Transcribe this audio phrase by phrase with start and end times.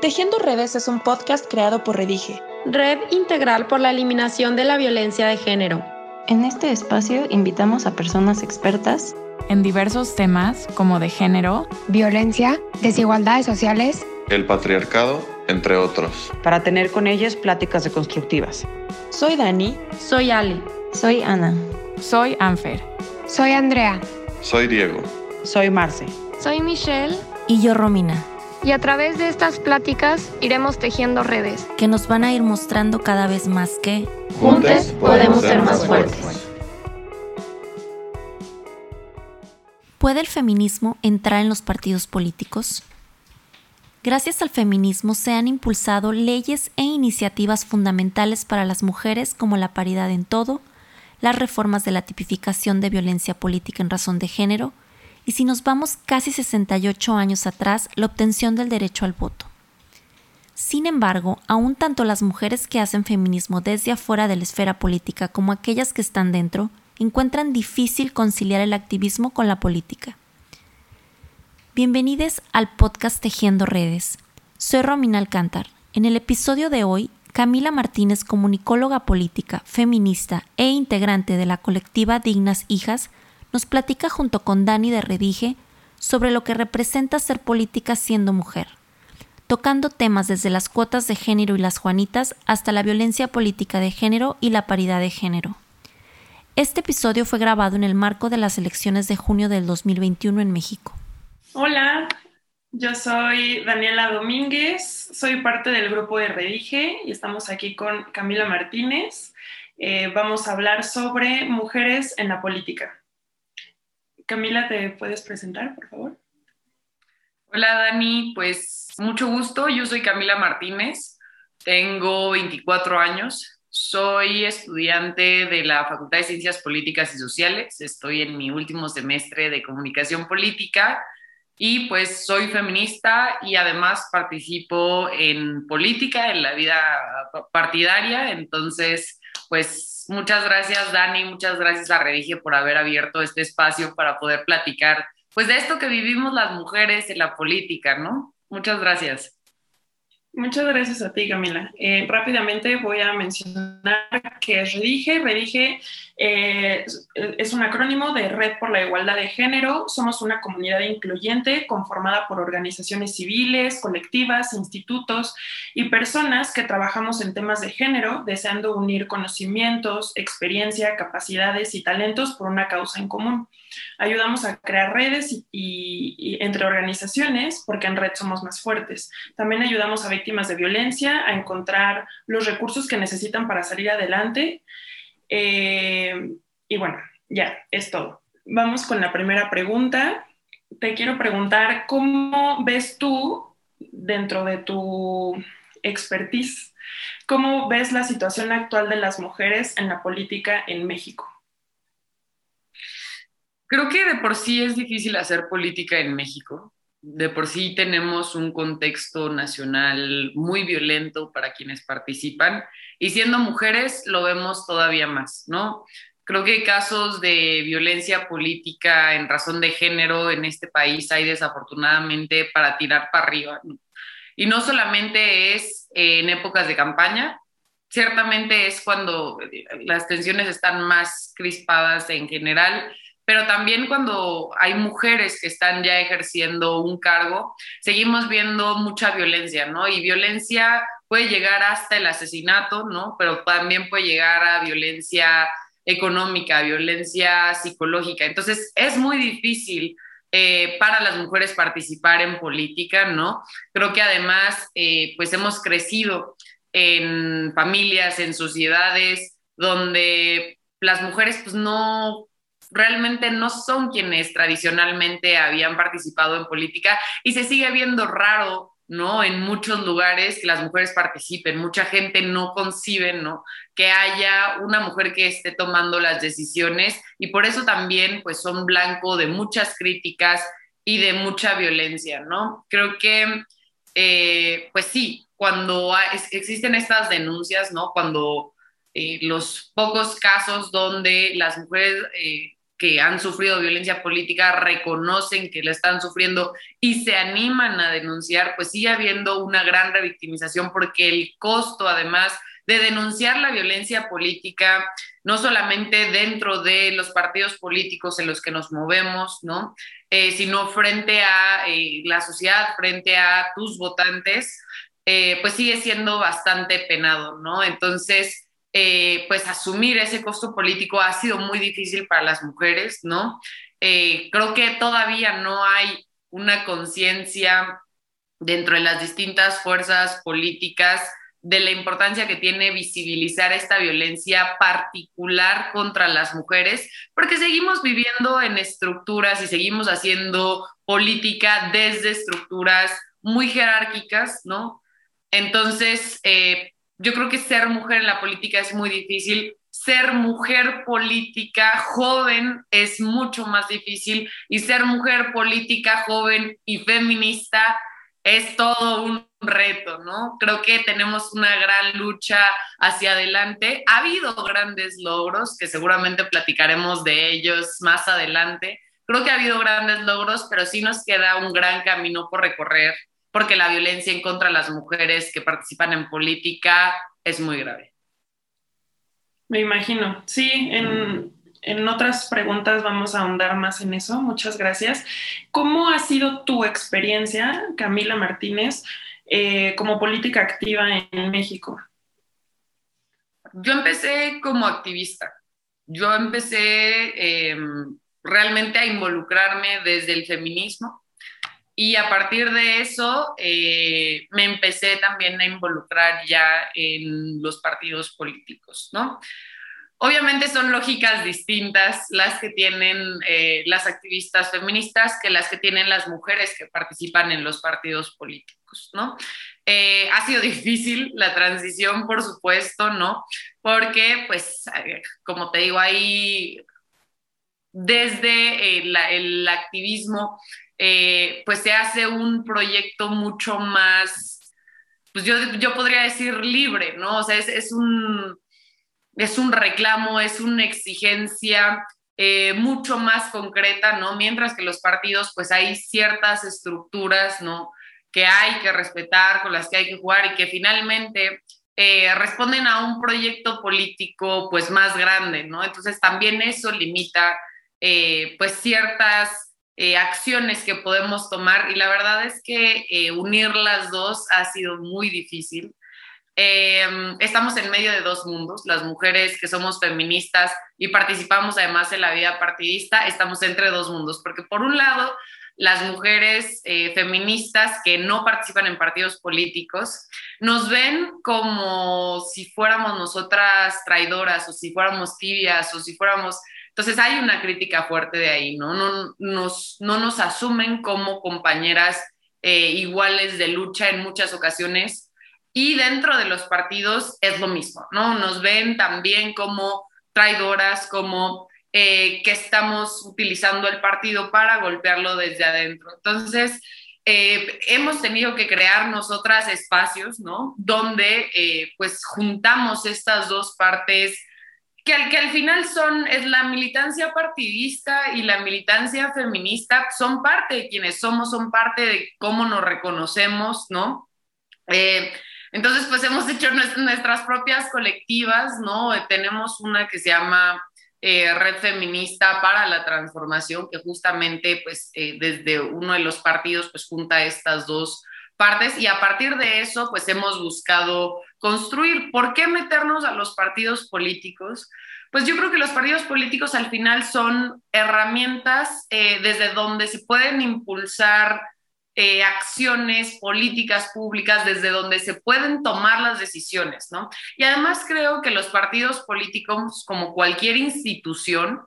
[0.00, 4.76] Tejiendo Redes es un podcast creado por Redige, Red Integral por la Eliminación de la
[4.76, 5.84] Violencia de Género.
[6.28, 9.16] En este espacio invitamos a personas expertas
[9.48, 16.30] en diversos temas como de género, violencia, desigualdades sociales, el patriarcado, entre otros.
[16.44, 18.68] Para tener con ellas pláticas deconstructivas.
[19.10, 19.76] Soy Dani.
[19.98, 20.62] Soy Ali.
[20.92, 21.54] Soy Ana.
[22.00, 22.80] Soy Anfer.
[23.26, 24.00] Soy Andrea.
[24.42, 25.02] Soy Diego.
[25.42, 26.06] Soy Marce.
[26.38, 27.16] Soy Michelle.
[27.48, 28.22] Y yo Romina.
[28.64, 33.00] Y a través de estas pláticas iremos tejiendo redes que nos van a ir mostrando
[33.00, 34.08] cada vez más que
[34.40, 36.44] juntos podemos ser más fuertes.
[39.98, 42.82] ¿Puede el feminismo entrar en los partidos políticos?
[44.04, 49.74] Gracias al feminismo se han impulsado leyes e iniciativas fundamentales para las mujeres como la
[49.74, 50.60] paridad en todo,
[51.20, 54.72] las reformas de la tipificación de violencia política en razón de género,
[55.28, 59.44] y si nos vamos casi 68 años atrás, la obtención del derecho al voto.
[60.54, 65.28] Sin embargo, aún tanto las mujeres que hacen feminismo desde afuera de la esfera política
[65.28, 70.16] como aquellas que están dentro, encuentran difícil conciliar el activismo con la política.
[71.74, 74.16] Bienvenidos al podcast Tejiendo Redes.
[74.56, 75.66] Soy Romina Alcántar.
[75.92, 82.18] En el episodio de hoy, Camila Martínez, comunicóloga política, feminista e integrante de la colectiva
[82.18, 83.10] Dignas Hijas,
[83.58, 85.56] nos platica junto con Dani de Redige
[85.98, 88.68] sobre lo que representa ser política siendo mujer,
[89.48, 93.90] tocando temas desde las cuotas de género y las Juanitas hasta la violencia política de
[93.90, 95.56] género y la paridad de género.
[96.54, 100.52] Este episodio fue grabado en el marco de las elecciones de junio del 2021 en
[100.52, 100.92] México.
[101.52, 102.06] Hola,
[102.70, 108.44] yo soy Daniela Domínguez, soy parte del grupo de Redige y estamos aquí con Camila
[108.44, 109.34] Martínez.
[109.78, 112.94] Eh, vamos a hablar sobre mujeres en la política.
[114.28, 116.18] Camila, ¿te puedes presentar, por favor?
[117.46, 118.32] Hola, Dani.
[118.34, 119.70] Pues mucho gusto.
[119.70, 121.18] Yo soy Camila Martínez.
[121.64, 123.58] Tengo 24 años.
[123.70, 127.80] Soy estudiante de la Facultad de Ciencias Políticas y Sociales.
[127.80, 131.02] Estoy en mi último semestre de Comunicación Política
[131.56, 136.78] y pues soy feminista y además participo en política, en la vida
[137.50, 138.32] partidaria.
[138.32, 139.17] Entonces,
[139.48, 144.44] pues muchas gracias Dani, muchas gracias a Redige por haber abierto este espacio para poder
[144.44, 148.34] platicar pues de esto que vivimos las mujeres en la política, ¿no?
[148.48, 149.38] Muchas gracias.
[150.32, 151.72] Muchas gracias a ti, Camila.
[151.78, 155.18] Eh, rápidamente voy a mencionar que Redige.
[155.20, 155.80] Redige
[156.20, 156.84] eh,
[157.14, 159.84] es un acrónimo de Red por la Igualdad de Género.
[159.88, 165.34] Somos una comunidad incluyente conformada por organizaciones civiles, colectivas, institutos
[165.74, 172.34] y personas que trabajamos en temas de género, deseando unir conocimientos, experiencia, capacidades y talentos
[172.34, 173.48] por una causa en común.
[173.98, 179.10] Ayudamos a crear redes y, entre organizaciones porque en red somos más fuertes.
[179.36, 184.62] También ayudamos a víctimas de violencia a encontrar los recursos que necesitan para salir adelante.
[185.28, 186.36] Eh,
[186.68, 188.22] y bueno, ya, es todo.
[188.44, 190.26] Vamos con la primera pregunta.
[190.80, 195.34] Te quiero preguntar, ¿cómo ves tú dentro de tu
[195.82, 196.74] expertise,
[197.26, 201.26] cómo ves la situación actual de las mujeres en la política en México?
[203.66, 206.72] Creo que de por sí es difícil hacer política en México.
[207.00, 212.64] De por sí tenemos un contexto nacional muy violento para quienes participan
[212.98, 215.84] y siendo mujeres lo vemos todavía más, ¿no?
[216.24, 222.50] Creo que casos de violencia política en razón de género en este país hay desafortunadamente
[222.52, 223.60] para tirar para arriba.
[224.36, 227.40] Y no solamente es en épocas de campaña,
[227.88, 229.38] ciertamente es cuando
[229.84, 232.92] las tensiones están más crispadas en general
[233.28, 239.66] pero también cuando hay mujeres que están ya ejerciendo un cargo, seguimos viendo mucha violencia,
[239.66, 239.86] ¿no?
[239.86, 243.16] Y violencia puede llegar hasta el asesinato, ¿no?
[243.18, 245.46] Pero también puede llegar a violencia
[245.84, 248.24] económica, violencia psicológica.
[248.24, 249.94] Entonces, es muy difícil
[250.32, 253.42] eh, para las mujeres participar en política, ¿no?
[253.74, 256.34] Creo que además, eh, pues hemos crecido
[256.72, 262.28] en familias, en sociedades donde las mujeres pues no
[262.70, 269.22] realmente no son quienes tradicionalmente habían participado en política y se sigue viendo raro, ¿no?
[269.22, 273.44] En muchos lugares que las mujeres participen, mucha gente no concibe, ¿no?
[273.74, 278.66] Que haya una mujer que esté tomando las decisiones y por eso también pues son
[278.66, 280.42] blanco de muchas críticas
[280.84, 282.66] y de mucha violencia, ¿no?
[282.70, 283.44] Creo que,
[283.94, 285.94] eh, pues sí, cuando
[286.32, 287.90] existen estas denuncias, ¿no?
[287.92, 288.54] Cuando
[288.94, 295.62] eh, los pocos casos donde las mujeres eh, que han sufrido violencia política reconocen que
[295.62, 301.08] la están sufriendo y se animan a denunciar, pues sigue habiendo una gran revictimización porque
[301.08, 302.32] el costo además
[302.68, 304.84] de denunciar la violencia política,
[305.24, 309.74] no solamente dentro de los partidos políticos en los que nos movemos, ¿no?
[310.10, 314.62] Eh, sino frente a eh, la sociedad, frente a tus votantes,
[315.06, 317.62] eh, pues sigue siendo bastante penado, ¿no?
[317.62, 318.47] Entonces,
[319.28, 323.40] pues asumir ese costo político ha sido muy difícil para las mujeres, ¿no?
[323.80, 327.80] creo que todavía no hay una conciencia
[328.40, 331.00] dentro de las distintas fuerzas políticas
[331.40, 338.40] de la importancia que tiene visibilizar esta violencia particular contra las mujeres, porque seguimos viviendo
[338.42, 342.92] en estructuras y seguimos haciendo política desde estructuras
[343.22, 344.82] muy jerárquicas, ¿no?
[345.30, 349.56] Entonces, eh, yo creo que ser mujer en la política es muy difícil.
[349.70, 357.78] Ser mujer política joven es mucho más difícil y ser mujer política joven y feminista
[358.24, 360.36] es todo un reto, ¿no?
[360.40, 362.38] Creo que tenemos una gran lucha
[362.78, 363.84] hacia adelante.
[363.86, 368.80] Ha habido grandes logros, que seguramente platicaremos de ellos más adelante.
[369.06, 372.94] Creo que ha habido grandes logros, pero sí nos queda un gran camino por recorrer,
[373.30, 376.94] porque la violencia en contra de las mujeres que participan en política
[377.24, 377.92] es muy grave.
[379.48, 381.32] Me imagino, sí, en,
[381.62, 384.20] en otras preguntas vamos a ahondar más en eso.
[384.20, 385.04] Muchas gracias.
[385.50, 388.84] ¿Cómo ha sido tu experiencia, Camila Martínez,
[389.26, 391.78] eh, como política activa en México?
[393.52, 395.32] Yo empecé como activista.
[395.86, 401.02] Yo empecé em, realmente a involucrarme desde el feminismo
[401.80, 408.16] y a partir de eso eh, me empecé también a involucrar ya en los partidos
[408.16, 409.20] políticos, ¿no?
[409.98, 415.88] Obviamente son lógicas distintas las que tienen eh, las activistas feministas que las que tienen
[415.88, 419.16] las mujeres que participan en los partidos políticos, ¿no?
[419.64, 423.24] Eh, ha sido difícil la transición, por supuesto, ¿no?
[423.60, 424.64] Porque, pues,
[425.22, 426.58] como te digo, ahí
[427.70, 430.40] desde el, activismo,
[430.78, 434.54] pues se hace un proyecto mucho más,
[435.12, 437.18] pues yo, yo podría decir libre, ¿no?
[437.18, 438.38] O sea, es un
[439.18, 441.84] es un reclamo, es una exigencia
[442.16, 444.16] eh, mucho más concreta, ¿no?
[444.16, 447.70] Mientras que los partidos, pues hay ciertas estructuras, ¿no?
[448.12, 451.42] Que hay que respetar, con las que hay que jugar y que finalmente
[451.76, 455.64] eh, responden a un proyecto político, pues más grande, ¿no?
[455.64, 457.36] Entonces también eso limita,
[457.80, 459.47] eh, pues ciertas
[459.96, 462.84] acciones que podemos tomar y la verdad es que
[463.16, 465.74] unir las dos ha sido muy difícil.
[466.40, 471.90] Em, estamos en medio de dos mundos, las mujeres que somos feministas y participamos además
[471.92, 475.12] en la vida partidista, estamos entre dos mundos, porque por un lado,
[475.56, 480.06] las mujeres eh, feministas que no participan en partidos políticos
[480.38, 486.36] nos ven como si fuéramos nosotras traidoras o si fuéramos tibias o si fuéramos...
[486.78, 488.72] Entonces hay una crítica fuerte de ahí, ¿no?
[488.72, 492.00] No nos, no nos asumen como compañeras
[492.40, 495.10] eh, iguales de lucha en muchas ocasiones
[495.52, 498.16] y dentro de los partidos es lo mismo, ¿no?
[498.20, 505.44] Nos ven también como traidoras, como eh, que estamos utilizando el partido para golpearlo desde
[505.44, 505.90] adentro.
[505.96, 506.60] Entonces,
[507.04, 510.54] eh, hemos tenido que crear nosotras espacios, ¿no?
[510.58, 514.16] Donde eh, pues juntamos estas dos partes
[514.88, 520.22] que al, que al final son, es la militancia partidista y la militancia feminista, son
[520.22, 524.08] parte de quienes somos, son parte de cómo nos reconocemos, ¿no?
[525.52, 528.90] Entonces, pues hemos hecho nuestras propias colectivas, ¿no?
[529.08, 530.62] Tenemos una que se llama
[531.02, 536.70] eh, Red Feminista para la Transformación, que justamente, pues, eh, desde uno de los partidos,
[536.70, 538.02] pues, junta estas dos
[538.38, 542.10] partes y a partir de eso, pues, hemos buscado construir.
[542.10, 544.68] ¿Por qué meternos a los partidos políticos?
[545.10, 550.00] Pues yo creo que los partidos políticos al final son herramientas eh, desde donde se
[550.00, 551.40] pueden impulsar
[551.94, 557.10] eh, acciones políticas públicas desde donde se pueden tomar las decisiones, ¿no?
[557.36, 561.60] Y además creo que los partidos políticos, como cualquier institución,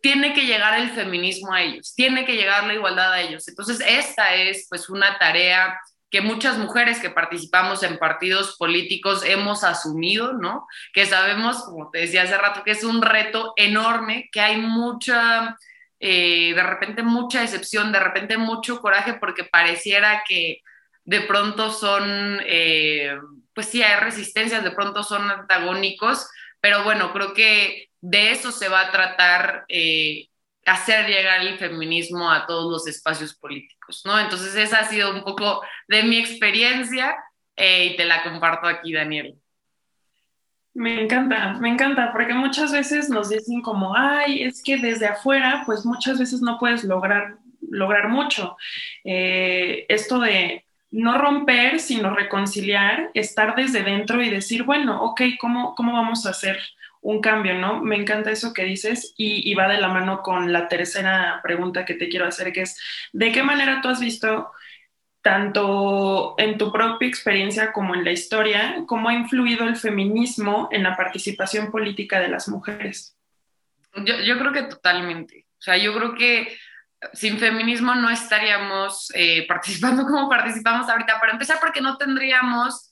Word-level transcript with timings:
tiene 0.00 0.34
que 0.34 0.46
llegar 0.46 0.78
el 0.78 0.90
feminismo 0.90 1.52
a 1.52 1.62
ellos, 1.62 1.94
tiene 1.96 2.24
que 2.24 2.36
llegar 2.36 2.64
la 2.64 2.74
igualdad 2.74 3.12
a 3.12 3.20
ellos. 3.20 3.48
Entonces, 3.48 3.80
esta 3.84 4.34
es 4.34 4.66
pues 4.68 4.88
una 4.88 5.18
tarea 5.18 5.80
que 6.10 6.20
muchas 6.20 6.58
mujeres 6.58 7.00
que 7.00 7.10
participamos 7.10 7.82
en 7.82 7.98
partidos 7.98 8.56
políticos 8.56 9.22
hemos 9.24 9.64
asumido, 9.64 10.32
¿no? 10.32 10.66
Que 10.92 11.06
sabemos, 11.06 11.64
como 11.64 11.90
te 11.90 11.98
decía 11.98 12.22
hace 12.22 12.38
rato, 12.38 12.62
que 12.64 12.70
es 12.70 12.84
un 12.84 13.02
reto 13.02 13.52
enorme, 13.56 14.28
que 14.32 14.40
hay 14.40 14.56
mucha 14.56 15.56
eh, 16.00 16.52
de 16.54 16.62
repente 16.62 17.02
mucha 17.02 17.40
decepción, 17.40 17.90
de 17.90 17.98
repente 17.98 18.36
mucho 18.38 18.80
coraje 18.80 19.14
porque 19.14 19.44
pareciera 19.44 20.22
que 20.26 20.62
de 21.04 21.22
pronto 21.22 21.72
son, 21.72 22.40
eh, 22.46 23.16
pues 23.52 23.68
sí, 23.68 23.82
hay 23.82 23.98
resistencias, 24.00 24.62
de 24.62 24.70
pronto 24.70 25.02
son 25.02 25.28
antagónicos, 25.30 26.28
pero 26.60 26.84
bueno, 26.84 27.12
creo 27.12 27.34
que 27.34 27.88
de 28.00 28.30
eso 28.30 28.52
se 28.52 28.68
va 28.68 28.82
a 28.82 28.90
tratar 28.92 29.64
eh, 29.68 30.27
hacer 30.68 31.06
llegar 31.06 31.40
el 31.40 31.58
feminismo 31.58 32.30
a 32.30 32.46
todos 32.46 32.70
los 32.70 32.86
espacios 32.86 33.34
políticos, 33.34 34.02
¿no? 34.04 34.18
Entonces 34.18 34.54
esa 34.54 34.80
ha 34.80 34.84
sido 34.84 35.14
un 35.14 35.24
poco 35.24 35.62
de 35.88 36.02
mi 36.02 36.18
experiencia 36.18 37.16
eh, 37.56 37.86
y 37.86 37.96
te 37.96 38.04
la 38.04 38.22
comparto 38.22 38.68
aquí, 38.68 38.92
Daniel. 38.92 39.36
Me 40.74 41.02
encanta, 41.02 41.54
me 41.54 41.68
encanta, 41.68 42.12
porque 42.12 42.34
muchas 42.34 42.72
veces 42.72 43.08
nos 43.08 43.30
dicen 43.30 43.62
como, 43.62 43.96
ay, 43.96 44.44
es 44.44 44.62
que 44.62 44.76
desde 44.76 45.06
afuera, 45.06 45.62
pues 45.66 45.84
muchas 45.84 46.18
veces 46.18 46.40
no 46.40 46.56
puedes 46.58 46.84
lograr, 46.84 47.38
lograr 47.68 48.08
mucho. 48.08 48.56
Eh, 49.02 49.86
esto 49.88 50.20
de 50.20 50.64
no 50.90 51.18
romper, 51.18 51.80
sino 51.80 52.14
reconciliar, 52.14 53.10
estar 53.14 53.56
desde 53.56 53.82
dentro 53.82 54.22
y 54.22 54.30
decir, 54.30 54.62
bueno, 54.62 55.02
ok, 55.02 55.22
¿cómo, 55.40 55.74
cómo 55.74 55.92
vamos 55.94 56.26
a 56.26 56.30
hacer 56.30 56.58
un 57.00 57.20
cambio, 57.20 57.54
¿no? 57.54 57.82
Me 57.82 57.96
encanta 57.96 58.30
eso 58.30 58.52
que 58.52 58.64
dices 58.64 59.14
y, 59.16 59.50
y, 59.50 59.54
va 59.54 59.68
de 59.68 59.80
la 59.80 59.88
mano 59.88 60.22
con 60.22 60.52
la 60.52 60.68
tercera 60.68 61.40
pregunta 61.42 61.84
que 61.84 61.94
te 61.94 62.08
quiero 62.08 62.26
hacer, 62.26 62.52
que 62.52 62.62
es, 62.62 62.78
¿de 63.12 63.32
qué 63.32 63.42
manera 63.42 63.80
tú 63.80 63.88
has 63.88 64.00
visto, 64.00 64.50
tanto 65.22 66.34
en 66.38 66.58
tu 66.58 66.72
propia 66.72 67.08
experiencia 67.08 67.72
como 67.72 67.94
en 67.94 68.04
la 68.04 68.12
historia, 68.12 68.84
cómo 68.86 69.08
ha 69.08 69.14
influido 69.14 69.66
el 69.66 69.76
feminismo 69.76 70.68
en 70.72 70.82
la 70.82 70.96
participación 70.96 71.70
política 71.70 72.20
de 72.20 72.28
las 72.28 72.48
mujeres? 72.48 73.16
Yo, 74.04 74.20
yo 74.20 74.38
creo 74.38 74.52
que 74.52 74.62
totalmente. 74.62 75.46
O 75.58 75.62
sea, 75.62 75.76
yo 75.76 75.94
creo 75.94 76.14
que 76.14 76.56
sin 77.12 77.38
feminismo 77.38 77.94
no 77.94 78.10
estaríamos 78.10 79.12
eh, 79.14 79.46
participando 79.48 80.04
como 80.04 80.28
participamos 80.28 80.88
ahorita, 80.88 81.18
para 81.20 81.32
empezar 81.32 81.58
porque 81.60 81.80
no 81.80 81.96
tendríamos 81.96 82.87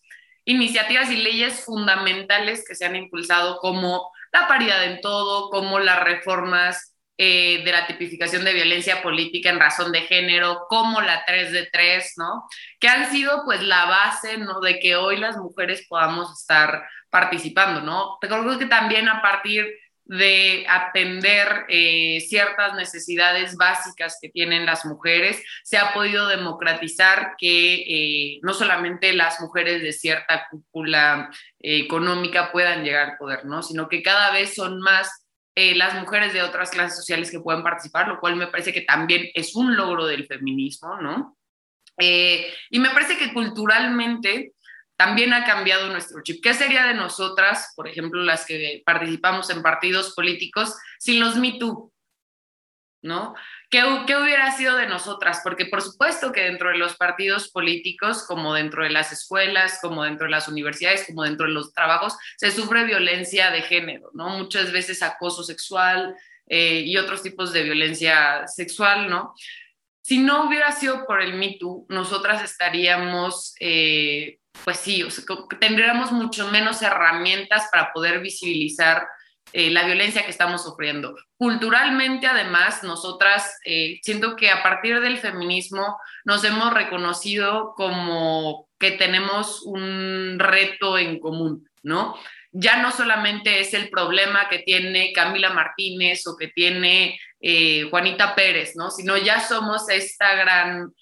iniciativas 0.46 1.10
y 1.10 1.16
leyes 1.16 1.64
fundamentales 1.64 2.64
que 2.66 2.74
se 2.74 2.86
han 2.86 2.96
impulsado 2.96 3.58
como 3.58 4.10
la 4.32 4.48
paridad 4.48 4.84
en 4.84 5.00
todo, 5.00 5.50
como 5.50 5.78
las 5.78 6.02
reformas 6.02 6.94
eh, 7.18 7.62
de 7.64 7.72
la 7.72 7.86
tipificación 7.86 8.44
de 8.44 8.52
violencia 8.52 9.02
política 9.02 9.50
en 9.50 9.58
razón 9.58 9.90
de 9.90 10.02
género, 10.02 10.66
como 10.68 11.00
la 11.00 11.24
3 11.26 11.52
de 11.52 11.66
3, 11.72 12.12
¿no? 12.16 12.44
Que 12.78 12.88
han 12.88 13.10
sido 13.10 13.42
pues 13.44 13.62
la 13.62 13.86
base, 13.86 14.38
¿no? 14.38 14.60
De 14.60 14.78
que 14.78 14.96
hoy 14.96 15.16
las 15.16 15.36
mujeres 15.36 15.86
podamos 15.88 16.38
estar 16.38 16.84
participando, 17.10 17.80
¿no? 17.80 18.18
Creo 18.20 18.58
que 18.58 18.66
también 18.66 19.08
a 19.08 19.22
partir 19.22 19.66
de 20.06 20.64
atender 20.68 21.66
eh, 21.68 22.20
ciertas 22.20 22.74
necesidades 22.74 23.56
básicas 23.56 24.18
que 24.20 24.28
tienen 24.28 24.64
las 24.64 24.84
mujeres. 24.84 25.42
Se 25.64 25.78
ha 25.78 25.92
podido 25.92 26.28
democratizar 26.28 27.34
que 27.36 27.74
eh, 27.74 28.38
no 28.42 28.54
solamente 28.54 29.12
las 29.12 29.40
mujeres 29.40 29.82
de 29.82 29.92
cierta 29.92 30.46
cúpula 30.50 31.30
eh, 31.58 31.78
económica 31.78 32.52
puedan 32.52 32.84
llegar 32.84 33.10
al 33.10 33.16
poder, 33.18 33.44
¿no? 33.44 33.62
sino 33.62 33.88
que 33.88 34.02
cada 34.02 34.30
vez 34.30 34.54
son 34.54 34.80
más 34.80 35.22
las 35.58 35.94
mujeres 35.94 36.34
de 36.34 36.42
otras 36.42 36.68
clases 36.68 36.98
sociales 36.98 37.30
que 37.30 37.40
pueden 37.40 37.62
participar, 37.62 38.08
lo 38.08 38.20
cual 38.20 38.36
me 38.36 38.46
parece 38.46 38.74
que 38.74 38.82
también 38.82 39.30
es 39.32 39.56
un 39.56 39.74
logro 39.74 40.04
del 40.04 40.26
feminismo, 40.26 41.00
¿no? 41.00 41.38
y 41.98 42.78
me 42.78 42.90
parece 42.90 43.16
que 43.16 43.32
culturalmente 43.32 44.52
también 44.96 45.32
ha 45.32 45.44
cambiado 45.44 45.88
nuestro 45.88 46.22
chip. 46.22 46.42
¿Qué 46.42 46.54
sería 46.54 46.86
de 46.86 46.94
nosotras, 46.94 47.72
por 47.76 47.86
ejemplo, 47.86 48.22
las 48.22 48.46
que 48.46 48.82
participamos 48.84 49.50
en 49.50 49.62
partidos 49.62 50.14
políticos, 50.14 50.74
sin 50.98 51.20
los 51.20 51.36
Me 51.36 51.58
Too? 51.58 51.92
¿No? 53.02 53.34
¿Qué, 53.70 53.84
¿Qué, 54.06 54.16
hubiera 54.16 54.50
sido 54.56 54.76
de 54.76 54.88
nosotras? 54.88 55.40
Porque 55.44 55.66
por 55.66 55.82
supuesto 55.82 56.32
que 56.32 56.40
dentro 56.40 56.70
de 56.70 56.78
los 56.78 56.96
partidos 56.96 57.50
políticos, 57.50 58.24
como 58.26 58.54
dentro 58.54 58.82
de 58.82 58.90
las 58.90 59.12
escuelas, 59.12 59.78
como 59.80 60.02
dentro 60.02 60.24
de 60.24 60.32
las 60.32 60.48
universidades, 60.48 61.06
como 61.06 61.22
dentro 61.22 61.46
de 61.46 61.52
los 61.52 61.72
trabajos, 61.72 62.16
se 62.36 62.50
sufre 62.50 62.84
violencia 62.84 63.50
de 63.50 63.62
género, 63.62 64.10
¿no? 64.14 64.30
Muchas 64.30 64.72
veces 64.72 65.02
acoso 65.02 65.44
sexual 65.44 66.16
eh, 66.48 66.80
y 66.80 66.96
otros 66.96 67.22
tipos 67.22 67.52
de 67.52 67.62
violencia 67.62 68.46
sexual, 68.48 69.08
¿no? 69.08 69.34
Si 70.00 70.18
no 70.18 70.46
hubiera 70.46 70.72
sido 70.72 71.06
por 71.06 71.20
el 71.20 71.34
Me 71.34 71.58
Too, 71.60 71.86
nosotras 71.90 72.42
estaríamos... 72.42 73.54
Eh, 73.60 74.38
pues 74.64 74.78
sí, 74.78 75.04
tendríamos 75.60 76.12
mucho 76.12 76.48
menos 76.48 76.82
herramientas 76.82 77.68
para 77.70 77.92
poder 77.92 78.20
visibilizar 78.20 79.06
eh, 79.52 79.70
la 79.70 79.86
violencia 79.86 80.24
que 80.24 80.30
estamos 80.30 80.64
sufriendo. 80.64 81.16
Culturalmente, 81.36 82.26
además, 82.26 82.82
nosotras 82.82 83.58
eh, 83.64 84.00
siento 84.02 84.34
que 84.34 84.50
a 84.50 84.62
partir 84.62 85.00
del 85.00 85.18
feminismo 85.18 85.96
nos 86.24 86.42
hemos 86.44 86.74
reconocido 86.74 87.72
como 87.76 88.68
que 88.78 88.92
tenemos 88.92 89.62
un 89.62 90.38
reto 90.38 90.98
en 90.98 91.20
común, 91.20 91.68
¿no? 91.82 92.16
Ya 92.50 92.82
no 92.82 92.90
solamente 92.90 93.60
es 93.60 93.72
el 93.72 93.88
problema 93.88 94.48
que 94.48 94.58
tiene 94.58 95.12
Camila 95.12 95.50
Martínez 95.50 96.26
o 96.26 96.36
que 96.36 96.48
tiene 96.48 97.18
eh, 97.40 97.86
Juanita 97.88 98.34
Pérez, 98.34 98.72
¿no? 98.74 98.90
Sino 98.90 99.16
ya 99.16 99.40
somos 99.40 99.88
esta 99.88 100.34
gran 100.34 100.92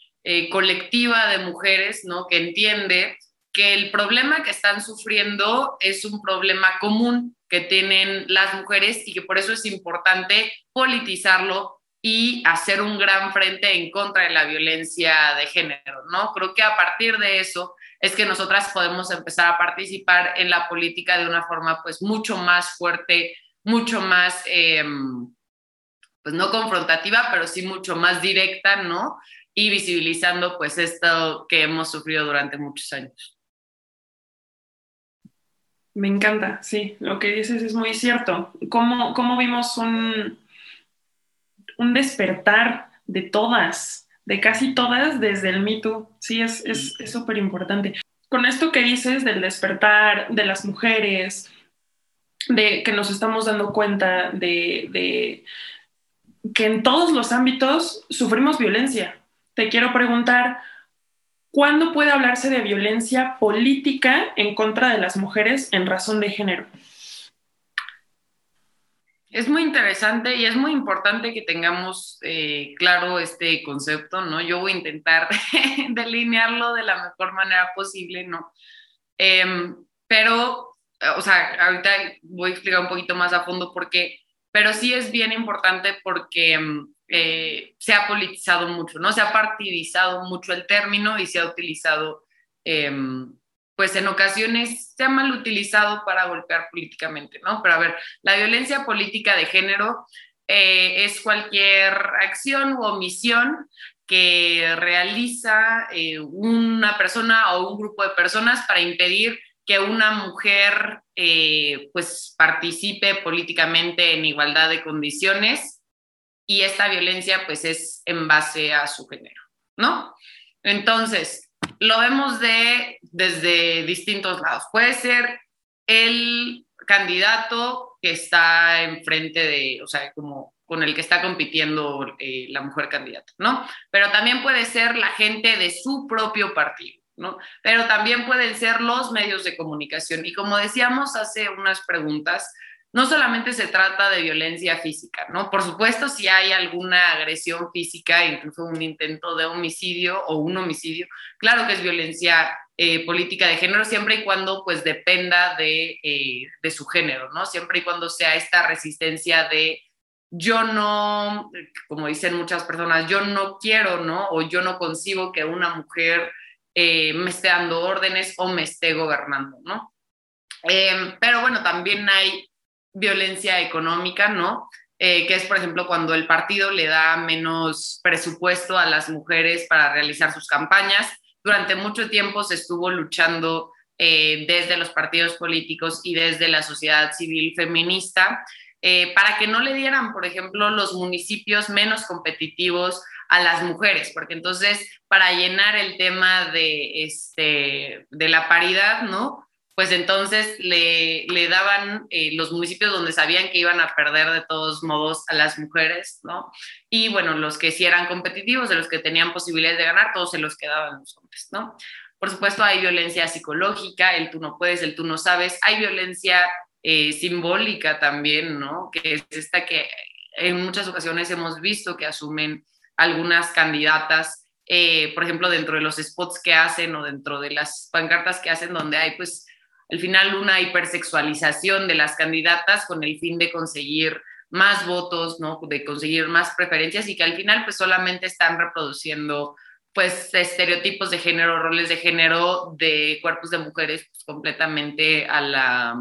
colectiva 0.51 1.27
de 1.27 1.39
mujeres, 1.45 2.01
¿no? 2.05 2.27
Que 2.27 2.39
entiende 2.39 3.19
que 3.55 3.73
el 3.73 3.93
problema 3.93 4.43
que 4.43 4.51
están 4.51 4.83
sufriendo 4.83 5.77
es 5.81 6.05
un 6.05 6.21
problema 6.21 6.79
común 6.81 7.37
que 7.49 7.61
tienen 7.61 8.25
las 8.27 8.53
mujeres 8.55 9.07
y 9.07 9.15
que 9.15 9.23
por 9.23 9.39
eso 9.39 9.53
es 9.53 9.65
importante 9.65 10.53
politizarlo 10.73 11.81
y 12.03 12.43
hacer 12.45 12.83
un 12.83 12.99
gran 12.99 13.33
frente 13.33 13.79
en 13.79 13.93
contra 13.93 14.25
de 14.25 14.31
la 14.31 14.45
violencia 14.45 15.37
de 15.37 15.47
género, 15.47 16.03
¿no? 16.11 16.33
Creo 16.33 16.53
que 16.53 16.63
a 16.63 16.77
partir 16.77 17.17
de 17.17 17.39
eso 17.39 17.77
es 18.01 18.15
que 18.17 18.27
nosotras 18.27 18.73
podemos 18.75 19.11
empezar 19.13 19.55
a 19.55 19.57
participar 19.57 20.35
en 20.37 20.51
la 20.51 20.69
política 20.69 21.17
de 21.17 21.27
una 21.27 21.47
forma 21.47 21.81
pues 21.83 22.03
mucho 22.03 22.37
más 22.37 22.77
fuerte, 22.77 23.37
mucho 23.63 24.01
más, 24.01 24.43
em, 24.47 25.33
pues 26.23 26.35
no 26.35 26.51
confrontativa, 26.51 27.29
pero 27.31 27.47
sí 27.47 27.63
mucho 27.63 27.95
más 27.95 28.21
directa, 28.21 28.83
¿no? 28.83 29.17
Y 29.55 29.71
visibilizando 29.71 30.59
pues 30.59 30.77
esto 30.77 31.47
que 31.49 31.63
hemos 31.63 31.91
sufrido 31.91 32.27
durante 32.27 32.59
muchos 32.59 32.93
años. 32.93 33.39
Me 35.95 36.09
encanta, 36.09 36.61
sí, 36.63 36.97
lo 36.99 37.21
que 37.21 37.29
dices 37.29 37.63
es 37.63 37.75
muy 37.75 37.95
cierto. 37.95 38.53
¿Cómo, 38.69 39.39
vimos 39.39 39.79
un, 39.79 40.39
un 41.79 41.95
despertar 41.95 42.91
de 43.07 43.23
todas, 43.23 44.09
de 44.25 44.41
casi 44.41 44.75
todas 44.75 45.21
desde 45.21 45.51
el 45.51 45.61
Me 45.61 45.81
Too? 45.81 46.11
Sí, 46.19 46.43
es 46.43 46.65
súper 47.07 47.39
es, 47.39 47.43
importante. 47.43 47.95
Con 48.29 48.45
esto 48.45 48.73
que 48.73 48.83
dices 48.83 49.25
del 49.25 49.41
despertar 49.41 50.29
de 50.31 50.45
las 50.45 50.65
mujeres, 50.65 51.53
de 52.49 52.83
que 52.83 52.93
nos 52.93 53.11
estamos 53.11 53.47
dando 53.47 53.73
cuenta 53.73 54.31
de, 54.33 54.89
de 54.91 55.45
que 56.53 56.67
en 56.67 56.83
todos 56.83 57.13
los 57.13 57.33
ámbitos 57.33 58.05
sufrimos 58.11 58.59
violencia. 58.59 59.17
Te 59.55 59.69
quiero 59.69 59.93
preguntar, 59.93 60.61
¿Cuándo 61.55 61.93
puede 61.93 62.11
hablarse 62.11 62.51
de 62.51 62.63
violencia 62.63 63.37
política 63.39 64.33
en 64.35 64.57
contra 64.57 64.89
de 64.89 64.99
las 64.99 65.17
mujeres 65.17 65.69
en 65.71 65.87
razón 65.87 66.19
de 66.19 66.31
género? 66.31 66.67
Es 69.31 69.49
muy 69.49 69.63
interesante 69.63 70.35
y 70.35 70.47
es 70.47 70.57
muy 70.57 70.73
importante 70.73 71.33
que 71.33 71.43
tengamos 71.43 72.19
eh, 72.23 72.75
claro 72.77 73.21
este 73.21 73.63
concepto, 73.63 74.23
¿no? 74.23 74.41
Yo 74.41 74.59
voy 74.59 74.73
a 74.73 74.77
intentar 74.79 75.29
delinearlo 75.91 76.75
de 76.75 76.83
la 76.83 77.05
mejor 77.05 77.33
manera 77.35 77.71
posible, 77.77 78.27
¿no? 78.27 78.53
Em, 79.17 79.77
pero, 80.09 80.73
o 81.17 81.21
sea, 81.21 81.55
ahorita 81.67 81.91
voy 82.23 82.51
a 82.51 82.53
explicar 82.53 82.81
un 82.81 82.89
poquito 82.89 83.15
más 83.15 83.33
a 83.33 83.45
fondo 83.45 83.73
por 83.73 83.91
qué, 83.91 84.19
pero 84.51 84.73
sí 84.73 84.93
es 84.93 85.13
bien 85.13 85.31
importante 85.31 85.99
porque 86.03 86.55
em, 86.55 86.89
eh, 87.17 87.77
se 87.79 87.93
ha 87.93 88.09
politizado 88.09 88.67
mucho, 88.67 88.99
¿no? 88.99 89.13
Se 89.13 89.21
ha 89.21 89.33
partidizado 89.33 90.25
mucho 90.25 90.53
el 90.53 90.67
término 90.67 91.17
y 91.17 91.29
se 91.29 91.39
ha 91.39 91.47
utilizado, 91.47 92.25
em, 92.65 93.33
pues 93.77 93.95
en 93.95 94.09
ocasiones 94.09 94.93
se 94.97 95.05
ha 95.05 95.09
mal 95.09 95.31
utilizado 95.31 96.03
para 96.05 96.27
golpear 96.27 96.67
políticamente, 96.73 97.39
¿no? 97.45 97.63
Pero 97.63 97.77
a 97.77 97.79
ver, 97.79 97.95
la 98.23 98.35
violencia 98.35 98.85
política 98.85 99.37
de 99.37 99.47
género 99.47 100.05
eh, 100.49 101.05
es 101.05 101.21
cualquier 101.21 101.93
acción 102.21 102.73
u 102.73 102.83
omisión 102.83 103.69
que 104.09 104.75
realiza 104.75 105.87
eh, 105.93 106.19
una 106.19 106.99
persona 106.99 107.53
o 107.53 107.71
un 107.71 107.79
grupo 107.79 108.03
de 108.03 108.11
personas 108.11 108.67
para 108.67 108.81
impedir 108.81 109.39
que 109.65 109.79
una 109.79 110.11
mujer 110.27 111.01
pues 111.93 112.35
participe 112.37 113.15
políticamente 113.23 114.15
en 114.15 114.25
igualdad 114.25 114.69
de 114.69 114.83
condiciones 114.83 115.81
y 116.47 116.63
esta 116.63 116.89
violencia 116.89 117.47
pues 117.47 117.65
es 117.65 118.03
en 118.05 118.29
base 118.29 118.75
a 118.75 118.87
su 118.87 119.07
género, 119.07 119.43
¿no? 119.77 120.15
Entonces, 120.63 121.51
lo 121.79 121.99
vemos 122.01 122.41
de, 122.41 122.99
desde 123.03 123.85
distintos 123.85 124.41
lados. 124.41 124.65
Puede 124.73 124.95
ser 124.95 125.41
el 125.87 126.67
candidato 126.87 127.97
que 128.01 128.13
está 128.13 128.83
enfrente 128.83 129.41
de, 129.41 129.81
o 129.83 129.87
sea, 129.87 130.13
como 130.13 130.55
con 130.65 130.83
el 130.83 130.95
que 130.95 131.03
está 131.03 131.21
compitiendo 131.21 132.17
eh, 132.19 132.47
la 132.49 132.63
mujer 132.63 132.89
candidata, 132.89 133.33
¿no? 133.39 133.67
Pero 133.91 134.11
también 134.11 134.43
puede 134.43 134.65
ser 134.65 134.97
la 134.97 135.09
gente 135.09 135.57
de 135.57 135.71
su 135.71 136.07
propio 136.07 136.55
partido, 136.55 137.03
¿no? 137.17 137.39
Pero 137.63 137.87
también 137.87 138.25
pueden 138.25 138.55
ser 138.57 138.81
los 138.81 139.13
medios 139.13 139.45
de 139.45 139.57
comunicación. 139.57 140.25
Y 140.25 140.33
como 140.33 140.57
decíamos 140.57 141.17
hace 141.17 141.49
unas 141.51 141.83
preguntas, 141.83 142.51
no 142.95 143.07
solamente 143.07 143.53
se 143.53 143.67
trata 143.67 144.09
de 144.09 144.23
violencia 144.23 144.79
física, 144.79 145.27
¿no? 145.29 145.51
Por 145.51 145.63
supuesto, 145.63 146.09
si 146.09 146.29
hay 146.29 146.53
alguna 146.53 147.11
agresión 147.11 147.73
física, 147.73 148.25
incluso 148.25 148.63
un 148.63 148.81
intento 148.81 149.35
de 149.35 149.47
homicidio 149.47 150.25
o 150.27 150.37
un 150.37 150.57
homicidio, 150.57 151.09
claro 151.39 151.67
que 151.67 151.73
es 151.73 151.83
violencia 151.83 152.57
eh, 152.77 153.05
política 153.05 153.49
de 153.49 153.57
género, 153.57 153.85
siempre 153.85 154.15
y 154.15 154.23
cuando 154.23 154.63
pues 154.65 154.85
dependa 154.85 155.57
de, 155.57 155.99
eh, 156.05 156.47
de 156.63 156.71
su 156.71 156.87
género, 156.87 157.33
¿no? 157.33 157.47
Siempre 157.47 157.81
y 157.81 157.83
cuando 157.83 158.09
sea 158.09 158.37
esta 158.37 158.69
resistencia 158.69 159.49
de 159.49 159.83
yo 160.31 160.63
no, 160.63 161.51
como 161.89 162.07
dicen 162.07 162.37
muchas 162.37 162.63
personas, 162.63 163.11
yo 163.11 163.23
no 163.23 163.59
quiero, 163.59 164.05
¿no? 164.05 164.29
O 164.31 164.43
yo 164.43 164.63
no 164.63 164.79
concibo 164.79 165.33
que 165.33 165.45
una 165.45 165.75
mujer 165.75 166.31
eh, 166.77 167.13
me 167.13 167.31
esté 167.31 167.49
dando 167.49 167.81
órdenes 167.81 168.35
o 168.37 168.47
me 168.53 168.63
esté 168.63 168.95
gobernando, 168.95 169.57
¿no? 169.65 169.91
pero 171.21 171.43
bueno, 171.43 171.63
también 171.63 172.09
hay 172.09 172.49
violencia 172.95 173.61
económica, 173.61 174.29
¿no? 174.29 174.69
Eh, 174.99 175.27
que 175.27 175.35
es, 175.35 175.45
por 175.45 175.59
ejemplo, 175.59 175.87
cuando 175.87 176.15
el 176.15 176.27
partido 176.27 176.71
le 176.71 176.87
da 176.87 177.17
menos 177.17 178.01
presupuesto 178.03 178.79
a 178.79 178.87
las 178.87 179.09
mujeres 179.09 179.67
para 179.69 179.93
realizar 179.93 180.33
sus 180.33 180.47
campañas. 180.47 181.13
Durante 181.43 181.75
mucho 181.75 182.09
tiempo 182.09 182.45
se 182.45 182.55
estuvo 182.55 182.91
luchando 182.91 183.73
eh, 183.99 184.45
desde 184.49 184.77
los 184.77 184.91
partidos 184.91 185.35
políticos 185.35 186.01
y 186.05 186.15
desde 186.15 186.49
la 186.49 186.63
sociedad 186.63 187.13
civil 187.13 187.53
feminista 187.55 188.45
eh, 188.87 189.13
para 189.15 189.39
que 189.39 189.47
no 189.47 189.61
le 189.61 189.73
dieran, 189.73 190.13
por 190.13 190.27
ejemplo, 190.27 190.71
los 190.71 190.93
municipios 190.93 191.71
menos 191.71 192.05
competitivos 192.05 193.03
a 193.29 193.41
las 193.43 193.63
mujeres, 193.63 194.11
porque 194.13 194.35
entonces 194.35 195.01
para 195.09 195.33
llenar 195.33 195.75
el 195.75 195.97
tema 195.97 196.51
de, 196.51 197.05
este, 197.05 198.07
de 198.11 198.29
la 198.29 198.47
paridad, 198.49 199.03
¿no? 199.03 199.44
Pues 199.75 199.91
entonces 199.91 200.57
le, 200.61 201.27
daban 201.49 202.07
eh, 202.11 202.31
los 202.35 202.53
municipios 202.53 202.93
donde 202.93 203.13
sabían 203.13 203.51
que 203.51 203.59
iban 203.59 203.81
a 203.81 203.95
perder 203.95 204.31
de 204.31 204.45
todos 204.49 204.83
modos 204.85 205.25
a 205.29 205.35
las 205.35 205.59
mujeres, 205.59 206.21
¿no? 206.23 206.53
Y 206.89 207.09
bueno, 207.09 207.37
los 207.37 207.59
que 207.59 207.73
sí 207.73 207.85
eran 207.85 208.07
competitivos, 208.07 208.69
de 208.69 208.77
los 208.77 208.89
que 208.89 209.01
tenían 209.01 209.33
posibilidades 209.33 209.79
de 209.79 209.85
ganar, 209.85 210.13
todos 210.15 210.31
se 210.31 210.39
los 210.39 210.57
quedaban 210.57 211.01
los 211.01 211.17
hombres, 211.19 211.49
¿no? 211.51 211.77
Por 212.19 212.31
supuesto, 212.31 212.63
hay 212.63 212.81
violencia 212.81 213.27
psicológica, 213.27 214.17
el 214.17 214.31
tú 214.31 214.39
no 214.39 214.57
puedes, 214.59 214.83
el 214.83 214.95
tú 214.95 215.05
no 215.05 215.19
sabes, 215.19 215.59
hay 215.63 215.79
violencia 215.79 216.49
eh, 216.83 217.13
simbólica 217.13 217.99
también, 217.99 218.61
¿no? 218.61 218.91
Que 218.93 219.15
es 219.15 219.27
esta 219.31 219.67
que 219.67 219.89
en 220.37 220.65
muchas 220.65 220.87
ocasiones 220.87 221.31
hemos 221.31 221.61
visto 221.61 221.97
que 221.97 222.07
asumen 222.07 222.65
algunas 222.97 223.51
candidatas, 223.51 224.47
eh, 224.67 225.13
por 225.15 225.25
ejemplo, 225.25 225.51
dentro 225.51 225.75
de 225.75 225.83
los 225.83 225.97
spots 225.97 226.41
que 226.43 226.55
hacen 226.55 226.95
o 226.95 227.03
dentro 227.03 227.41
de 227.41 227.51
las 227.51 227.89
pancartas 227.93 228.39
que 228.39 228.51
hacen, 228.51 228.73
donde 228.73 228.97
hay 228.97 229.17
pues 229.17 229.47
al 229.91 229.99
final 229.99 230.37
una 230.37 230.61
hipersexualización 230.61 231.89
de 231.89 231.95
las 231.95 232.17
candidatas 232.17 232.87
con 232.87 233.05
el 233.05 233.19
fin 233.19 233.39
de 233.39 233.53
conseguir 233.53 234.21
más 234.51 234.87
votos, 234.87 235.41
¿no? 235.41 235.61
De 235.69 235.85
conseguir 235.85 236.29
más 236.29 236.55
preferencias 236.57 237.09
y 237.09 237.17
que 237.17 237.25
al 237.25 237.35
final 237.35 237.65
pues 237.65 237.77
solamente 237.77 238.27
están 238.27 238.59
reproduciendo 238.59 239.57
pues 239.93 240.35
estereotipos 240.35 241.11
de 241.11 241.19
género, 241.19 241.63
roles 241.63 241.89
de 241.89 241.97
género 241.97 242.75
de 242.77 243.19
cuerpos 243.23 243.51
de 243.51 243.59
mujeres 243.59 244.07
pues, 244.11 244.25
completamente 244.25 245.27
a 245.27 245.41
la 245.41 245.97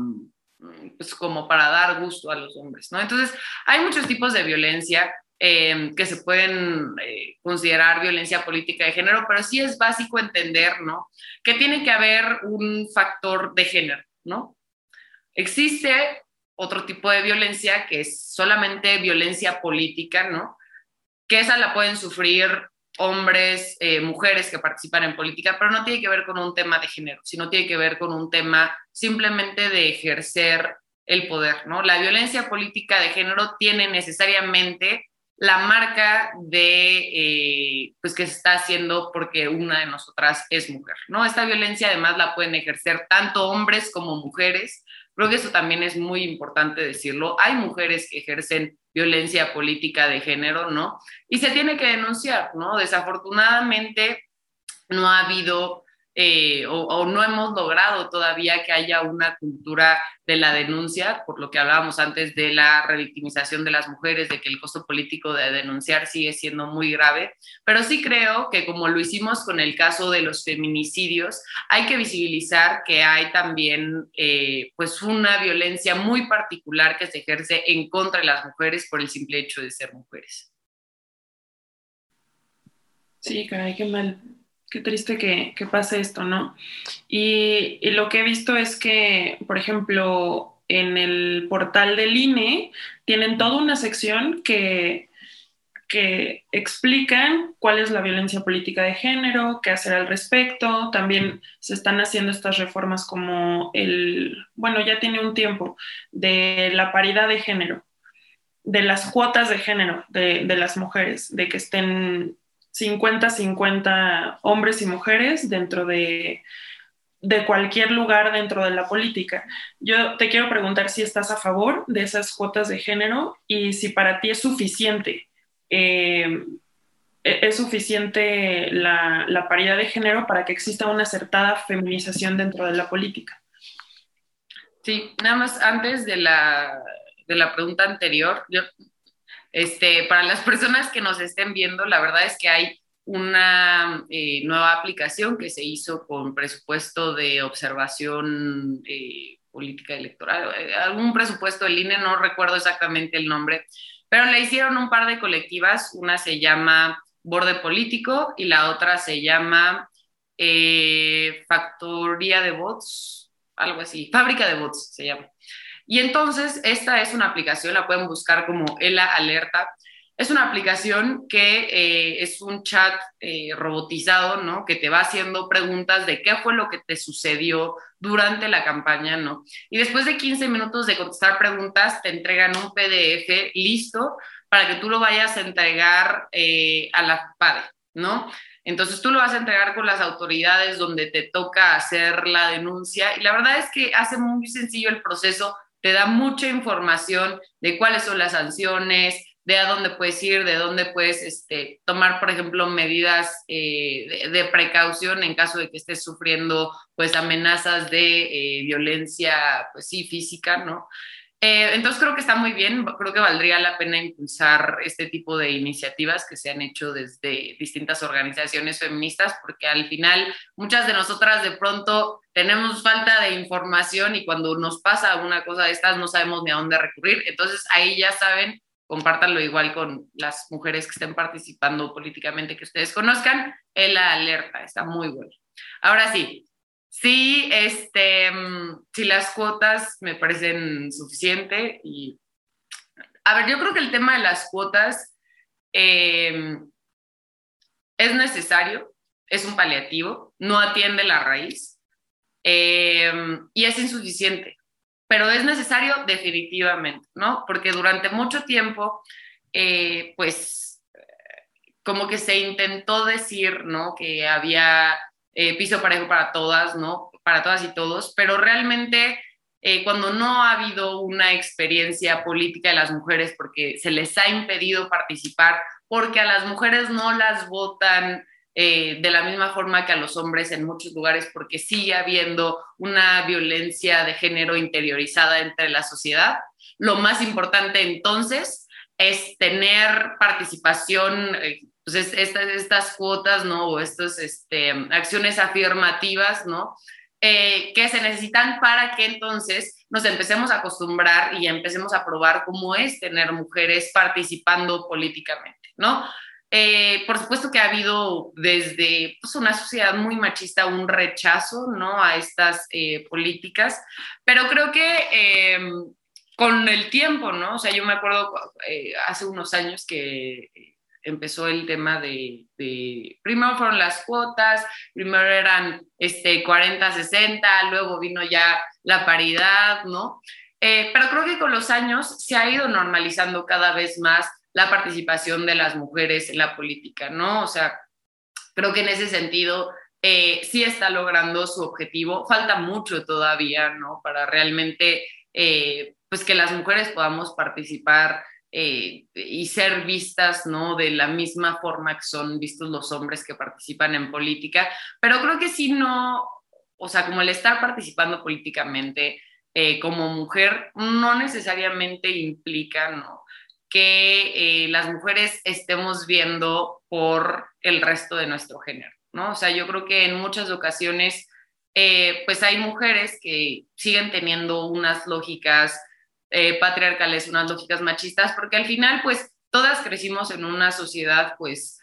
pues 0.98 1.14
como 1.16 1.48
para 1.48 1.70
dar 1.70 2.00
gusto 2.00 2.32
a 2.32 2.36
los 2.36 2.56
hombres, 2.56 2.92
¿no? 2.92 3.00
Entonces, 3.00 3.38
hay 3.66 3.82
muchos 3.82 4.08
tipos 4.08 4.34
de 4.34 4.44
violencia 4.44 5.14
Em, 5.40 5.94
que 5.94 6.06
se 6.06 6.24
pueden 6.24 6.94
eh, 7.06 7.36
considerar 7.42 8.02
violencia 8.02 8.46
política 8.46 8.86
de 8.86 8.94
género, 8.94 9.26
pero 9.28 9.44
sí 9.44 9.60
es 9.60 9.78
básico 9.78 10.18
entender, 10.18 10.80
¿no? 10.82 11.10
Que 11.44 11.56
tiene 11.56 11.84
que 11.84 11.92
haber 11.92 12.40
un 12.44 12.88
factor 12.94 13.54
de 13.54 13.66
género, 13.66 14.04
¿no? 14.24 14.56
Existe 15.34 16.22
otro 16.56 16.86
tipo 16.86 17.10
de 17.10 17.24
violencia 17.24 17.88
que 17.88 18.02
es 18.02 18.32
solamente 18.32 19.00
violencia 19.00 19.60
política, 19.60 20.30
¿no? 20.30 20.56
Que 21.28 21.42
esa 21.42 21.58
la 21.58 21.74
pueden 21.74 21.98
sufrir 21.98 22.50
hombres, 23.00 23.76
eh, 23.82 24.00
mujeres 24.00 24.50
que 24.50 24.60
participan 24.60 25.04
en 25.04 25.16
política, 25.16 25.58
pero 25.60 25.72
no 25.72 25.84
tiene 25.84 26.00
que 26.00 26.10
ver 26.10 26.26
con 26.26 26.38
un 26.38 26.54
tema 26.54 26.80
de 26.80 26.88
género, 26.88 27.20
sino 27.26 27.50
tiene 27.50 27.68
que 27.68 27.76
ver 27.76 27.98
con 27.98 28.14
un 28.14 28.30
tema 28.30 28.78
simplemente 28.92 29.68
de 29.68 29.90
ejercer 29.90 30.78
el 31.06 31.28
poder, 31.28 31.68
¿no? 31.68 31.82
La 31.82 32.00
violencia 32.00 32.48
política 32.48 33.02
de 33.02 33.10
género 33.10 33.56
tiene 33.60 33.90
necesariamente 33.90 35.10
la 35.44 35.58
marca 35.58 36.32
de, 36.40 37.00
eh, 37.00 37.94
pues 38.00 38.16
que 38.16 38.26
se 38.26 38.32
está 38.32 38.54
haciendo 38.54 39.10
porque 39.12 39.50
una 39.50 39.82
de 39.82 39.88
nosotras 39.88 40.46
es 40.50 40.70
mujer, 40.70 40.96
¿no? 41.10 41.26
Esta 41.26 41.44
violencia 41.44 41.90
además 41.90 42.18
la 42.18 42.34
pueden 42.34 42.56
ejercer 42.56 43.08
tanto 43.10 43.50
hombres 43.50 43.92
como 43.94 44.16
mujeres. 44.16 44.86
Creo 45.14 45.28
que 45.28 45.36
eso 45.36 45.50
también 45.50 45.84
es 45.84 45.98
muy 45.98 46.24
importante 46.24 46.80
decirlo. 46.80 47.36
Hay 47.42 47.56
mujeres 47.56 48.08
que 48.10 48.20
ejercen 48.20 48.80
violencia 48.94 49.54
política 49.54 50.08
de 50.08 50.22
género, 50.22 50.72
¿no? 50.72 50.98
Y 51.28 51.40
se 51.40 51.52
tiene 51.52 51.76
que 51.76 51.88
denunciar, 51.88 52.52
¿no? 52.56 52.78
Desafortunadamente 52.78 54.24
no 54.88 55.10
ha 55.10 55.26
habido 55.26 55.83
eh, 56.16 56.68
o, 56.68 57.06
no 57.06 57.24
hemos 57.24 57.56
logrado 57.56 58.10
todavía 58.10 58.64
que 58.64 58.72
haya 58.72 59.02
una 59.02 59.36
cultura 59.38 60.00
de 60.28 60.38
la 60.38 60.54
denuncia, 60.54 61.24
por 61.26 61.40
lo 61.40 61.50
que 61.50 61.58
hablábamos 61.58 61.98
antes 61.98 62.36
de 62.36 62.54
la 62.54 62.86
revictimización 62.86 63.66
de 63.66 63.72
las 63.72 63.88
mujeres, 63.90 64.30
de 64.30 64.40
que 64.40 64.50
el 64.50 64.60
costo 64.60 64.86
político 64.86 65.34
de 65.34 65.52
denunciar 65.52 66.06
sigue 66.06 66.34
siendo 66.34 66.68
muy 66.68 66.92
grave, 66.92 67.34
pero 67.66 67.82
sí 67.82 68.04
creo 68.04 68.50
que 68.52 68.66
como 68.66 68.88
lo 68.88 69.00
hicimos 69.00 69.44
con 69.44 69.60
el 69.60 69.76
caso 69.76 70.12
de 70.12 70.22
los 70.22 70.44
feminicidios, 70.44 71.42
hay 71.70 71.88
que 71.88 71.98
visibilizar 71.98 72.84
que 72.86 73.02
hay 73.04 73.32
también 73.32 74.06
eh, 74.16 74.72
pues 74.76 75.02
una 75.02 75.42
violencia 75.42 75.96
muy 75.96 76.28
particular 76.28 76.98
que 76.98 77.08
se 77.08 77.20
ejerce 77.20 77.64
en 77.66 77.90
contra 77.90 78.20
de 78.20 78.28
las 78.28 78.46
mujeres 78.46 78.88
por 78.90 79.02
el 79.02 79.10
simple 79.10 79.40
hecho 79.40 79.62
de 79.62 79.72
ser 79.72 79.94
mujeres. 79.94 80.52
Sí, 83.20 83.48
caray, 83.48 83.76
qué 83.76 83.86
mal 83.86 84.22
qué 84.74 84.80
triste 84.82 85.20
que, 85.20 85.68
pase 85.68 86.00
esto, 86.00 86.24
¿no? 86.24 86.56
Y, 87.08 87.80
lo 87.92 88.10
que 88.10 88.22
he 88.22 88.24
visto 88.24 88.58
es 88.58 88.76
que, 88.76 89.38
por 89.46 89.60
ejemplo, 89.60 90.56
en 90.68 90.98
el 90.98 91.46
portal 91.48 91.96
del 91.96 92.18
INE 92.18 92.72
tienen 93.06 93.38
toda 93.38 93.58
una 93.58 93.76
sección 93.76 94.42
que, 94.42 95.10
que 95.88 96.46
explican 96.52 97.54
cuál 97.60 97.78
es 97.78 97.92
la 97.92 98.02
violencia 98.02 98.42
política 98.42 98.82
de 98.82 98.96
género, 98.96 99.60
qué 99.62 99.70
hacer 99.70 99.94
al 99.94 100.08
respecto. 100.08 100.90
También 100.90 101.44
se 101.60 101.76
están 101.76 102.00
haciendo 102.00 102.32
estas 102.32 102.58
reformas 102.58 103.06
como 103.06 103.70
el, 103.76 104.44
bueno, 104.56 104.84
ya 104.84 105.00
tiene 105.00 105.20
un 105.20 105.36
tiempo, 105.36 105.78
de 106.12 106.72
la 106.74 106.92
paridad 106.92 107.28
de 107.28 107.40
género, 107.40 107.86
de 108.64 108.82
las 108.82 109.12
cuotas 109.12 109.50
de 109.50 109.60
género 109.60 110.04
de, 110.10 110.46
de 110.46 110.58
las 110.58 110.78
mujeres, 110.78 111.36
de 111.36 111.48
que 111.48 111.58
estén 111.58 112.38
50-50 112.74 114.40
hombres 114.42 114.82
y 114.82 114.86
mujeres 114.86 115.50
dentro 115.50 115.86
de, 115.86 116.44
de 117.22 117.46
cualquier 117.46 117.92
lugar 117.92 118.34
dentro 118.34 118.64
de 118.64 118.72
la 118.72 118.88
política. 118.88 119.46
Yo 119.80 120.18
te 120.18 120.30
quiero 120.30 120.50
preguntar 120.50 120.90
si 120.90 121.02
estás 121.02 121.32
a 121.32 121.38
favor 121.38 121.86
de 121.88 122.02
esas 122.02 122.34
cuotas 122.34 122.70
de 122.70 122.80
género 122.80 123.38
y 123.48 123.74
si 123.74 123.90
para 123.90 124.20
ti 124.20 124.30
es 124.30 124.42
suficiente. 124.42 125.30
Eh, 125.70 126.46
e-, 127.24 127.48
es 127.48 127.58
suficiente 127.58 128.72
la, 128.72 129.26
la, 129.28 129.48
paridad 129.48 129.78
de 129.78 129.86
género 129.86 130.28
para 130.28 130.46
que 130.46 130.52
exista 130.52 130.88
una 130.88 131.04
acertada 131.04 131.56
feminización 131.56 132.38
dentro 132.38 132.66
de 132.66 132.74
la 132.74 132.90
política. 132.90 133.42
Sí, 134.84 135.16
nada 135.24 135.38
más 135.38 135.62
antes 135.62 136.06
de 136.06 136.18
la, 136.18 136.84
de 137.28 137.36
la 137.36 137.56
pregunta 137.56 137.86
anterior, 137.86 138.44
yo 138.50 138.62
este, 139.54 140.06
para 140.10 140.24
las 140.24 140.42
personas 140.42 140.92
que 140.92 141.00
nos 141.00 141.22
estén 141.22 141.54
viendo, 141.54 141.86
la 141.86 142.02
verdad 142.02 142.26
es 142.26 142.38
que 142.40 142.50
hay 142.50 142.80
una 143.06 144.04
eh, 144.10 144.42
nueva 144.46 144.74
aplicación 144.74 145.38
que 145.38 145.52
se 145.52 145.64
hizo 145.64 146.08
con 146.08 146.34
presupuesto 146.34 147.14
de 147.14 147.44
observación 147.44 148.82
eh, 148.88 149.38
política 149.52 149.94
electoral, 149.94 150.50
eh, 150.58 150.74
algún 150.74 151.14
presupuesto 151.14 151.66
del 151.66 151.78
INE, 151.78 152.00
no 152.00 152.16
recuerdo 152.16 152.56
exactamente 152.56 153.18
el 153.18 153.28
nombre, 153.28 153.68
pero 154.10 154.26
le 154.26 154.40
hicieron 154.40 154.76
un 154.78 154.90
par 154.90 155.06
de 155.06 155.20
colectivas, 155.20 155.92
una 155.94 156.18
se 156.18 156.40
llama 156.40 157.04
Borde 157.22 157.56
Político 157.56 158.34
y 158.36 158.46
la 158.46 158.72
otra 158.72 158.98
se 158.98 159.22
llama 159.22 159.88
Factoría 161.48 162.42
de 162.42 162.52
Bots, 162.52 163.32
algo 163.56 163.82
así, 163.82 164.10
Fábrica 164.12 164.48
de 164.48 164.60
Bots 164.60 164.96
se 164.96 165.06
llama. 165.06 165.30
Y 165.86 166.00
entonces, 166.00 166.62
esta 166.64 167.02
es 167.02 167.14
una 167.14 167.28
aplicación, 167.28 167.74
la 167.74 167.88
pueden 167.88 168.08
buscar 168.08 168.46
como 168.46 168.66
ELA 168.80 169.06
Alerta. 169.06 169.70
Es 170.16 170.30
una 170.30 170.48
aplicación 170.48 171.26
que 171.28 171.62
eh, 171.64 172.24
es 172.24 172.40
un 172.42 172.64
chat 172.64 172.94
eh, 173.20 173.50
robotizado, 173.56 174.44
¿no? 174.44 174.64
Que 174.64 174.76
te 174.76 174.90
va 174.90 175.00
haciendo 175.00 175.50
preguntas 175.50 176.06
de 176.06 176.22
qué 176.22 176.36
fue 176.38 176.54
lo 176.54 176.70
que 176.70 176.80
te 176.86 176.96
sucedió 176.96 177.76
durante 178.00 178.48
la 178.48 178.64
campaña, 178.64 179.18
¿no? 179.18 179.44
Y 179.72 179.80
después 179.80 180.06
de 180.06 180.18
15 180.18 180.48
minutos 180.48 180.86
de 180.86 180.98
contestar 180.98 181.40
preguntas, 181.40 182.02
te 182.04 182.10
entregan 182.10 182.56
un 182.56 182.72
PDF 182.74 183.52
listo 183.56 184.18
para 184.50 184.68
que 184.68 184.76
tú 184.76 184.88
lo 184.88 185.00
vayas 185.00 185.36
a 185.36 185.42
entregar 185.42 186.28
eh, 186.32 186.90
a 186.94 187.02
la 187.02 187.34
PADE, 187.40 187.62
¿no? 187.96 188.32
Entonces 188.64 189.02
tú 189.02 189.10
lo 189.10 189.18
vas 189.18 189.34
a 189.34 189.38
entregar 189.38 189.74
con 189.74 189.86
las 189.86 190.00
autoridades 190.00 190.78
donde 190.78 191.08
te 191.08 191.24
toca 191.24 191.76
hacer 191.76 192.28
la 192.28 192.50
denuncia 192.50 193.18
y 193.18 193.22
la 193.22 193.34
verdad 193.34 193.58
es 193.58 193.66
que 193.74 193.94
hace 193.94 194.18
muy 194.18 194.48
sencillo 194.48 194.90
el 194.90 195.02
proceso 195.02 195.56
te 195.84 195.92
da 195.92 196.06
mucha 196.06 196.48
información 196.48 197.42
de 197.60 197.78
cuáles 197.78 198.04
son 198.04 198.18
las 198.18 198.32
sanciones, 198.32 199.22
de 199.44 199.58
a 199.58 199.68
dónde 199.68 199.90
puedes 199.90 200.24
ir, 200.24 200.46
de 200.46 200.56
dónde 200.56 200.86
puedes 200.94 201.22
este, 201.22 201.82
tomar, 201.84 202.22
por 202.22 202.30
ejemplo, 202.30 202.68
medidas 202.68 203.44
eh, 203.50 204.30
de, 204.32 204.46
precaución 204.46 205.24
en 205.24 205.36
caso 205.36 205.60
de 205.60 205.70
que 205.70 205.76
estés 205.76 206.02
sufriendo 206.02 206.72
pues 206.96 207.18
amenazas 207.18 207.92
de 207.92 208.60
eh, 208.60 208.64
violencia, 208.64 209.68
pues 209.74 209.90
sí, 209.90 210.08
física, 210.08 210.64
¿no? 210.64 210.88
Eh, 211.46 211.76
entonces 211.76 212.00
creo 212.00 212.16
que 212.16 212.22
está 212.22 212.38
muy 212.38 212.54
bien, 212.54 212.86
creo 212.86 213.12
que 213.12 213.20
valdría 213.20 213.60
la 213.60 213.78
pena 213.78 214.02
impulsar 214.02 214.78
este 214.86 215.08
tipo 215.08 215.38
de 215.38 215.52
iniciativas 215.52 216.26
que 216.26 216.38
se 216.38 216.50
han 216.50 216.62
hecho 216.62 216.94
desde 216.94 217.58
distintas 217.60 218.02
organizaciones 218.02 218.80
feministas, 218.80 219.36
porque 219.42 219.68
al 219.68 219.90
final 219.90 220.34
muchas 220.56 220.88
de 220.88 220.94
nosotras 220.94 221.44
de 221.44 221.52
pronto 221.52 222.22
tenemos 222.32 222.82
falta 222.82 223.24
de 223.24 223.32
información 223.32 224.16
y 224.16 224.24
cuando 224.24 224.58
nos 224.58 224.82
pasa 224.82 225.18
una 225.18 225.44
cosa 225.44 225.66
de 225.66 225.72
estas 225.72 225.98
no 225.98 226.08
sabemos 226.08 226.44
ni 226.46 226.52
a 226.52 226.56
dónde 226.56 226.78
recurrir. 226.78 227.22
Entonces 227.26 227.66
ahí 227.72 227.98
ya 227.98 228.14
saben, 228.14 228.62
compártanlo 228.88 229.42
igual 229.42 229.74
con 229.74 230.10
las 230.14 230.48
mujeres 230.50 230.86
que 230.86 230.92
estén 230.92 231.14
participando 231.14 231.94
políticamente 231.94 232.56
que 232.56 232.64
ustedes 232.64 232.94
conozcan, 232.94 233.54
en 233.76 233.94
la 233.94 234.14
alerta, 234.14 234.64
está 234.64 234.86
muy 234.86 235.10
bueno. 235.10 235.32
Ahora 235.82 236.10
sí, 236.14 236.46
Sí, 236.96 237.50
este, 237.52 238.30
mm, 238.30 238.86
sí, 238.94 239.06
las 239.06 239.32
cuotas 239.32 239.98
me 240.02 240.14
parecen 240.14 240.92
suficiente 240.92 241.82
y, 241.84 242.20
a 243.24 243.36
ver, 243.36 243.50
yo 243.50 243.60
creo 243.60 243.74
que 243.74 243.80
el 243.80 243.90
tema 243.90 244.16
de 244.16 244.24
las 244.24 244.48
cuotas 244.52 245.18
em, 245.74 246.70
es 247.98 248.14
necesario, 248.14 248.94
es 249.28 249.44
un 249.44 249.56
paliativo, 249.56 250.36
no 250.38 250.60
atiende 250.60 251.04
la 251.04 251.24
raíz 251.24 251.80
em, 252.44 253.50
y 253.56 253.66
es 253.66 253.80
insuficiente, 253.80 254.58
pero 255.08 255.32
es 255.32 255.44
necesario 255.44 255.96
definitivamente, 256.06 257.08
¿no? 257.16 257.44
Porque 257.48 257.72
durante 257.72 258.10
mucho 258.10 258.44
tiempo, 258.44 259.02
eh, 259.52 260.14
pues, 260.16 260.84
como 261.84 262.08
que 262.08 262.20
se 262.20 262.38
intentó 262.38 263.06
decir, 263.06 263.66
¿no? 263.66 263.96
Que 263.98 264.28
había 264.28 264.96
eh, 265.36 265.58
piso 265.58 265.82
parejo 265.82 266.08
para 266.08 266.32
todas, 266.32 266.76
¿no? 266.76 267.12
Para 267.24 267.44
todas 267.44 267.64
y 267.64 267.74
todos, 267.74 268.14
pero 268.16 268.38
realmente 268.38 269.20
eh, 269.66 269.86
cuando 269.86 270.12
no 270.12 270.44
ha 270.44 270.52
habido 270.52 271.00
una 271.00 271.34
experiencia 271.34 272.26
política 272.26 272.70
de 272.70 272.76
las 272.76 272.92
mujeres 272.92 273.34
porque 273.38 273.78
se 273.82 273.92
les 273.92 274.18
ha 274.18 274.28
impedido 274.28 274.90
participar, 274.90 275.62
porque 275.88 276.20
a 276.20 276.26
las 276.26 276.46
mujeres 276.46 276.90
no 276.90 277.14
las 277.14 277.48
votan 277.48 278.26
eh, 278.56 279.00
de 279.02 279.10
la 279.10 279.24
misma 279.24 279.54
forma 279.54 279.86
que 279.86 279.94
a 279.94 279.96
los 279.96 280.18
hombres 280.18 280.52
en 280.52 280.66
muchos 280.66 280.92
lugares, 280.94 281.30
porque 281.34 281.60
sigue 281.60 281.96
habiendo 281.96 282.64
una 282.78 283.26
violencia 283.26 284.04
de 284.04 284.16
género 284.16 284.58
interiorizada 284.58 285.40
entre 285.40 285.70
la 285.70 285.82
sociedad. 285.82 286.40
Lo 286.78 286.96
más 286.98 287.22
importante 287.22 287.82
entonces 287.82 288.68
es 288.98 289.38
tener 289.38 290.12
participación 290.20 291.38
pues 291.86 292.14
estas, 292.14 292.96
cuotas, 292.96 293.46
¿no? 293.46 293.70
O 293.70 293.80
estas 293.80 294.18
este, 294.20 294.72
acciones 294.92 295.38
afirmativas, 295.38 296.46
¿no? 296.46 296.76
Eh, 297.20 297.72
que 297.74 297.88
se 297.90 298.02
necesitan 298.02 298.60
para 298.60 298.96
que 298.96 299.06
entonces 299.06 299.86
nos 299.90 300.04
empecemos 300.06 300.52
a 300.52 300.58
acostumbrar 300.58 301.34
y 301.36 301.48
empecemos 301.48 301.94
a 301.94 302.06
probar 302.06 302.44
cómo 302.46 302.76
es 302.76 303.00
tener 303.00 303.32
mujeres 303.32 303.92
participando 303.94 304.88
políticamente, 304.88 305.70
¿no? 305.78 306.06
Eh, 306.52 307.04
por 307.08 307.18
supuesto 307.18 307.50
que 307.50 307.60
ha 307.60 307.70
habido 307.70 308.32
desde 308.36 309.18
pues, 309.22 309.36
una 309.36 309.54
sociedad 309.54 309.96
muy 309.96 310.16
machista 310.16 310.68
un 310.68 310.88
rechazo, 310.88 311.68
¿no? 311.76 312.02
A 312.02 312.16
estas 312.16 312.68
eh, 312.72 313.06
políticas, 313.10 313.82
pero 314.24 314.48
creo 314.48 314.72
que 314.72 315.60
con 316.36 316.68
el 316.68 316.90
tiempo, 316.90 317.32
¿no? 317.32 317.56
O 317.56 317.60
sea, 317.60 317.72
yo 317.72 317.86
me 317.86 317.94
acuerdo 317.94 318.34
hace 319.08 319.26
unos 319.26 319.54
años 319.54 319.86
que 319.86 320.50
empezó 321.04 321.48
el 321.48 321.66
tema 321.66 322.00
de, 322.00 322.48
primero 323.22 323.58
fueron 323.58 323.78
las 323.78 324.04
cuotas, 324.06 324.66
primero 324.94 325.24
eran 325.24 325.86
este, 325.98 326.44
40, 326.44 326.92
60, 326.92 327.70
luego 327.70 328.00
vino 328.00 328.24
ya 328.24 328.60
la 328.84 329.06
paridad, 329.06 329.84
¿no? 329.86 330.22
Eh, 330.60 330.92
pero 330.94 331.10
creo 331.10 331.26
que 331.26 331.40
con 331.40 331.52
los 331.52 331.70
años 331.70 332.24
se 332.26 332.36
ha 332.36 332.50
ido 332.50 332.68
normalizando 332.70 333.46
cada 333.46 333.74
vez 333.74 334.00
más 334.00 334.30
la 334.54 334.70
participación 334.70 335.46
de 335.46 335.56
las 335.56 335.76
mujeres 335.76 336.30
en 336.30 336.38
la 336.38 336.56
política, 336.56 337.10
¿no? 337.10 337.44
O 337.44 337.48
sea, 337.48 337.78
creo 338.56 338.72
que 338.72 338.82
en 338.82 338.90
ese 338.90 339.08
sentido 339.08 339.72
eh, 340.02 340.42
sí 340.44 340.64
está 340.64 340.90
logrando 340.90 341.48
su 341.48 341.62
objetivo. 341.64 342.26
Falta 342.28 342.56
mucho 342.58 343.06
todavía, 343.06 343.74
¿no? 343.74 344.00
Para 344.04 344.26
realmente, 344.26 345.06
eh, 345.34 345.96
pues 346.08 346.24
que 346.24 346.36
las 346.36 346.52
mujeres 346.52 346.90
podamos 346.90 347.34
participar 347.36 348.24
eh, 348.56 349.06
y 349.16 349.48
ser 349.48 349.84
vistas, 349.84 350.46
¿no? 350.46 350.76
De 350.76 350.92
la 350.92 351.08
misma 351.08 351.58
forma 351.60 351.96
que 351.96 352.04
son 352.04 352.38
vistos 352.38 352.70
los 352.70 352.92
hombres 352.92 353.26
que 353.26 353.34
participan 353.34 353.96
en 353.96 354.12
política, 354.12 354.70
pero 355.02 355.20
creo 355.22 355.40
que 355.40 355.50
si 355.50 355.72
no, 355.72 356.24
o 356.78 356.88
sea, 356.88 357.08
como 357.08 357.22
el 357.22 357.30
estar 357.30 357.60
participando 357.60 358.22
políticamente 358.22 359.20
eh, 359.56 359.80
como 359.80 360.08
mujer 360.10 360.72
no 360.76 361.16
necesariamente 361.16 362.12
implica. 362.12 363.04
Que 363.72 364.66
eh, 364.66 364.68
las 364.68 364.88
mujeres 364.94 365.42
estemos 365.46 366.06
viendo 366.06 366.84
por 366.90 367.48
el 367.62 367.82
resto 367.82 368.16
de 368.16 368.28
nuestro 368.28 368.60
género, 368.60 368.92
¿no? 369.14 369.32
O 369.32 369.36
sea, 369.36 369.50
yo 369.50 369.66
creo 369.66 369.86
que 369.86 370.06
en 370.06 370.14
muchas 370.22 370.52
ocasiones, 370.52 371.28
pues 371.74 372.44
hay 372.44 372.58
mujeres 372.58 373.18
que 373.20 373.64
siguen 373.74 374.12
teniendo 374.12 374.68
unas 374.68 375.08
lógicas 375.08 375.76
eh, 376.36 376.58
patriarcales, 376.60 377.28
unas 377.28 377.48
lógicas 377.48 377.80
machistas, 377.80 378.32
porque 378.34 378.58
al 378.58 378.66
final, 378.66 379.02
pues, 379.04 379.32
todas 379.52 379.82
crecimos 379.82 380.32
en 380.32 380.46
una 380.46 380.72
sociedad, 380.72 381.36
pues, 381.38 381.80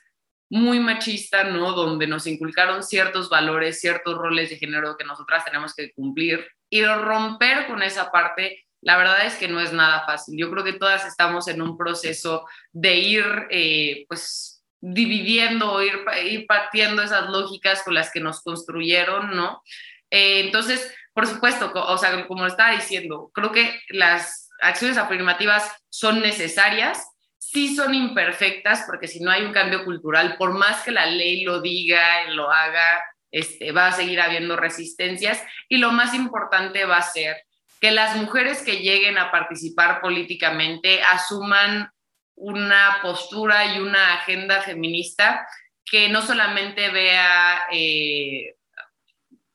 muy 0.50 0.80
machista, 0.80 1.44
¿no? 1.44 1.70
Donde 1.70 2.08
nos 2.08 2.26
inculcaron 2.26 2.82
ciertos 2.82 3.28
valores, 3.30 3.80
ciertos 3.80 4.18
roles 4.18 4.50
de 4.50 4.56
género 4.56 4.96
que 4.96 5.04
nosotras 5.04 5.44
tenemos 5.44 5.72
que 5.72 5.92
cumplir. 5.92 6.44
Y 6.68 6.84
romper 6.84 7.68
con 7.68 7.80
esa 7.84 8.10
parte, 8.10 8.66
la 8.80 8.96
verdad 8.96 9.24
es 9.24 9.36
que 9.36 9.46
no 9.46 9.60
es 9.60 9.72
nada 9.72 10.04
fácil. 10.04 10.36
Yo 10.36 10.50
creo 10.50 10.64
que 10.64 10.72
todas 10.72 11.06
estamos 11.06 11.46
en 11.46 11.62
un 11.62 11.78
proceso 11.78 12.44
de 12.72 12.96
ir, 12.96 13.24
eh, 13.50 14.04
pues, 14.08 14.64
dividiendo, 14.80 15.80
ir, 15.80 16.00
ir 16.24 16.44
partiendo 16.48 17.02
esas 17.02 17.30
lógicas 17.30 17.84
con 17.84 17.94
las 17.94 18.10
que 18.10 18.18
nos 18.18 18.42
construyeron, 18.42 19.36
¿no? 19.36 19.62
Eh, 20.10 20.40
entonces, 20.40 20.92
por 21.12 21.26
supuesto, 21.26 21.72
o 21.74 21.98
sea, 21.98 22.26
como 22.26 22.46
estaba 22.46 22.72
diciendo, 22.72 23.30
creo 23.34 23.52
que 23.52 23.80
las 23.88 24.48
acciones 24.60 24.96
afirmativas 24.96 25.70
son 25.88 26.20
necesarias, 26.20 27.06
sí 27.38 27.74
son 27.74 27.94
imperfectas, 27.94 28.84
porque 28.86 29.08
si 29.08 29.20
no 29.20 29.30
hay 29.30 29.42
un 29.42 29.52
cambio 29.52 29.84
cultural, 29.84 30.36
por 30.36 30.52
más 30.52 30.82
que 30.82 30.92
la 30.92 31.06
ley 31.06 31.42
lo 31.42 31.60
diga, 31.60 32.28
lo 32.28 32.50
haga, 32.50 33.02
este, 33.30 33.72
va 33.72 33.88
a 33.88 33.92
seguir 33.92 34.20
habiendo 34.20 34.56
resistencias. 34.56 35.42
Y 35.68 35.78
lo 35.78 35.92
más 35.92 36.14
importante 36.14 36.84
va 36.84 36.98
a 36.98 37.02
ser 37.02 37.36
que 37.80 37.90
las 37.90 38.16
mujeres 38.16 38.62
que 38.62 38.78
lleguen 38.78 39.18
a 39.18 39.30
participar 39.30 40.00
políticamente 40.00 41.02
asuman 41.02 41.90
una 42.36 42.98
postura 43.02 43.74
y 43.74 43.80
una 43.80 44.14
agenda 44.14 44.62
feminista 44.62 45.46
que 45.84 46.08
no 46.08 46.22
solamente 46.22 46.90
vea 46.90 47.64
eh, 47.72 48.54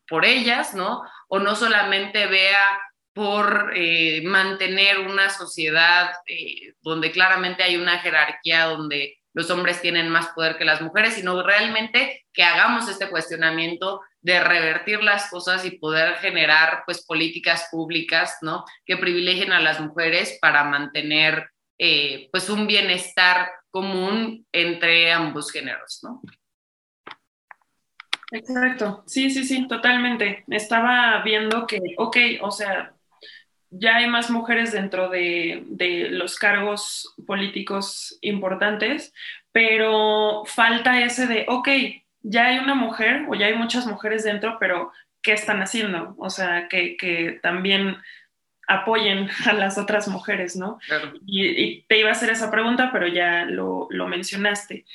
por 0.07 0.25
ellas, 0.25 0.73
¿no? 0.73 1.03
O 1.27 1.39
no 1.39 1.55
solamente 1.55 2.27
vea 2.27 2.79
por 3.13 3.71
eh, 3.75 4.21
mantener 4.25 4.99
una 4.99 5.29
sociedad 5.29 6.11
eh, 6.27 6.73
donde 6.81 7.11
claramente 7.11 7.63
hay 7.63 7.77
una 7.77 7.99
jerarquía, 7.99 8.65
donde 8.65 9.17
los 9.33 9.49
hombres 9.49 9.81
tienen 9.81 10.09
más 10.09 10.27
poder 10.29 10.57
que 10.57 10.65
las 10.65 10.81
mujeres, 10.81 11.13
sino 11.13 11.41
realmente 11.41 12.25
que 12.33 12.43
hagamos 12.43 12.89
este 12.89 13.09
cuestionamiento 13.09 14.01
de 14.21 14.41
revertir 14.41 15.03
las 15.03 15.29
cosas 15.29 15.65
y 15.65 15.77
poder 15.77 16.15
generar 16.15 16.83
pues 16.85 17.05
políticas 17.05 17.67
públicas, 17.69 18.38
¿no? 18.41 18.65
Que 18.85 18.97
privilegien 18.97 19.51
a 19.51 19.59
las 19.59 19.79
mujeres 19.79 20.38
para 20.41 20.63
mantener 20.63 21.51
eh, 21.77 22.29
pues 22.31 22.49
un 22.49 22.65
bienestar 22.65 23.49
común 23.71 24.45
entre 24.53 25.11
ambos 25.11 25.51
géneros, 25.51 25.99
¿no? 26.01 26.21
Exacto, 28.31 29.03
sí, 29.05 29.29
sí, 29.29 29.43
sí, 29.43 29.67
totalmente. 29.67 30.43
Estaba 30.47 31.21
viendo 31.23 31.67
que, 31.67 31.79
ok, 31.97 32.17
o 32.41 32.51
sea, 32.51 32.93
ya 33.69 33.97
hay 33.97 34.07
más 34.07 34.29
mujeres 34.29 34.71
dentro 34.71 35.09
de, 35.09 35.63
de, 35.67 36.09
los 36.09 36.38
cargos 36.38 37.13
políticos 37.27 38.17
importantes, 38.21 39.13
pero 39.51 40.43
falta 40.45 41.01
ese 41.01 41.27
de, 41.27 41.45
ok, 41.47 41.69
ya 42.21 42.47
hay 42.47 42.57
una 42.59 42.75
mujer 42.75 43.25
o 43.29 43.35
ya 43.35 43.47
hay 43.47 43.55
muchas 43.55 43.85
mujeres 43.85 44.23
dentro, 44.23 44.57
pero 44.59 44.91
¿qué 45.21 45.33
están 45.33 45.61
haciendo? 45.61 46.15
O 46.17 46.29
sea, 46.29 46.67
que, 46.67 46.97
que 46.97 47.39
también 47.43 47.97
apoyen 48.67 49.30
a 49.45 49.54
las 49.54 49.78
otras 49.78 50.08
mujeres, 50.08 50.56
¿no? 50.56 50.80
Claro. 50.88 51.13
Y, 51.25 51.84
te 51.84 51.99
iba 51.99 52.10
a 52.10 52.13
hacer 52.13 52.30
esa 52.30 52.51
pregunta, 52.51 52.89
pero 52.91 53.08
ya 53.08 53.45
lo, 53.45 53.88
lo 53.89 54.08
mencionaste. 54.08 54.86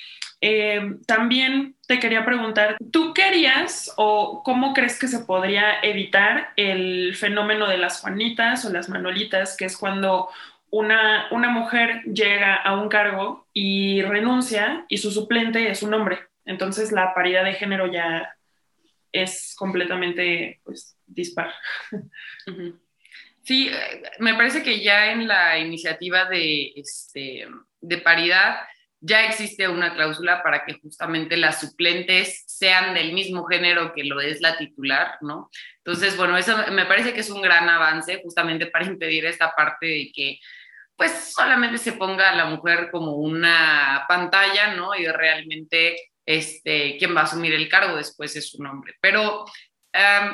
Eh, 0.42 0.96
también 1.06 1.76
te 1.86 1.98
quería 1.98 2.24
preguntar, 2.24 2.78
¿tú 2.90 3.12
querías 3.12 3.92
o 3.96 4.42
cómo 4.42 4.72
crees 4.72 4.98
que 4.98 5.08
se 5.08 5.20
podría 5.20 5.80
evitar 5.82 6.52
el 6.56 7.14
fenómeno 7.14 7.68
de 7.68 7.76
las 7.76 8.00
Juanitas 8.00 8.64
o 8.64 8.72
las 8.72 8.88
Manolitas, 8.88 9.56
que 9.56 9.66
es 9.66 9.76
cuando 9.76 10.28
una, 10.70 11.26
una 11.30 11.50
mujer 11.50 12.02
llega 12.04 12.54
a 12.54 12.74
un 12.80 12.88
cargo 12.88 13.48
y 13.52 14.00
renuncia 14.02 14.86
y 14.88 14.96
su 14.96 15.10
suplente 15.10 15.70
es 15.70 15.82
un 15.82 15.92
hombre? 15.92 16.20
Entonces 16.46 16.90
la 16.90 17.12
paridad 17.12 17.44
de 17.44 17.54
género 17.54 17.86
ya 17.92 18.34
es 19.12 19.54
completamente 19.58 20.60
pues, 20.64 20.96
dispar. 21.06 21.52
Sí, 23.50 23.68
eh, 23.68 24.02
me 24.20 24.34
parece 24.34 24.62
que 24.62 24.80
ya 24.80 25.10
en 25.10 25.26
la 25.26 25.58
iniciativa 25.58 26.26
de, 26.26 26.72
este, 26.76 27.48
de 27.80 27.98
paridad 27.98 28.60
ya 29.00 29.24
existe 29.26 29.66
una 29.66 29.92
cláusula 29.92 30.40
para 30.44 30.64
que 30.64 30.74
justamente 30.74 31.36
las 31.36 31.58
suplentes 31.58 32.44
sean 32.46 32.94
del 32.94 33.12
mismo 33.12 33.44
género 33.46 33.92
que 33.92 34.04
lo 34.04 34.20
es 34.20 34.40
la 34.40 34.56
titular, 34.56 35.18
¿no? 35.20 35.50
Entonces, 35.78 36.16
bueno, 36.16 36.36
eso 36.36 36.56
me 36.70 36.86
parece 36.86 37.12
que 37.12 37.22
es 37.22 37.30
un 37.30 37.42
gran 37.42 37.68
avance 37.68 38.20
justamente 38.22 38.66
para 38.66 38.84
impedir 38.84 39.26
esta 39.26 39.52
parte 39.52 39.84
de 39.84 40.12
que 40.14 40.38
pues 40.94 41.32
solamente 41.34 41.78
se 41.78 41.94
ponga 41.94 42.30
a 42.30 42.36
la 42.36 42.44
mujer 42.44 42.88
como 42.92 43.16
una 43.16 44.04
pantalla, 44.06 44.76
¿no? 44.76 44.94
Y 44.94 45.08
realmente 45.08 45.96
este, 46.24 46.96
quien 46.98 47.16
va 47.16 47.22
a 47.22 47.24
asumir 47.24 47.52
el 47.54 47.68
cargo 47.68 47.96
después 47.96 48.36
es 48.36 48.48
su 48.48 48.62
nombre. 48.62 48.94
Pero 49.00 49.44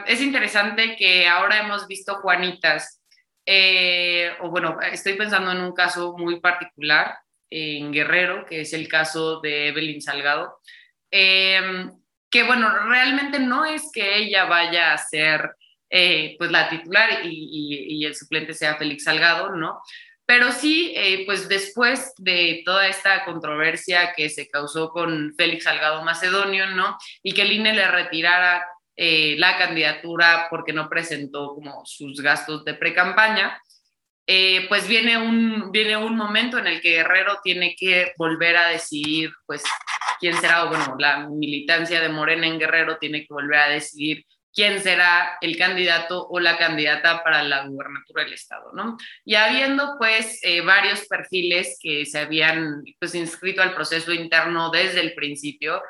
es 0.07 0.21
interesante 0.21 0.97
que 0.97 1.27
ahora 1.27 1.61
hemos 1.61 1.87
visto 1.87 2.17
Juanitas, 2.17 2.96
eh, 3.47 4.33
o 4.41 4.51
bueno, 4.51 4.79
estoy 4.81 5.15
pensando 5.15 5.53
en 5.53 5.61
un 5.61 5.73
caso 5.73 6.17
muy 6.19 6.41
particular, 6.41 7.17
en 7.49 7.93
Guerrero, 7.93 8.45
que 8.45 8.63
es 8.63 8.73
el 8.73 8.89
caso 8.89 9.41
de 9.41 9.69
Evelyn 9.69 10.03
Salgado, 10.03 10.59
em, 11.11 11.93
que 12.31 12.43
bueno, 12.43 12.69
realmente 12.89 13.39
no 13.39 13.65
es 13.65 13.91
que 13.93 14.17
ella 14.17 14.47
vaya 14.47 14.93
a 14.93 14.99
ser 14.99 15.55
eh, 15.89 16.35
pues 16.39 16.51
la 16.51 16.69
titular 16.69 17.21
y, 17.25 18.05
el 18.05 18.15
suplente 18.15 18.55
sea 18.55 18.77
Félix 18.77 19.05
Salgado, 19.05 19.55
¿no? 19.55 19.81
Pero 20.27 20.51
sí, 20.51 20.93
eh, 20.97 21.23
pues 21.25 21.49
después 21.49 22.13
de 22.19 22.63
toda 22.65 22.89
esta 22.89 23.25
controversia 23.25 24.13
que 24.17 24.29
se 24.29 24.49
causó 24.49 24.91
con 24.91 25.35
Félix 25.37 25.65
Salgado 25.65 26.03
Macedonio, 26.03 26.67
¿no? 26.67 26.99
Y 27.23 27.33
que 27.33 27.43
el 27.43 27.53
INE 27.53 27.75
le 27.75 27.87
retirara 27.87 28.67
eh, 28.97 29.37
la 29.39 29.59
candidatura 29.59 30.47
porque 30.49 30.73
no 30.73 30.89
presentó 30.89 31.55
como 31.55 31.85
sus 31.85 32.21
gastos 32.21 32.65
de 32.65 32.75
pre-campaña, 32.75 33.61
eh, 34.27 34.67
pues 34.69 34.89
viene 34.89 35.19
un, 35.19 35.71
viene 35.71 35.97
un 35.97 36.17
momento 36.17 36.59
en 36.59 36.67
el 36.67 36.81
que 36.81 36.95
Guerrero 36.95 37.39
tiene 37.45 37.77
que 37.77 38.13
volver 38.17 38.57
a 38.57 38.69
decidir, 38.69 39.31
pues, 39.47 39.63
quién 40.19 40.35
será, 40.35 40.65
o 40.65 40.69
bueno, 40.69 40.97
la 40.99 41.29
militancia 41.29 42.01
de 42.01 42.09
Morena 42.09 42.47
en 42.47 42.59
Guerrero 42.59 42.99
tiene 42.99 43.21
que 43.21 43.33
volver 43.33 43.59
a 43.61 43.69
decidir 43.69 44.25
quién 44.53 44.81
será 44.83 45.37
el 45.43 45.57
candidato 45.59 46.27
o 46.27 46.41
la 46.41 46.57
candidata 46.57 47.23
para 47.23 47.43
la 47.43 47.67
gubernatura 47.67 48.25
del 48.25 48.33
Estado, 48.33 48.73
¿no? 48.73 48.97
Y 49.25 49.35
habiendo, 49.35 49.97
pues, 49.99 50.41
eh, 50.43 50.63
varios 50.63 51.07
perfiles 51.07 51.79
que 51.81 52.07
se 52.07 52.19
habían, 52.19 52.83
pues, 52.99 53.15
inscrito 53.15 53.63
al 53.63 53.75
proceso 53.75 54.13
interno 54.13 54.71
desde 54.71 55.03
el 55.03 55.15
principio, 55.15 55.83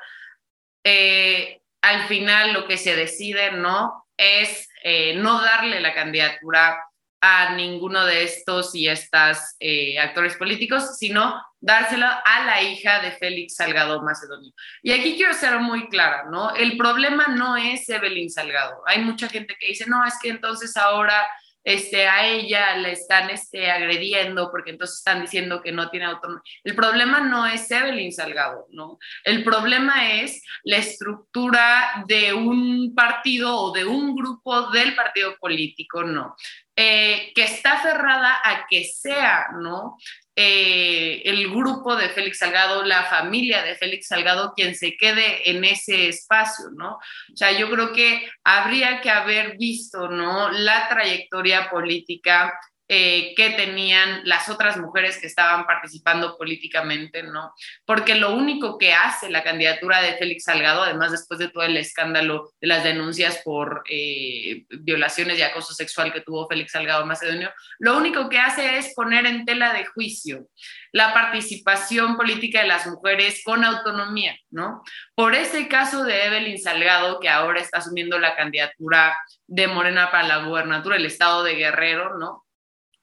eh, 0.85 1.61
al 1.87 2.07
final 2.07 2.53
lo 2.53 2.67
que 2.67 2.77
se 2.77 2.97
decide, 2.97 3.53
¿no? 3.53 4.07
Es 4.17 4.69
no 5.17 5.41
darle 5.43 5.81
la 5.81 5.93
candidatura 5.93 6.79
a 7.21 7.55
ninguno 7.55 8.05
de 8.05 8.25
estos 8.25 8.75
y 8.75 8.89
estas 8.89 9.57
eh, 9.59 9.99
actores 9.99 10.37
políticos, 10.37 10.97
sino 10.99 11.43
dárselo 11.61 12.07
a 12.07 12.45
la 12.45 12.63
hija 12.63 13.01
de 13.01 13.13
Félix 13.13 13.57
Salgado 13.57 14.03
Macedonio. 14.03 14.53
Y 14.83 14.93
aquí 14.93 15.17
quiero 15.17 15.33
ser 15.33 15.59
muy 15.59 15.89
clara, 15.89 16.27
¿no? 16.31 16.55
El 16.55 16.77
problema 16.77 17.27
no 17.29 17.57
es 17.57 17.89
Evelyn 17.89 18.31
Salgado. 18.31 18.83
Hay 18.87 19.03
mucha 19.03 19.29
gente 19.29 19.57
que 19.59 19.69
dice, 19.69 19.87
no, 19.89 20.05
es 20.07 20.15
que 20.23 20.29
entonces 20.29 20.77
ahora 20.77 21.27
este, 21.67 22.07
a 22.07 22.25
ella 22.25 22.77
le 22.77 22.93
están 22.93 23.29
este, 23.29 23.69
agrediendo 23.73 24.53
porque 24.53 24.71
entonces 24.71 24.99
están 24.99 25.23
diciendo 25.23 25.61
que 25.61 25.73
no 25.73 25.91
tiene 25.91 26.07
autonomía. 26.07 26.41
El 26.63 26.77
problema 26.77 27.19
no 27.19 27.45
es 27.45 27.69
Evelyn 27.69 28.13
Salgado, 28.13 28.69
¿no? 28.71 29.01
El 29.25 29.43
problema 29.43 30.13
es 30.13 30.45
la 30.63 30.77
estructura 30.77 32.05
de 32.07 32.33
un 32.33 32.95
partido 32.95 33.57
o 33.57 33.73
de 33.73 33.85
un 33.85 34.15
grupo 34.15 34.71
del 34.71 34.95
partido 34.95 35.37
político, 35.41 36.05
¿no? 36.05 36.37
Eh, 36.77 37.33
que 37.35 37.43
está 37.43 37.83
cerrada 37.83 38.39
a 38.45 38.67
que 38.69 38.85
sea, 38.85 39.49
¿no? 39.61 39.97
Eh, 40.39 41.23
el 41.25 41.49
grupo 41.49 41.97
de 41.97 42.11
Félix 42.11 42.41
Salgado, 42.41 42.85
la 42.85 43.05
familia 43.05 43.63
de 43.63 43.75
Félix 43.75 44.09
Salgado, 44.09 44.53
quien 44.55 44.75
se 44.75 44.95
quede 44.99 45.51
en 45.51 45.65
ese 45.65 46.09
espacio, 46.09 46.67
¿no? 46.77 46.97
O 46.97 47.37
sea, 47.37 47.53
yo 47.53 47.71
creo 47.71 47.95
que 47.95 48.29
habría 48.45 49.01
que 49.01 49.09
haber 49.09 49.57
visto, 49.57 50.09
¿no? 50.09 50.51
La 50.51 50.89
trayectoria 50.89 51.71
política 51.71 52.53
eh, 52.89 53.35
que 53.35 53.51
tenían 53.51 54.21
las 54.25 54.49
otras 54.49 54.77
mujeres 54.77 55.19
que 55.19 55.27
estaban 55.27 55.67
participando 55.67 56.39
políticamente, 56.39 57.25
¿no? 57.25 57.53
Porque 57.85 58.15
lo 58.15 58.33
único 58.33 58.79
que 58.79 58.95
hace 58.95 59.29
la 59.29 59.43
candidatura 59.43 60.01
de 60.01 60.15
Félix 60.15 60.45
Salgado, 60.45 60.85
además 60.85 61.11
después 61.11 61.41
de 61.41 61.49
todo 61.49 61.65
el 61.65 61.77
escándalo 61.77 62.53
de 62.61 62.69
las 62.69 62.85
denuncias 62.85 63.41
por 63.45 63.83
eh, 63.91 64.67
violaciones 64.69 65.37
y 65.37 65.43
acoso 65.43 65.75
sexual 65.75 66.13
que 66.13 66.21
tuvo 66.21 66.47
Félix 66.47 66.73
Salgado 66.73 67.05
Macedonio, 67.05 67.53
lo 67.81 67.97
único 67.97 68.29
que 68.29 68.39
hace 68.39 68.79
es 68.79 68.95
poner 68.95 69.27
en 69.27 69.45
tela 69.45 69.73
de 69.73 69.87
juicio 69.87 70.47
la 70.93 71.13
participación 71.13 72.17
política 72.17 72.63
de 72.63 72.69
las 72.69 72.87
mujeres 72.87 73.43
con 73.45 73.65
autonomía, 73.65 74.37
¿no? 74.51 74.83
Por 75.15 75.35
ese 75.35 75.69
caso 75.69 76.05
de 76.05 76.25
Evelyn 76.27 76.59
Salgado, 76.59 77.21
que 77.21 77.29
ahora 77.29 77.61
está 77.61 77.79
asumiendo 77.79 78.19
la 78.19 78.37
candidatura 78.37 79.19
de 79.47 79.67
Morena 79.67 80.11
para 80.11 80.27
la 80.27 80.45
gubernatura 80.47 80.97
del 80.97 81.07
estado 81.07 81.43
de 81.43 81.57
Guerrero, 81.57 82.17
¿no? 82.19 82.46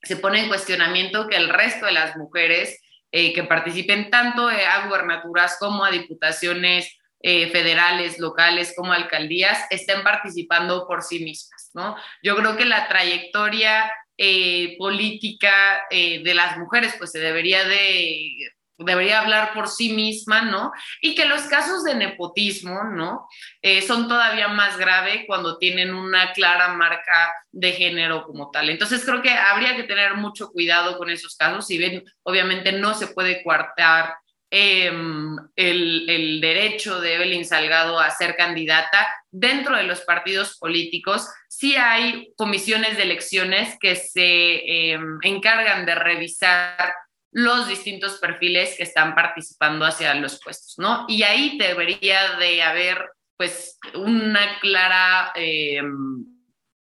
Se 0.03 0.17
pone 0.17 0.41
en 0.41 0.47
cuestionamiento 0.47 1.27
que 1.27 1.37
el 1.37 1.49
resto 1.49 1.85
de 1.85 1.93
las 1.93 2.15
mujeres 2.17 2.79
eh, 3.11 3.33
que 3.33 3.43
participen 3.43 4.09
tanto 4.09 4.47
a 4.49 4.85
gubernaturas 4.87 5.57
como 5.59 5.85
a 5.85 5.91
diputaciones 5.91 6.97
eh, 7.21 7.49
federales, 7.51 8.19
locales, 8.19 8.73
como 8.75 8.91
alcaldías, 8.91 9.65
estén 9.69 10.03
participando 10.03 10.87
por 10.87 11.03
sí 11.03 11.23
mismas, 11.23 11.69
¿no? 11.73 11.95
Yo 12.21 12.35
creo 12.35 12.57
que 12.57 12.65
la 12.65 12.87
trayectoria 12.87 13.91
eh, 14.17 14.75
política 14.77 15.83
de 15.89 16.33
las 16.33 16.57
mujeres, 16.57 16.95
pues 16.97 17.11
se 17.11 17.19
debería 17.19 17.63
de 17.63 18.29
debería 18.77 19.21
hablar 19.21 19.53
por 19.53 19.67
sí 19.67 19.93
misma, 19.93 20.41
¿no? 20.41 20.71
Y 21.01 21.15
que 21.15 21.25
los 21.25 21.43
casos 21.43 21.83
de 21.83 21.95
nepotismo, 21.95 22.83
¿no? 22.83 23.27
Eh, 23.61 23.81
son 23.81 24.07
todavía 24.07 24.47
más 24.47 24.77
grave 24.77 25.25
cuando 25.27 25.57
tienen 25.57 25.93
una 25.93 26.33
clara 26.33 26.69
marca 26.69 27.31
de 27.51 27.71
género 27.73 28.23
como 28.23 28.49
tal. 28.51 28.69
Entonces 28.69 29.03
creo 29.05 29.21
que 29.21 29.31
habría 29.31 29.75
que 29.75 29.83
tener 29.83 30.15
mucho 30.15 30.49
cuidado 30.49 30.97
con 30.97 31.09
esos 31.09 31.35
casos, 31.35 31.67
si 31.67 31.77
bien 31.77 32.03
obviamente 32.23 32.71
no 32.71 32.93
se 32.93 33.07
puede 33.07 33.43
coartar 33.43 34.15
em, 34.49 35.35
el, 35.55 36.39
derecho 36.41 36.99
de 36.99 37.15
Evelyn 37.15 37.45
Salgado 37.45 37.99
a 37.99 38.11
ser 38.11 38.35
candidata 38.35 39.07
dentro 39.31 39.75
de 39.75 39.83
los 39.83 40.01
partidos 40.01 40.57
políticos, 40.57 41.27
sí 41.47 41.75
hay 41.75 42.33
comisiones 42.37 42.97
de 42.97 43.03
elecciones 43.03 43.77
que 43.79 43.95
se 43.95 44.91
em, 44.91 45.19
encargan 45.23 45.85
de 45.85 45.95
revisar 45.95 46.93
los 47.33 47.67
distintos 47.67 48.19
perfiles 48.19 48.75
que 48.77 48.83
están 48.83 49.15
participando 49.15 49.85
hacia 49.85 50.13
los 50.15 50.39
puestos, 50.39 50.75
¿no? 50.77 51.05
Y 51.07 51.23
ahí 51.23 51.57
debería 51.57 52.35
de 52.37 52.61
haber, 52.61 53.09
pues, 53.35 53.79
una 53.95 54.59
clara 54.59 55.31
eh, 55.35 55.81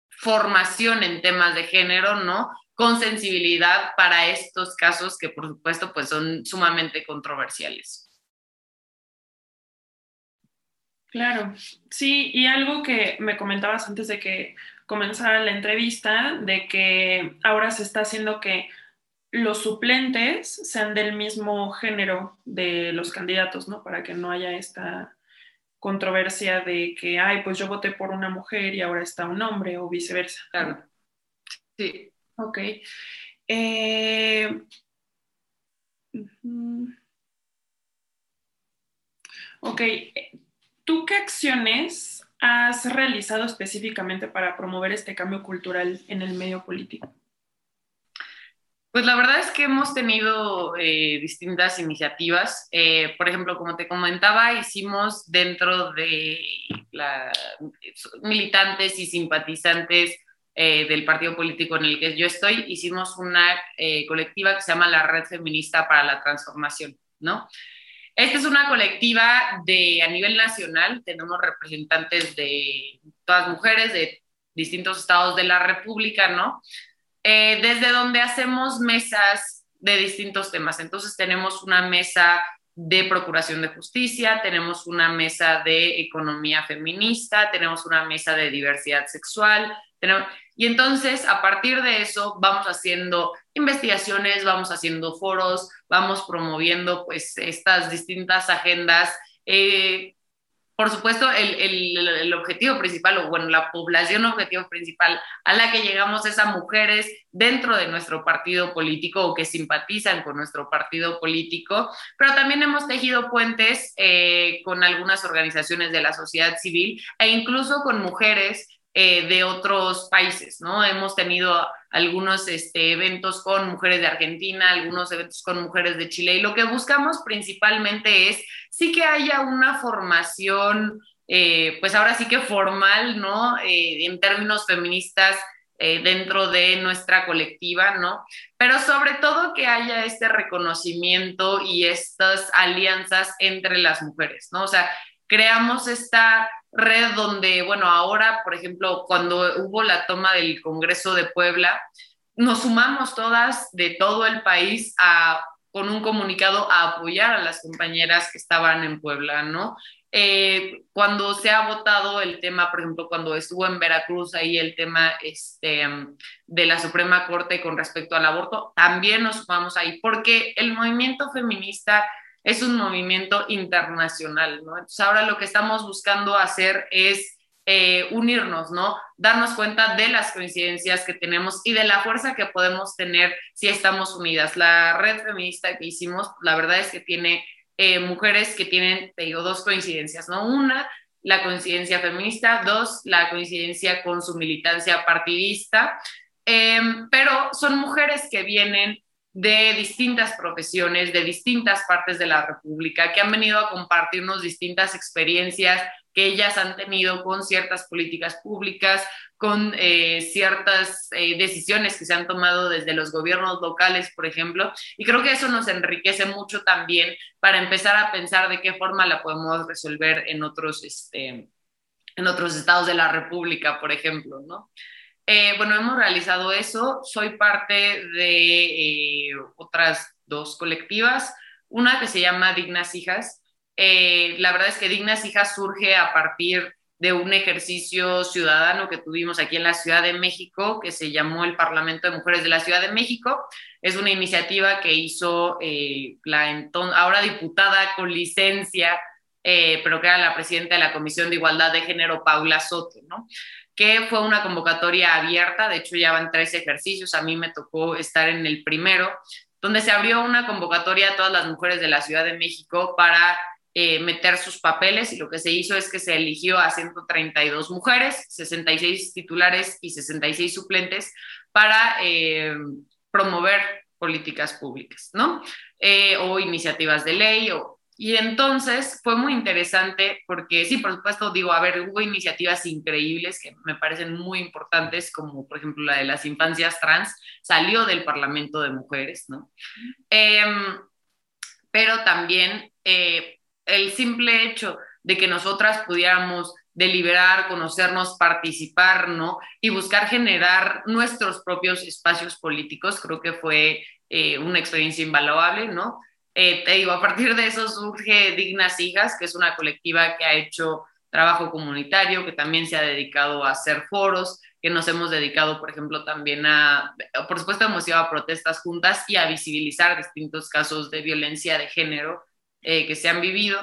formación 0.09 1.03
en 1.03 1.21
temas 1.21 1.55
de 1.55 1.63
género, 1.63 2.23
¿no? 2.23 2.49
Con 2.73 2.99
sensibilidad 2.99 3.91
para 3.95 4.27
estos 4.27 4.75
casos 4.75 5.17
que, 5.17 5.29
por 5.29 5.47
supuesto, 5.47 5.93
pues 5.93 6.09
son 6.09 6.45
sumamente 6.45 7.05
controversiales. 7.05 8.09
Claro, 11.07 11.53
sí, 11.89 12.29
y 12.33 12.45
algo 12.45 12.83
que 12.83 13.17
me 13.19 13.35
comentabas 13.35 13.88
antes 13.88 14.07
de 14.07 14.19
que 14.19 14.55
comenzara 14.85 15.43
la 15.43 15.51
entrevista, 15.51 16.38
de 16.41 16.67
que 16.67 17.38
ahora 17.43 17.71
se 17.71 17.83
está 17.83 18.01
haciendo 18.01 18.39
que 18.39 18.69
los 19.31 19.61
suplentes 19.61 20.69
sean 20.69 20.93
del 20.93 21.15
mismo 21.15 21.71
género 21.71 22.37
de 22.45 22.93
los 22.93 23.11
candidatos, 23.11 23.67
¿no? 23.67 23.83
Para 23.83 24.03
que 24.03 24.13
no 24.13 24.31
haya 24.31 24.53
esta 24.53 25.15
controversia 25.79 26.61
de 26.61 26.95
que, 26.99 27.19
ay, 27.19 27.43
pues 27.43 27.57
yo 27.57 27.67
voté 27.67 27.91
por 27.91 28.11
una 28.11 28.29
mujer 28.29 28.73
y 28.75 28.81
ahora 28.81 29.03
está 29.03 29.27
un 29.27 29.41
hombre 29.41 29.77
o 29.77 29.89
viceversa. 29.89 30.41
Claro. 30.51 30.83
Sí. 31.77 32.11
Ok. 32.35 32.59
Eh, 33.47 34.61
ok. 39.61 39.81
¿Tú 40.83 41.05
qué 41.05 41.15
acciones 41.15 42.23
has 42.41 42.91
realizado 42.91 43.45
específicamente 43.45 44.27
para 44.27 44.57
promover 44.57 44.91
este 44.91 45.15
cambio 45.15 45.43
cultural 45.43 46.01
en 46.07 46.21
el 46.21 46.33
medio 46.33 46.65
político? 46.65 47.13
Pues 48.91 49.06
la 49.06 49.15
verdad 49.15 49.39
es 49.39 49.52
que 49.52 49.65
hemos 49.65 49.93
tenido 49.93 50.75
eh, 50.75 51.19
distintas 51.21 51.78
iniciativas. 51.78 52.67
Eh, 52.71 53.13
por 53.19 53.30
ejemplo, 53.30 53.56
como 53.56 53.75
te 53.75 53.88
comentaba, 53.88 54.54
hicimos 54.54 55.30
dentro 55.30 55.91
de 55.93 56.39
la, 56.91 57.32
militantes 58.23 58.97
y 58.97 59.06
simpatizantes 59.06 60.17
eh, 60.56 60.88
del 60.88 61.06
partido 61.06 61.36
político 61.36 61.78
en 61.78 61.86
el 61.86 61.99
que 61.99 62.17
yo 62.17 62.25
estoy, 62.25 62.65
hicimos 62.67 63.15
una 63.19 63.62
colectiva 64.08 64.56
que 64.56 64.62
se 64.62 64.71
llama 64.71 64.89
la 64.89 65.06
Red 65.06 65.25
Feminista 65.25 65.88
para 65.88 66.04
la 66.04 66.21
Transformación, 66.23 66.97
¿no? 67.19 67.47
Esta 68.15 68.38
es 68.39 68.45
una 68.45 68.67
colectiva 68.67 69.62
de 69.65 70.02
a 70.02 70.10
nivel 70.10 70.36
nacional, 70.36 71.04
tenemos 71.06 71.38
representantes 71.39 72.36
de 72.36 72.99
todas 73.23 73.49
mujeres 73.49 73.93
de 73.93 74.21
distintos 74.54 74.99
estados 74.99 75.36
de 75.38 75.43
la 75.43 75.60
República, 75.60 76.28
¿no? 76.30 76.62
Eh, 77.23 77.60
desde 77.62 77.91
donde 77.91 78.21
hacemos 78.21 78.79
mesas 78.79 79.65
de 79.79 79.97
distintos 79.97 80.51
temas. 80.51 80.79
Entonces 80.79 81.15
tenemos 81.15 81.63
una 81.63 81.88
mesa 81.88 82.41
de 82.75 83.03
procuración 83.05 83.62
de 83.62 83.69
justicia, 83.69 84.41
tenemos 84.41 84.88
una 84.88 85.10
mesa 85.10 85.62
de 85.63 85.99
economía 85.99 86.63
feminista, 86.63 87.51
tenemos 87.51 87.86
una 87.86 88.05
mesa 88.05 88.36
de 88.36 88.49
diversidad 88.49 89.05
sexual, 89.08 89.75
y 90.55 90.65
entonces 90.65 91.27
a 91.27 91.41
partir 91.41 91.82
de 91.82 92.01
eso 92.01 92.38
vamos 92.39 92.67
haciendo 92.67 93.34
investigaciones, 93.53 94.45
vamos 94.45 94.71
haciendo 94.71 95.15
foros, 95.15 95.69
vamos 95.89 96.23
promoviendo 96.27 97.05
pues 97.05 97.38
estas 97.38 97.91
distintas 97.91 98.49
agendas 98.49 99.13
eh, 99.45 100.15
por 100.79 100.89
supuesto, 100.89 101.29
el, 101.29 102.33
objetivo 102.33 102.79
principal, 102.79 103.17
o 103.17 103.27
bueno, 103.27 103.49
la 103.49 103.69
población 103.69 104.23
objetivo 104.23 104.69
principal 104.69 105.19
a 105.43 105.53
la 105.53 105.73
que 105.73 105.81
llegamos 105.81 106.25
es 106.25 106.39
a 106.39 106.57
mujeres 106.57 107.11
dentro 107.33 107.75
de 107.75 107.89
nuestro 107.89 108.23
partido 108.23 108.73
político 108.73 109.25
o 109.25 109.33
que 109.33 109.43
simpatizan 109.43 110.23
con 110.23 110.37
nuestro 110.37 110.69
partido 110.69 111.19
político, 111.19 111.93
pero 112.17 112.33
también 112.33 112.63
hemos 112.63 112.87
tejido 112.87 113.29
puentes 113.29 113.91
eh, 113.97 114.61
con 114.63 114.81
algunas 114.81 115.25
organizaciones 115.25 115.91
de 115.91 116.01
la 116.01 116.13
sociedad 116.13 116.55
civil 116.57 117.03
e 117.19 117.27
incluso 117.27 117.81
con 117.83 118.01
mujeres 118.01 118.78
eh, 118.95 119.28
de 119.28 119.43
otros 119.43 120.08
países, 120.10 120.62
¿no? 120.62 120.84
Hemos 120.84 121.15
tenido 121.15 121.67
algunos 121.91 122.47
este, 122.47 122.93
eventos 122.93 123.43
con 123.43 123.69
mujeres 123.69 124.02
de 124.02 124.08
Argentina, 124.08 124.71
algunos 124.71 125.12
eventos 125.12 125.43
con 125.43 125.62
mujeres 125.62 125.97
de 125.97 126.10
Chile, 126.10 126.36
y 126.36 126.41
lo 126.41 126.56
que 126.56 126.63
buscamos 126.63 127.19
principalmente 127.23 128.30
es 128.30 128.43
sí 128.71 128.91
que 128.91 129.04
haya 129.04 129.41
una 129.41 129.78
formación, 129.80 130.99
eh, 131.28 131.78
pues 131.80 131.93
ahora 131.93 132.15
sí 132.15 132.28
que 132.28 132.39
formal, 132.39 133.21
¿no? 133.21 133.60
Eh, 133.60 134.06
en 134.06 134.19
términos 134.19 134.65
feministas 134.65 135.38
dentro 135.82 136.52
de 136.52 136.75
nuestra 136.75 137.25
colectiva, 137.25 137.95
¿no? 137.95 138.25
Pero 138.58 138.80
sobre 138.80 139.13
todo 139.21 139.54
que 139.54 139.65
haya 139.65 140.04
este 140.04 140.28
reconocimiento 140.28 141.62
y 141.62 141.86
estas 141.86 142.52
alianzas 142.54 143.34
entre 143.39 143.78
las 143.78 144.02
mujeres, 144.02 144.49
¿no? 144.52 144.63
O 144.63 144.67
sea, 144.67 144.89
creamos 145.25 145.88
esta 145.88 146.49
red 146.71 147.13
donde, 147.15 147.62
bueno, 147.63 147.88
ahora, 147.88 148.41
por 148.43 148.53
ejemplo, 148.53 149.05
cuando 149.08 149.38
hubo 149.58 149.84
la 149.84 150.05
toma 150.05 150.34
del 150.34 150.62
Congreso 150.62 151.13
de 151.13 151.25
Puebla, 151.25 151.82
nos 152.36 152.62
sumamos 152.62 153.15
todas 153.15 153.69
de 153.73 153.95
todo 153.99 154.25
el 154.25 154.41
país 154.43 154.95
a, 154.99 155.43
con 155.71 155.89
un 155.89 156.01
comunicado 156.01 156.71
a 156.71 156.89
apoyar 156.89 157.34
a 157.34 157.43
las 157.43 157.62
compañeras 157.62 158.29
que 158.32 158.38
estaban 158.38 158.84
en 158.84 159.01
Puebla, 159.01 159.43
¿no? 159.43 159.75
Eh, 160.12 160.86
cuando 160.91 161.36
se 161.36 161.51
ha 161.51 161.67
votado 161.67 162.19
el 162.21 162.39
tema, 162.39 162.71
por 162.71 162.79
ejemplo, 162.79 163.08
cuando 163.08 163.36
estuvo 163.36 163.67
en 163.67 163.77
Veracruz 163.77 164.34
ahí 164.34 164.58
el 164.58 164.75
tema 164.75 165.13
este, 165.21 165.88
de 166.47 166.65
la 166.65 166.79
Suprema 166.79 167.27
Corte 167.27 167.62
con 167.62 167.77
respecto 167.77 168.15
al 168.15 168.25
aborto, 168.25 168.73
también 168.75 169.21
nos 169.21 169.43
sumamos 169.43 169.77
ahí, 169.77 169.99
porque 169.99 170.53
el 170.55 170.73
movimiento 170.73 171.29
feminista 171.32 172.05
es 172.43 172.62
un 172.62 172.78
movimiento 172.78 173.45
internacional, 173.49 174.63
¿no? 174.63 174.78
Entonces 174.78 174.99
ahora 174.99 175.23
lo 175.23 175.38
que 175.38 175.45
estamos 175.45 175.84
buscando 175.84 176.38
hacer 176.38 176.88
es 176.91 177.38
eh, 177.65 178.08
unirnos, 178.12 178.71
¿no? 178.71 178.97
Darnos 179.17 179.52
cuenta 179.52 179.95
de 179.95 180.08
las 180.08 180.32
coincidencias 180.32 181.06
que 181.06 181.13
tenemos 181.13 181.62
y 181.63 181.73
de 181.73 181.84
la 181.84 181.99
fuerza 181.99 182.34
que 182.34 182.47
podemos 182.47 182.95
tener 182.95 183.36
si 183.54 183.67
estamos 183.67 184.15
unidas. 184.15 184.58
La 184.58 184.97
red 184.97 185.21
feminista 185.21 185.78
que 185.78 185.86
hicimos, 185.86 186.32
la 186.41 186.56
verdad 186.56 186.80
es 186.80 186.88
que 186.88 186.99
tiene 186.99 187.45
eh, 187.78 187.99
mujeres 187.99 188.56
que 188.56 188.65
tienen, 188.65 189.13
te 189.15 189.23
digo, 189.25 189.43
dos 189.43 189.63
coincidencias, 189.63 190.28
¿no? 190.28 190.47
Una, 190.47 190.89
la 191.21 191.43
coincidencia 191.43 191.99
feminista, 191.99 192.63
dos, 192.65 193.02
la 193.04 193.30
coincidencia 193.30 194.04
con 194.04 194.21
su 194.21 194.36
militancia 194.36 195.06
partidista, 195.06 195.99
em, 196.45 197.10
pero 197.10 197.49
son 197.54 197.78
mujeres 197.78 198.28
que 198.32 198.43
vienen 198.43 198.97
de 199.33 199.73
distintas 199.75 200.33
profesiones, 200.33 201.13
de 201.13 201.23
distintas 201.23 201.83
partes 201.87 202.17
de 202.17 202.25
la 202.25 202.45
República, 202.45 203.13
que 203.13 203.21
han 203.21 203.31
venido 203.31 203.59
a 203.59 203.69
compartirnos 203.69 204.41
distintas 204.41 204.95
experiencias 204.95 205.81
que 206.13 206.25
ellas 206.25 206.57
han 206.57 206.75
tenido 206.75 207.23
con 207.23 207.43
ciertas 207.43 207.87
políticas 207.87 208.39
públicas, 208.43 209.07
con 209.37 209.73
eh, 209.77 210.21
ciertas 210.21 211.07
eh, 211.11 211.37
decisiones 211.37 211.97
que 211.97 212.05
se 212.05 212.13
han 212.13 212.27
tomado 212.27 212.69
desde 212.69 212.93
los 212.93 213.11
gobiernos 213.11 213.61
locales, 213.61 214.11
por 214.15 214.25
ejemplo, 214.25 214.73
y 214.97 215.05
creo 215.05 215.23
que 215.23 215.31
eso 215.31 215.47
nos 215.47 215.67
enriquece 215.67 216.25
mucho 216.25 216.63
también 216.63 217.15
para 217.39 217.61
empezar 217.61 217.95
a 217.95 218.11
pensar 218.11 218.49
de 218.49 218.59
qué 218.61 218.73
forma 218.73 219.05
la 219.05 219.21
podemos 219.21 219.67
resolver 219.67 220.25
en 220.27 220.43
otros, 220.43 220.83
este, 220.83 221.49
en 222.15 222.27
otros 222.27 222.55
estados 222.55 222.87
de 222.87 222.95
la 222.95 223.11
República, 223.11 223.79
por 223.79 223.91
ejemplo, 223.91 224.41
¿no? 224.45 224.71
Eh, 225.31 225.53
bueno, 225.57 225.75
hemos 225.75 225.95
realizado 225.95 226.51
eso. 226.51 227.01
Soy 227.03 227.37
parte 227.37 228.03
de 228.15 229.27
eh, 229.27 229.31
otras 229.57 230.15
dos 230.25 230.57
colectivas. 230.57 231.35
Una 231.67 231.99
que 231.99 232.07
se 232.07 232.19
llama 232.19 232.55
Dignas 232.55 232.95
Hijas. 232.95 233.39
Eh, 233.77 234.37
la 234.39 234.51
verdad 234.53 234.69
es 234.69 234.79
que 234.79 234.89
Dignas 234.89 235.23
Hijas 235.25 235.53
surge 235.53 235.95
a 235.95 236.13
partir 236.13 236.73
de 236.97 237.13
un 237.13 237.31
ejercicio 237.31 238.23
ciudadano 238.23 238.89
que 238.89 238.97
tuvimos 238.97 239.37
aquí 239.37 239.55
en 239.55 239.61
la 239.61 239.75
Ciudad 239.75 240.01
de 240.01 240.13
México, 240.13 240.79
que 240.79 240.91
se 240.91 241.11
llamó 241.11 241.45
el 241.45 241.55
Parlamento 241.55 242.09
de 242.09 242.17
Mujeres 242.17 242.41
de 242.41 242.49
la 242.49 242.61
Ciudad 242.61 242.81
de 242.81 242.91
México. 242.91 243.45
Es 243.83 243.97
una 243.97 244.09
iniciativa 244.09 244.79
que 244.79 244.95
hizo 244.95 245.59
la 246.23 246.69
ahora 246.95 247.21
diputada 247.21 247.93
con 247.95 248.11
licencia, 248.11 248.99
pero 249.43 250.01
que 250.01 250.07
era 250.07 250.17
la 250.17 250.33
presidenta 250.33 250.73
de 250.73 250.81
la 250.81 250.91
Comisión 250.91 251.29
de 251.29 251.35
Igualdad 251.35 251.71
de 251.71 251.81
Género, 251.81 252.23
Paula 252.23 252.59
Soto, 252.59 252.99
¿no? 253.07 253.27
Que 253.79 254.07
fue 254.09 254.21
una 254.21 254.43
convocatoria 254.43 255.15
abierta, 255.15 255.69
de 255.69 255.77
hecho 255.77 255.95
ya 255.95 256.11
van 256.11 256.31
tres 256.33 256.53
ejercicios, 256.53 257.13
a 257.13 257.21
mí 257.21 257.37
me 257.37 257.53
tocó 257.53 257.95
estar 257.95 258.27
en 258.27 258.45
el 258.45 258.61
primero, 258.65 259.09
donde 259.61 259.79
se 259.79 259.89
abrió 259.89 260.21
una 260.21 260.45
convocatoria 260.45 261.11
a 261.11 261.15
todas 261.15 261.31
las 261.31 261.47
mujeres 261.47 261.79
de 261.79 261.87
la 261.87 262.01
Ciudad 262.01 262.25
de 262.25 262.37
México 262.37 262.93
para 262.97 263.39
eh, 263.73 264.01
meter 264.01 264.37
sus 264.37 264.59
papeles 264.59 265.13
y 265.13 265.17
lo 265.17 265.29
que 265.29 265.39
se 265.39 265.51
hizo 265.51 265.77
es 265.77 265.89
que 265.89 265.99
se 265.99 266.17
eligió 266.17 266.57
a 266.57 266.71
132 266.71 267.71
mujeres, 267.71 268.25
66 268.27 269.13
titulares 269.13 269.77
y 269.79 269.91
66 269.91 270.53
suplentes 270.53 271.13
para 271.53 271.99
eh, 272.03 272.53
promover 273.11 273.61
políticas 273.97 274.55
públicas, 274.55 275.09
¿no? 275.13 275.41
Eh, 275.79 276.17
o 276.17 276.37
iniciativas 276.37 277.05
de 277.05 277.13
ley 277.13 277.51
o 277.51 277.78
y 278.01 278.15
entonces 278.15 279.01
fue 279.03 279.17
muy 279.17 279.33
interesante 279.33 280.23
porque 280.25 280.63
sí, 280.63 280.77
por 280.77 280.93
supuesto, 280.93 281.31
digo, 281.31 281.51
a 281.51 281.59
ver, 281.59 281.81
hubo 281.81 281.99
iniciativas 281.99 282.65
increíbles 282.65 283.41
que 283.43 283.57
me 283.65 283.75
parecen 283.75 284.13
muy 284.17 284.39
importantes, 284.39 285.12
como 285.12 285.45
por 285.45 285.57
ejemplo 285.57 285.83
la 285.83 285.97
de 285.97 286.05
las 286.05 286.25
infancias 286.25 286.79
trans, 286.79 287.13
salió 287.41 287.83
del 287.83 288.05
Parlamento 288.05 288.62
de 288.62 288.69
Mujeres, 288.69 289.25
¿no? 289.27 289.51
Em, 290.09 290.79
pero 291.71 292.05
también 292.05 292.71
eh, 292.85 293.38
el 293.65 293.91
simple 293.91 294.45
hecho 294.45 294.77
de 295.03 295.17
que 295.17 295.27
nosotras 295.27 295.83
pudiéramos 295.85 296.55
deliberar, 296.73 297.49
conocernos, 297.49 298.15
participar, 298.17 299.09
¿no? 299.09 299.39
Y 299.59 299.71
buscar 299.71 300.07
generar 300.07 300.83
nuestros 300.85 301.43
propios 301.43 301.83
espacios 301.83 302.39
políticos, 302.39 303.01
creo 303.01 303.19
que 303.19 303.33
fue 303.33 303.83
eh, 304.07 304.38
una 304.38 304.59
experiencia 304.59 305.03
invaluable, 305.03 305.67
¿no? 305.67 305.99
Eh, 306.41 306.63
te 306.63 306.71
digo, 306.71 306.93
a 306.93 307.02
partir 307.02 307.36
de 307.36 307.47
eso 307.47 307.67
surge 307.67 308.32
Dignas 308.32 308.80
Hijas, 308.80 309.17
que 309.19 309.25
es 309.25 309.36
una 309.36 309.58
colectiva 309.58 310.15
que 310.15 310.23
ha 310.23 310.36
hecho 310.36 310.86
trabajo 311.10 311.52
comunitario, 311.52 312.23
que 312.23 312.32
también 312.32 312.65
se 312.65 312.78
ha 312.78 312.82
dedicado 312.82 313.43
a 313.43 313.52
hacer 313.52 313.84
foros, 313.89 314.39
que 314.62 314.69
nos 314.69 314.88
hemos 314.88 315.12
dedicado, 315.12 315.60
por 315.60 315.69
ejemplo, 315.69 316.06
también 316.06 316.45
a, 316.45 316.95
por 317.28 317.39
supuesto, 317.39 317.65
hemos 317.65 317.86
ido 317.89 317.97
a 317.97 318.10
protestas 318.10 318.62
juntas 318.62 319.04
y 319.10 319.17
a 319.17 319.28
visibilizar 319.28 319.97
distintos 319.97 320.47
casos 320.47 320.89
de 320.89 321.02
violencia 321.02 321.58
de 321.58 321.67
género 321.67 322.23
eh, 322.62 322.88
que 322.88 322.95
se 322.95 323.09
han 323.09 323.20
vivido. 323.20 323.59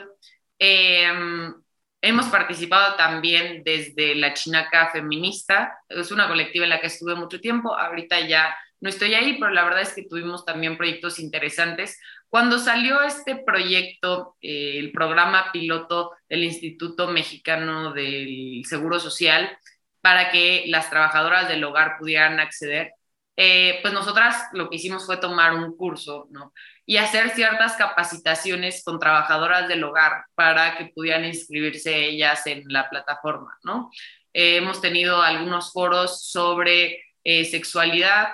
Em, 0.58 1.54
hemos 2.02 2.26
participado 2.26 2.94
también 2.96 3.62
desde 3.64 4.14
la 4.16 4.34
Chinaca 4.34 4.90
Feminista, 4.90 5.78
es 5.88 6.10
una 6.10 6.28
colectiva 6.28 6.64
en 6.64 6.70
la 6.70 6.80
que 6.82 6.88
estuve 6.88 7.14
mucho 7.14 7.40
tiempo, 7.40 7.74
ahorita 7.74 8.20
ya 8.28 8.54
no 8.80 8.90
estoy 8.90 9.14
ahí, 9.14 9.38
pero 9.38 9.50
la 9.50 9.64
verdad 9.64 9.82
es 9.82 9.94
que 9.94 10.02
tuvimos 10.02 10.44
también 10.44 10.76
proyectos 10.76 11.18
interesantes. 11.18 11.98
Cuando 12.28 12.58
salió 12.58 13.02
este 13.02 13.36
proyecto, 13.36 14.36
eh, 14.40 14.78
el 14.78 14.92
programa 14.92 15.50
piloto 15.52 16.12
del 16.28 16.44
Instituto 16.44 17.08
Mexicano 17.08 17.92
del 17.92 18.62
Seguro 18.66 18.98
Social, 18.98 19.56
para 20.00 20.30
que 20.30 20.64
las 20.66 20.90
trabajadoras 20.90 21.48
del 21.48 21.64
hogar 21.64 21.96
pudieran 21.98 22.40
acceder, 22.40 22.92
eh, 23.36 23.78
pues 23.82 23.92
nosotras 23.92 24.36
lo 24.52 24.68
que 24.68 24.76
hicimos 24.76 25.06
fue 25.06 25.18
tomar 25.18 25.54
un 25.54 25.76
curso, 25.76 26.26
¿no? 26.30 26.52
Y 26.84 26.96
hacer 26.98 27.30
ciertas 27.30 27.74
capacitaciones 27.76 28.82
con 28.84 28.98
trabajadoras 28.98 29.68
del 29.68 29.84
hogar 29.84 30.24
para 30.34 30.76
que 30.76 30.86
pudieran 30.94 31.24
inscribirse 31.24 32.06
ellas 32.06 32.46
en 32.46 32.64
la 32.68 32.88
plataforma, 32.88 33.56
¿no? 33.62 33.90
Eh, 34.32 34.56
hemos 34.56 34.80
tenido 34.80 35.22
algunos 35.22 35.72
foros 35.72 36.28
sobre 36.30 37.02
sexualidad, 37.24 38.28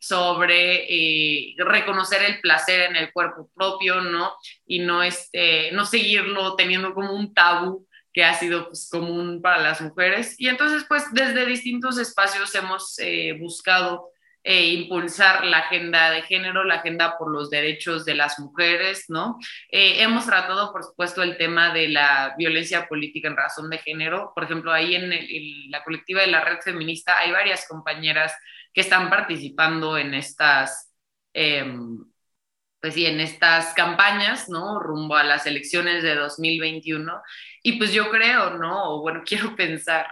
sobre 0.00 1.54
reconocer 1.58 2.22
el 2.22 2.40
placer 2.40 2.90
en 2.90 2.96
el 2.96 3.12
cuerpo 3.12 3.48
propio, 3.54 4.00
¿no? 4.00 4.32
Y 4.66 4.80
no, 4.80 5.02
este, 5.02 5.70
no 5.72 5.84
seguirlo 5.84 6.56
teniendo 6.56 6.94
como 6.94 7.12
un 7.12 7.32
tabú 7.32 7.86
que 8.12 8.24
ha 8.24 8.34
sido 8.34 8.66
pues, 8.66 8.88
común 8.90 9.40
para 9.40 9.58
las 9.58 9.80
mujeres. 9.80 10.34
Y 10.38 10.48
entonces, 10.48 10.84
pues, 10.88 11.04
desde 11.12 11.46
distintos 11.46 11.98
espacios 11.98 12.52
hemos 12.54 12.96
buscado 13.38 14.10
eh, 14.42 14.68
impulsar 14.68 15.44
la 15.44 15.58
agenda 15.58 16.10
de 16.10 16.22
género, 16.22 16.64
la 16.64 16.76
agenda 16.76 17.18
por 17.18 17.30
los 17.30 17.50
derechos 17.50 18.06
de 18.06 18.14
las 18.14 18.38
mujeres, 18.38 19.04
¿no? 19.08 19.38
Eh, 19.70 20.02
hemos 20.02 20.24
tratado, 20.24 20.72
por 20.72 20.82
supuesto, 20.82 21.22
el 21.22 21.36
tema 21.36 21.74
de 21.74 21.88
la 21.88 22.34
violencia 22.38 22.88
política 22.88 23.28
en 23.28 23.36
razón 23.36 23.68
de 23.68 23.76
género. 23.78 24.32
Por 24.34 24.44
ejemplo, 24.44 24.72
ahí 24.72 24.94
en, 24.94 25.10
la 25.70 25.84
colectiva 25.84 26.22
de 26.22 26.28
la 26.28 26.42
red 26.42 26.58
feminista 26.64 27.18
hay 27.18 27.32
varias 27.32 27.68
compañeras 27.68 28.34
que 28.72 28.82
están 28.82 29.10
participando 29.10 29.98
en 29.98 30.14
estas, 30.14 30.92
em, 31.32 31.98
pues 32.80 32.94
sí, 32.94 33.06
en 33.06 33.20
estas 33.20 33.74
campañas, 33.74 34.48
¿no? 34.48 34.78
Rumbo 34.80 35.16
a 35.16 35.24
las 35.24 35.46
elecciones 35.46 36.02
de 36.02 36.14
2021. 36.14 37.22
Y 37.62 37.78
pues 37.78 37.92
yo 37.92 38.10
creo, 38.10 38.58
¿no? 38.58 38.94
O 38.94 39.02
bueno, 39.02 39.22
quiero 39.26 39.56
pensar 39.56 40.06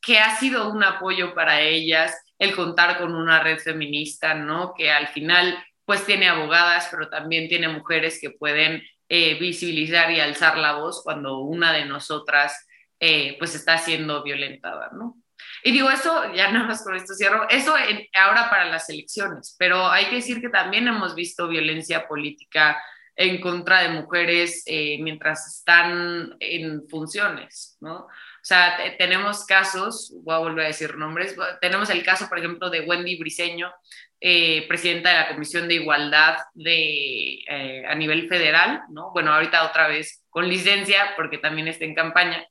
que 0.00 0.18
ha 0.18 0.36
sido 0.36 0.70
un 0.70 0.84
apoyo 0.84 1.34
para 1.34 1.60
ellas 1.60 2.16
el 2.38 2.54
contar 2.56 2.98
con 2.98 3.14
una 3.14 3.40
red 3.42 3.58
feminista, 3.58 4.34
¿no? 4.34 4.74
Que 4.74 4.90
al 4.90 5.08
final 5.08 5.56
pues 5.84 6.04
tiene 6.06 6.28
abogadas, 6.28 6.88
pero 6.90 7.08
también 7.08 7.48
tiene 7.48 7.68
mujeres 7.68 8.18
que 8.20 8.30
pueden 8.30 8.82
eh, 9.08 9.38
visibilizar 9.38 10.10
y 10.10 10.20
alzar 10.20 10.58
la 10.58 10.74
voz 10.74 11.02
cuando 11.02 11.40
una 11.40 11.72
de 11.72 11.84
nosotras 11.84 12.66
eh, 13.00 13.36
pues 13.38 13.54
está 13.54 13.78
siendo 13.78 14.22
violentada, 14.22 14.90
¿no? 14.92 15.21
Y 15.64 15.72
digo 15.72 15.90
eso, 15.90 16.32
ya 16.34 16.50
nada 16.50 16.66
más 16.66 16.82
con 16.82 16.96
esto 16.96 17.14
cierro, 17.14 17.48
eso 17.48 17.74
ahora 18.14 18.50
para 18.50 18.64
las 18.66 18.88
elecciones, 18.88 19.54
pero 19.58 19.88
hay 19.88 20.06
que 20.06 20.16
decir 20.16 20.40
que 20.40 20.48
también 20.48 20.88
hemos 20.88 21.14
visto 21.14 21.48
violencia 21.48 22.08
política 22.08 22.82
en 23.14 23.40
contra 23.40 23.82
de 23.82 23.90
mujeres 23.90 24.62
eh, 24.66 24.98
mientras 25.00 25.46
están 25.46 26.36
en 26.40 26.88
funciones, 26.88 27.76
¿no? 27.80 28.06
O 28.42 28.44
sea, 28.44 28.76
tenemos 28.98 29.44
casos, 29.44 30.12
voy 30.24 30.34
a 30.34 30.38
volver 30.38 30.64
a 30.64 30.68
decir 30.68 30.96
nombres, 30.96 31.36
tenemos 31.60 31.90
el 31.90 32.02
caso, 32.02 32.28
por 32.28 32.40
ejemplo, 32.40 32.70
de 32.70 32.80
Wendy 32.80 33.16
Briseño, 33.16 33.72
eh, 34.20 34.66
presidenta 34.66 35.10
de 35.10 35.16
la 35.16 35.28
Comisión 35.28 35.68
de 35.68 35.74
Igualdad 35.74 36.38
de, 36.54 37.40
eh, 37.48 37.84
a 37.86 37.94
nivel 37.94 38.28
federal, 38.28 38.82
¿no? 38.90 39.12
Bueno, 39.12 39.32
ahorita 39.32 39.64
otra 39.64 39.86
vez 39.86 40.24
con 40.28 40.48
licencia, 40.48 41.12
porque 41.16 41.38
también 41.38 41.68
está 41.68 41.84
en 41.84 41.94
campaña, 41.94 42.44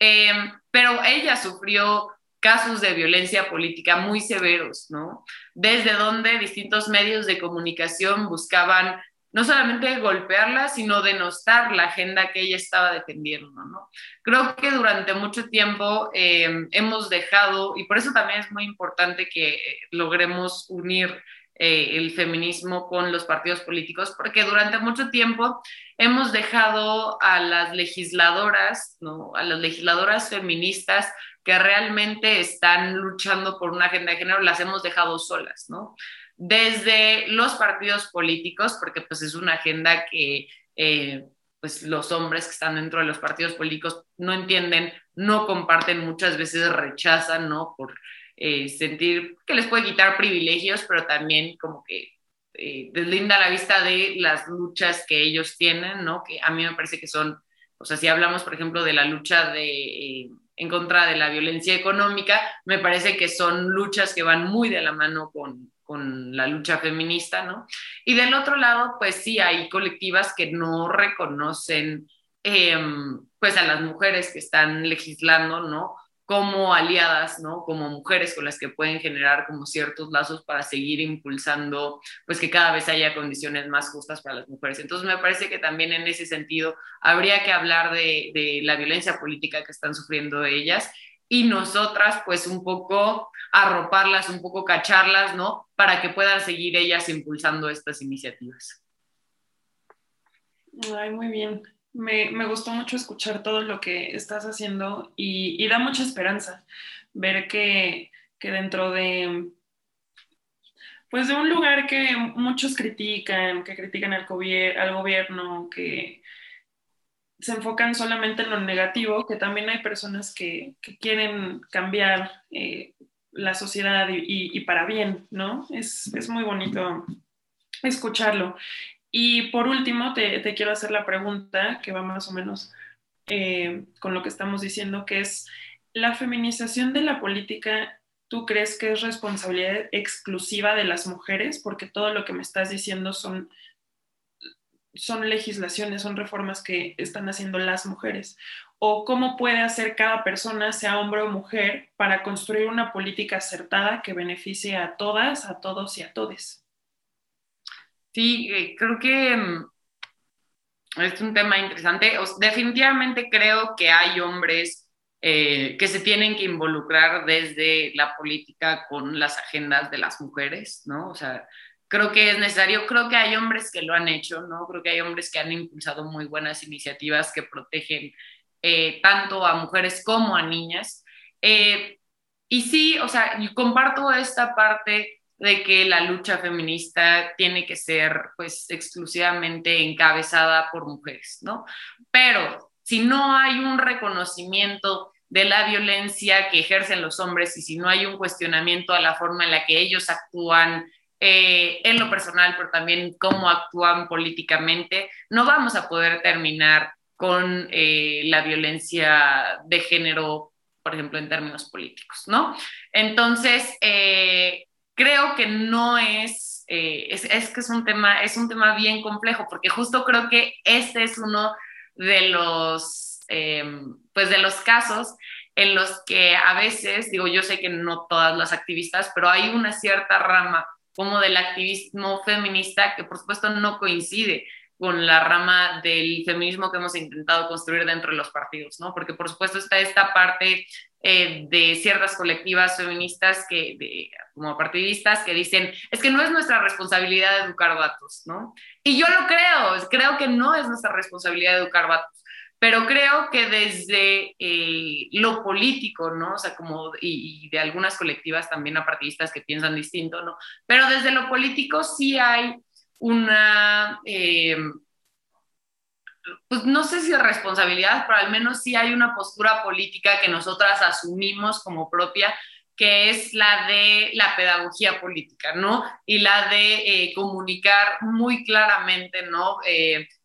eh, 0.00 0.32
pero 0.70 1.02
ella 1.04 1.36
sufrió 1.36 2.08
casos 2.40 2.80
de 2.80 2.94
violencia 2.94 3.48
política 3.50 3.96
muy 3.96 4.20
severos, 4.20 4.86
¿no? 4.90 5.24
Desde 5.54 5.92
donde 5.94 6.38
distintos 6.38 6.88
medios 6.88 7.26
de 7.26 7.38
comunicación 7.38 8.28
buscaban 8.28 9.00
no 9.30 9.44
solamente 9.44 10.00
golpearla, 10.00 10.68
sino 10.68 11.02
denostar 11.02 11.72
la 11.72 11.84
agenda 11.84 12.32
que 12.32 12.40
ella 12.40 12.56
estaba 12.56 12.92
defendiendo, 12.92 13.50
¿no? 13.50 13.88
Creo 14.22 14.56
que 14.56 14.70
durante 14.70 15.12
mucho 15.14 15.48
tiempo 15.48 16.10
eh, 16.14 16.66
hemos 16.70 17.10
dejado, 17.10 17.74
y 17.76 17.84
por 17.84 17.98
eso 17.98 18.12
también 18.12 18.40
es 18.40 18.50
muy 18.50 18.64
importante 18.64 19.28
que 19.28 19.60
logremos 19.90 20.66
unir 20.70 21.22
eh, 21.60 21.96
el 21.96 22.12
feminismo 22.12 22.86
con 22.86 23.12
los 23.12 23.24
partidos 23.24 23.60
políticos, 23.60 24.14
porque 24.16 24.44
durante 24.44 24.78
mucho 24.78 25.10
tiempo 25.10 25.60
hemos 25.98 26.32
dejado 26.32 27.20
a 27.20 27.40
las 27.40 27.74
legisladoras, 27.74 28.96
¿no? 29.00 29.32
A 29.34 29.42
las 29.42 29.58
legisladoras 29.58 30.30
feministas 30.30 31.12
que 31.44 31.58
realmente 31.58 32.40
están 32.40 32.96
luchando 32.96 33.58
por 33.58 33.70
una 33.70 33.86
agenda 33.86 34.12
de 34.12 34.18
género, 34.18 34.40
las 34.40 34.60
hemos 34.60 34.82
dejado 34.82 35.18
solas, 35.18 35.66
¿no? 35.68 35.94
desde 36.38 37.26
los 37.28 37.54
partidos 37.54 38.06
políticos, 38.12 38.78
porque 38.80 39.02
pues 39.02 39.22
es 39.22 39.34
una 39.34 39.54
agenda 39.54 40.06
que 40.06 40.48
eh, 40.76 41.24
pues 41.60 41.82
los 41.82 42.12
hombres 42.12 42.44
que 42.46 42.52
están 42.52 42.76
dentro 42.76 43.00
de 43.00 43.06
los 43.06 43.18
partidos 43.18 43.54
políticos 43.54 44.04
no 44.16 44.32
entienden, 44.32 44.92
no 45.16 45.46
comparten, 45.46 45.98
muchas 45.98 46.38
veces 46.38 46.72
rechazan, 46.72 47.48
¿no? 47.48 47.74
Por 47.76 47.92
eh, 48.36 48.68
sentir 48.68 49.36
que 49.44 49.54
les 49.54 49.66
puede 49.66 49.84
quitar 49.84 50.16
privilegios, 50.16 50.84
pero 50.88 51.06
también 51.06 51.56
como 51.58 51.82
que 51.84 52.12
eh, 52.54 52.90
deslinda 52.92 53.40
la 53.40 53.50
vista 53.50 53.82
de 53.82 54.14
las 54.18 54.46
luchas 54.46 55.04
que 55.08 55.20
ellos 55.20 55.56
tienen, 55.58 56.04
¿no? 56.04 56.22
Que 56.24 56.38
a 56.40 56.50
mí 56.52 56.64
me 56.64 56.74
parece 56.76 57.00
que 57.00 57.08
son, 57.08 57.42
o 57.78 57.84
sea, 57.84 57.96
si 57.96 58.06
hablamos, 58.06 58.44
por 58.44 58.54
ejemplo, 58.54 58.84
de 58.84 58.92
la 58.92 59.04
lucha 59.04 59.50
de 59.50 60.30
en 60.58 60.68
contra 60.68 61.06
de 61.06 61.16
la 61.16 61.30
violencia 61.30 61.74
económica, 61.74 62.40
me 62.64 62.78
parece 62.78 63.16
que 63.16 63.28
son 63.28 63.68
luchas 63.68 64.14
que 64.14 64.22
van 64.22 64.44
muy 64.44 64.68
de 64.68 64.82
la 64.82 64.92
mano 64.92 65.30
con, 65.30 65.72
con 65.82 66.36
la 66.36 66.46
lucha 66.46 66.78
feminista, 66.78 67.44
¿no? 67.44 67.66
Y 68.04 68.14
del 68.14 68.34
otro 68.34 68.56
lado, 68.56 68.96
pues 68.98 69.16
sí, 69.16 69.38
hay 69.38 69.68
colectivas 69.68 70.34
que 70.36 70.50
no 70.50 70.88
reconocen, 70.88 72.08
em, 72.42 73.20
pues 73.38 73.56
a 73.56 73.62
las 73.62 73.80
mujeres 73.80 74.32
que 74.32 74.38
están 74.38 74.88
legislando, 74.88 75.60
¿no? 75.60 75.96
Como 76.28 76.74
aliadas, 76.74 77.40
¿no? 77.40 77.62
Como 77.64 77.88
mujeres 77.88 78.34
con 78.34 78.44
las 78.44 78.58
que 78.58 78.68
pueden 78.68 79.00
generar 79.00 79.46
como 79.46 79.64
ciertos 79.64 80.10
lazos 80.12 80.44
para 80.44 80.62
seguir 80.62 81.00
impulsando, 81.00 82.02
pues 82.26 82.38
que 82.38 82.50
cada 82.50 82.72
vez 82.72 82.86
haya 82.90 83.14
condiciones 83.14 83.66
más 83.68 83.90
justas 83.90 84.20
para 84.20 84.36
las 84.36 84.48
mujeres. 84.48 84.78
Entonces 84.78 85.08
me 85.08 85.16
parece 85.16 85.48
que 85.48 85.58
también 85.58 85.90
en 85.92 86.06
ese 86.06 86.26
sentido 86.26 86.76
habría 87.00 87.44
que 87.44 87.50
hablar 87.50 87.94
de, 87.94 88.30
de 88.34 88.60
la 88.62 88.76
violencia 88.76 89.18
política 89.18 89.64
que 89.64 89.72
están 89.72 89.94
sufriendo 89.94 90.44
ellas 90.44 90.92
y 91.30 91.44
nosotras 91.44 92.22
pues 92.26 92.46
un 92.46 92.62
poco 92.62 93.30
arroparlas, 93.50 94.28
un 94.28 94.42
poco 94.42 94.66
cacharlas, 94.66 95.34
¿no? 95.34 95.68
Para 95.76 96.02
que 96.02 96.10
puedan 96.10 96.42
seguir 96.42 96.76
ellas 96.76 97.08
impulsando 97.08 97.70
estas 97.70 98.02
iniciativas. 98.02 98.82
Ay, 100.94 101.10
muy 101.10 101.28
bien. 101.28 101.62
Me, 101.92 102.46
gustó 102.46 102.70
mucho 102.70 102.96
escuchar 102.96 103.42
todo 103.42 103.62
lo 103.62 103.80
que 103.80 104.14
estás 104.14 104.44
haciendo 104.44 105.12
y, 105.16 105.66
da 105.68 105.78
mucha 105.78 106.02
esperanza 106.02 106.64
ver 107.12 107.48
que, 107.48 108.10
dentro 108.40 108.90
de, 108.92 109.50
pues 111.10 111.28
de 111.28 111.34
un 111.34 111.48
lugar 111.48 111.86
que 111.86 112.14
muchos 112.16 112.76
critican, 112.76 113.64
que 113.64 113.74
critican 113.74 114.12
al, 114.12 114.26
gobierno, 114.26 115.68
que, 115.70 116.22
se 117.40 117.52
enfocan 117.52 117.94
solamente 117.94 118.42
en 118.42 118.50
lo 118.50 118.60
negativo, 118.60 119.26
que 119.26 119.36
también 119.36 119.68
hay 119.68 119.78
personas 119.78 120.34
que, 120.34 120.74
quieren 121.00 121.60
cambiar 121.70 122.30
eh, 122.50 122.94
la 123.32 123.54
sociedad 123.54 124.08
y, 124.10 124.60
para 124.60 124.86
bien, 124.86 125.26
¿no? 125.30 125.66
Es, 125.70 126.28
muy 126.28 126.44
bonito 126.44 127.06
escucharlo. 127.82 128.56
Y 129.10 129.50
por 129.50 129.68
último, 129.68 130.12
te, 130.12 130.42
quiero 130.54 130.72
hacer 130.72 130.90
la 130.90 131.06
pregunta 131.06 131.80
que 131.82 131.92
va 131.92 132.02
más 132.02 132.28
o 132.28 132.32
menos 132.32 132.72
eh, 133.28 133.84
con 134.00 134.14
lo 134.14 134.22
que 134.22 134.28
estamos 134.28 134.60
diciendo, 134.60 135.06
que 135.06 135.20
es, 135.20 135.46
¿la 135.94 136.14
feminización 136.14 136.92
de 136.92 137.02
la 137.02 137.20
política 137.20 138.00
tú 138.28 138.44
crees 138.44 138.78
que 138.78 138.92
es 138.92 139.00
responsabilidad 139.00 139.86
exclusiva 139.92 140.74
de 140.74 140.84
las 140.84 141.06
mujeres? 141.06 141.60
Porque 141.62 141.86
todo 141.86 142.12
lo 142.12 142.24
que 142.24 142.32
me 142.32 142.42
estás 142.42 142.70
diciendo 142.70 143.12
son 143.12 143.50
son 144.98 145.28
legislaciones, 145.28 146.02
son 146.02 146.16
reformas 146.16 146.62
que 146.62 146.94
están 146.98 147.28
haciendo 147.28 147.58
las 147.58 147.86
mujeres. 147.86 148.36
O 148.78 149.04
cómo 149.04 149.36
puede 149.36 149.60
hacer 149.60 149.96
cada 149.96 150.24
persona, 150.24 150.72
sea 150.72 150.98
hombre 150.98 151.22
o 151.22 151.30
mujer, 151.30 151.90
para 151.96 152.22
construir 152.22 152.68
una 152.68 152.92
política 152.92 153.36
acertada 153.36 154.02
que 154.02 154.12
beneficie 154.12 154.76
a 154.76 154.96
todas, 154.96 155.46
a 155.46 155.60
todos 155.60 155.98
y 155.98 156.02
a 156.02 156.12
todes. 156.12 156.64
Sí, 158.12 158.50
eh, 158.52 158.74
creo 158.76 158.98
que 158.98 159.36
mm, 159.36 159.66
es 160.96 161.20
un 161.20 161.34
tema 161.34 161.58
interesante. 161.58 162.12
definitivamente 162.40 163.28
creo 163.30 163.74
que 163.76 163.90
hay 163.90 164.20
hombres 164.20 164.88
eh, 165.20 165.76
que 165.78 165.88
se 165.88 166.00
tienen 166.00 166.36
que 166.36 166.44
involucrar 166.44 167.26
desde 167.26 167.92
la 167.94 168.16
política 168.16 168.86
con 168.88 169.18
las 169.18 169.38
agendas 169.38 169.90
de 169.90 169.98
las 169.98 170.20
mujeres, 170.20 170.82
¿no? 170.86 171.10
O 171.10 171.14
sea, 171.14 171.46
creo 171.88 172.12
que 172.12 172.30
es 172.30 172.38
necesario, 172.38 172.86
creo 172.86 173.08
que 173.08 173.16
hay 173.16 173.36
hombres 173.36 173.70
que 173.72 173.82
lo 173.82 173.94
han 173.94 174.08
hecho, 174.08 174.42
¿no? 174.42 174.66
Creo 174.66 174.82
que 174.82 174.90
hay 174.90 175.00
hombres 175.00 175.30
que 175.30 175.38
han 175.40 175.52
impulsado 175.52 176.04
muy 176.04 176.26
buenas 176.26 176.62
iniciativas 176.64 177.32
que 177.32 177.42
protegen 177.44 178.12
eh, 178.62 179.00
tanto 179.02 179.46
a 179.46 179.54
mujeres 179.56 180.02
como 180.04 180.36
a 180.36 180.42
niñas. 180.42 181.04
Y 182.48 182.62
sí, 182.62 182.98
o 182.98 183.08
sea, 183.08 183.38
comparto 183.54 184.10
esta 184.12 184.54
parte 184.54 185.17
de 185.38 185.62
que 185.62 185.84
la 185.84 186.00
lucha 186.00 186.38
feminista 186.38 187.32
tiene 187.36 187.64
que 187.64 187.76
ser 187.76 188.30
pues 188.36 188.66
exclusivamente 188.68 189.82
encabezada 189.82 190.68
por 190.70 190.86
mujeres, 190.86 191.38
¿no? 191.42 191.64
Pero 192.10 192.70
si 192.82 193.00
no 193.00 193.36
hay 193.36 193.58
un 193.58 193.78
reconocimiento 193.78 195.12
de 195.28 195.44
la 195.44 195.68
violencia 195.68 196.48
que 196.50 196.60
ejercen 196.60 197.02
los 197.02 197.20
hombres 197.20 197.56
y 197.56 197.62
si 197.62 197.76
no 197.76 197.88
hay 197.88 198.06
un 198.06 198.16
cuestionamiento 198.16 198.94
a 198.94 199.00
la 199.00 199.14
forma 199.14 199.44
en 199.44 199.50
la 199.50 199.66
que 199.66 199.78
ellos 199.78 200.08
actúan 200.08 200.90
eh, 201.20 201.80
en 201.84 201.98
lo 201.98 202.08
personal, 202.08 202.54
pero 202.56 202.70
también 202.70 203.14
cómo 203.18 203.50
actúan 203.50 204.08
políticamente, 204.08 205.10
no 205.30 205.44
vamos 205.44 205.74
a 205.74 205.88
poder 205.88 206.22
terminar 206.22 206.92
con 207.16 207.68
eh, 207.72 208.22
la 208.26 208.42
violencia 208.42 209.58
de 209.66 209.80
género, 209.80 210.52
por 210.82 210.94
ejemplo, 210.94 211.18
en 211.18 211.28
términos 211.28 211.68
políticos, 211.70 212.22
¿no? 212.28 212.56
Entonces, 212.92 213.76
eh, 213.80 214.67
creo 214.98 215.34
que 215.34 215.46
no 215.46 215.96
es, 215.96 216.64
es, 216.66 217.24
es, 217.24 217.48
que 217.48 217.60
es 217.60 217.70
un, 217.70 217.86
tema, 217.86 218.22
es 218.22 218.36
un 218.36 218.50
tema 218.50 218.76
bien 218.76 219.00
complejo, 219.00 219.46
porque 219.48 219.70
justo 219.70 220.04
creo 220.04 220.28
que 220.28 220.52
este 220.64 221.04
es 221.04 221.16
uno 221.16 221.54
de 221.96 222.28
los 222.28 223.08
Em, 223.28 223.94
pues 224.14 224.30
de 224.30 224.38
los 224.38 224.54
casos 224.54 225.14
en 225.54 225.74
los 225.74 226.02
que 226.06 226.34
a 226.34 226.54
veces, 226.54 227.10
digo, 227.10 227.26
yo 227.26 227.42
sé 227.42 227.60
que 227.60 227.68
no 227.68 228.06
todas 228.08 228.36
las 228.36 228.54
activistas, 228.54 229.12
pero 229.14 229.28
hay 229.28 229.50
una 229.50 229.72
cierta 229.72 230.18
rama 230.18 230.66
como 230.96 231.20
del 231.20 231.36
activismo 231.36 232.22
feminista 232.24 232.94
que 232.96 233.04
por 233.04 233.18
supuesto 233.18 233.50
no 233.50 233.78
coincide 233.78 234.46
con 234.78 235.06
la 235.06 235.24
rama 235.24 235.80
del 235.82 236.22
feminismo 236.24 236.70
que 236.70 236.78
hemos 236.78 236.94
intentado 236.94 237.48
construir 237.48 237.84
dentro 237.84 238.10
de 238.10 238.16
los 238.16 238.30
partidos, 238.30 238.78
¿no? 238.80 238.94
Porque 238.94 239.14
por 239.14 239.28
supuesto 239.28 239.58
está 239.58 239.78
esta 239.78 240.14
parte 240.14 240.66
eh, 241.02 241.46
de 241.48 241.74
ciertas 241.74 242.16
colectivas 242.16 242.76
feministas 242.76 243.44
que, 243.48 244.10
como 244.34 244.56
partidistas, 244.56 245.24
que 245.24 245.34
dicen, 245.34 245.72
es 245.90 246.00
que 246.00 246.10
no 246.10 246.22
es 246.22 246.30
nuestra 246.30 246.62
responsabilidad 246.62 247.46
educar 247.46 247.76
datos, 247.78 248.22
¿no? 248.26 248.54
Y 248.84 248.98
yo 248.98 249.06
lo 249.08 249.26
creo, 249.26 249.88
creo 249.90 250.16
que 250.16 250.28
no 250.28 250.54
es 250.54 250.68
nuestra 250.68 250.92
responsabilidad 250.92 251.58
educar 251.58 251.88
datos 251.88 252.18
pero 252.60 252.86
creo 252.86 253.28
que 253.30 253.48
desde 253.48 254.34
eh, 254.38 255.08
lo 255.12 255.44
político, 255.44 256.10
¿no? 256.10 256.34
O 256.34 256.38
sea, 256.38 256.56
como, 256.56 256.90
y, 257.00 257.48
de 257.50 257.58
algunas 257.58 257.96
colectivas 257.96 258.50
también 258.50 258.76
apartidistas 258.76 259.32
que 259.32 259.42
piensan 259.42 259.76
distinto, 259.76 260.22
¿no? 260.22 260.36
Pero 260.66 260.88
desde 260.88 261.12
lo 261.12 261.28
político 261.28 261.84
sí 261.84 262.18
hay 262.18 262.56
una, 262.98 264.00
eh, 264.04 264.56
pues 266.48 266.64
no 266.64 266.84
sé 266.84 267.00
si 267.00 267.14
responsabilidad, 267.14 268.04
pero 268.06 268.18
al 268.18 268.30
menos 268.30 268.62
sí 268.62 268.76
hay 268.76 268.92
una 268.92 269.14
postura 269.14 269.62
política 269.62 270.20
que 270.20 270.28
nosotras 270.28 270.82
asumimos 270.82 271.62
como 271.62 271.90
propia 271.90 272.34
que 272.76 273.10
es 273.10 273.34
la 273.34 273.66
de 273.66 274.10
la 274.14 274.36
pedagogía 274.36 275.00
política, 275.00 275.52
¿no? 275.56 275.82
Y 276.06 276.20
la 276.20 276.48
de 276.48 276.74
eh, 276.76 277.12
comunicar 277.12 277.98
muy 278.02 278.44
claramente, 278.44 279.22
¿no? 279.22 279.58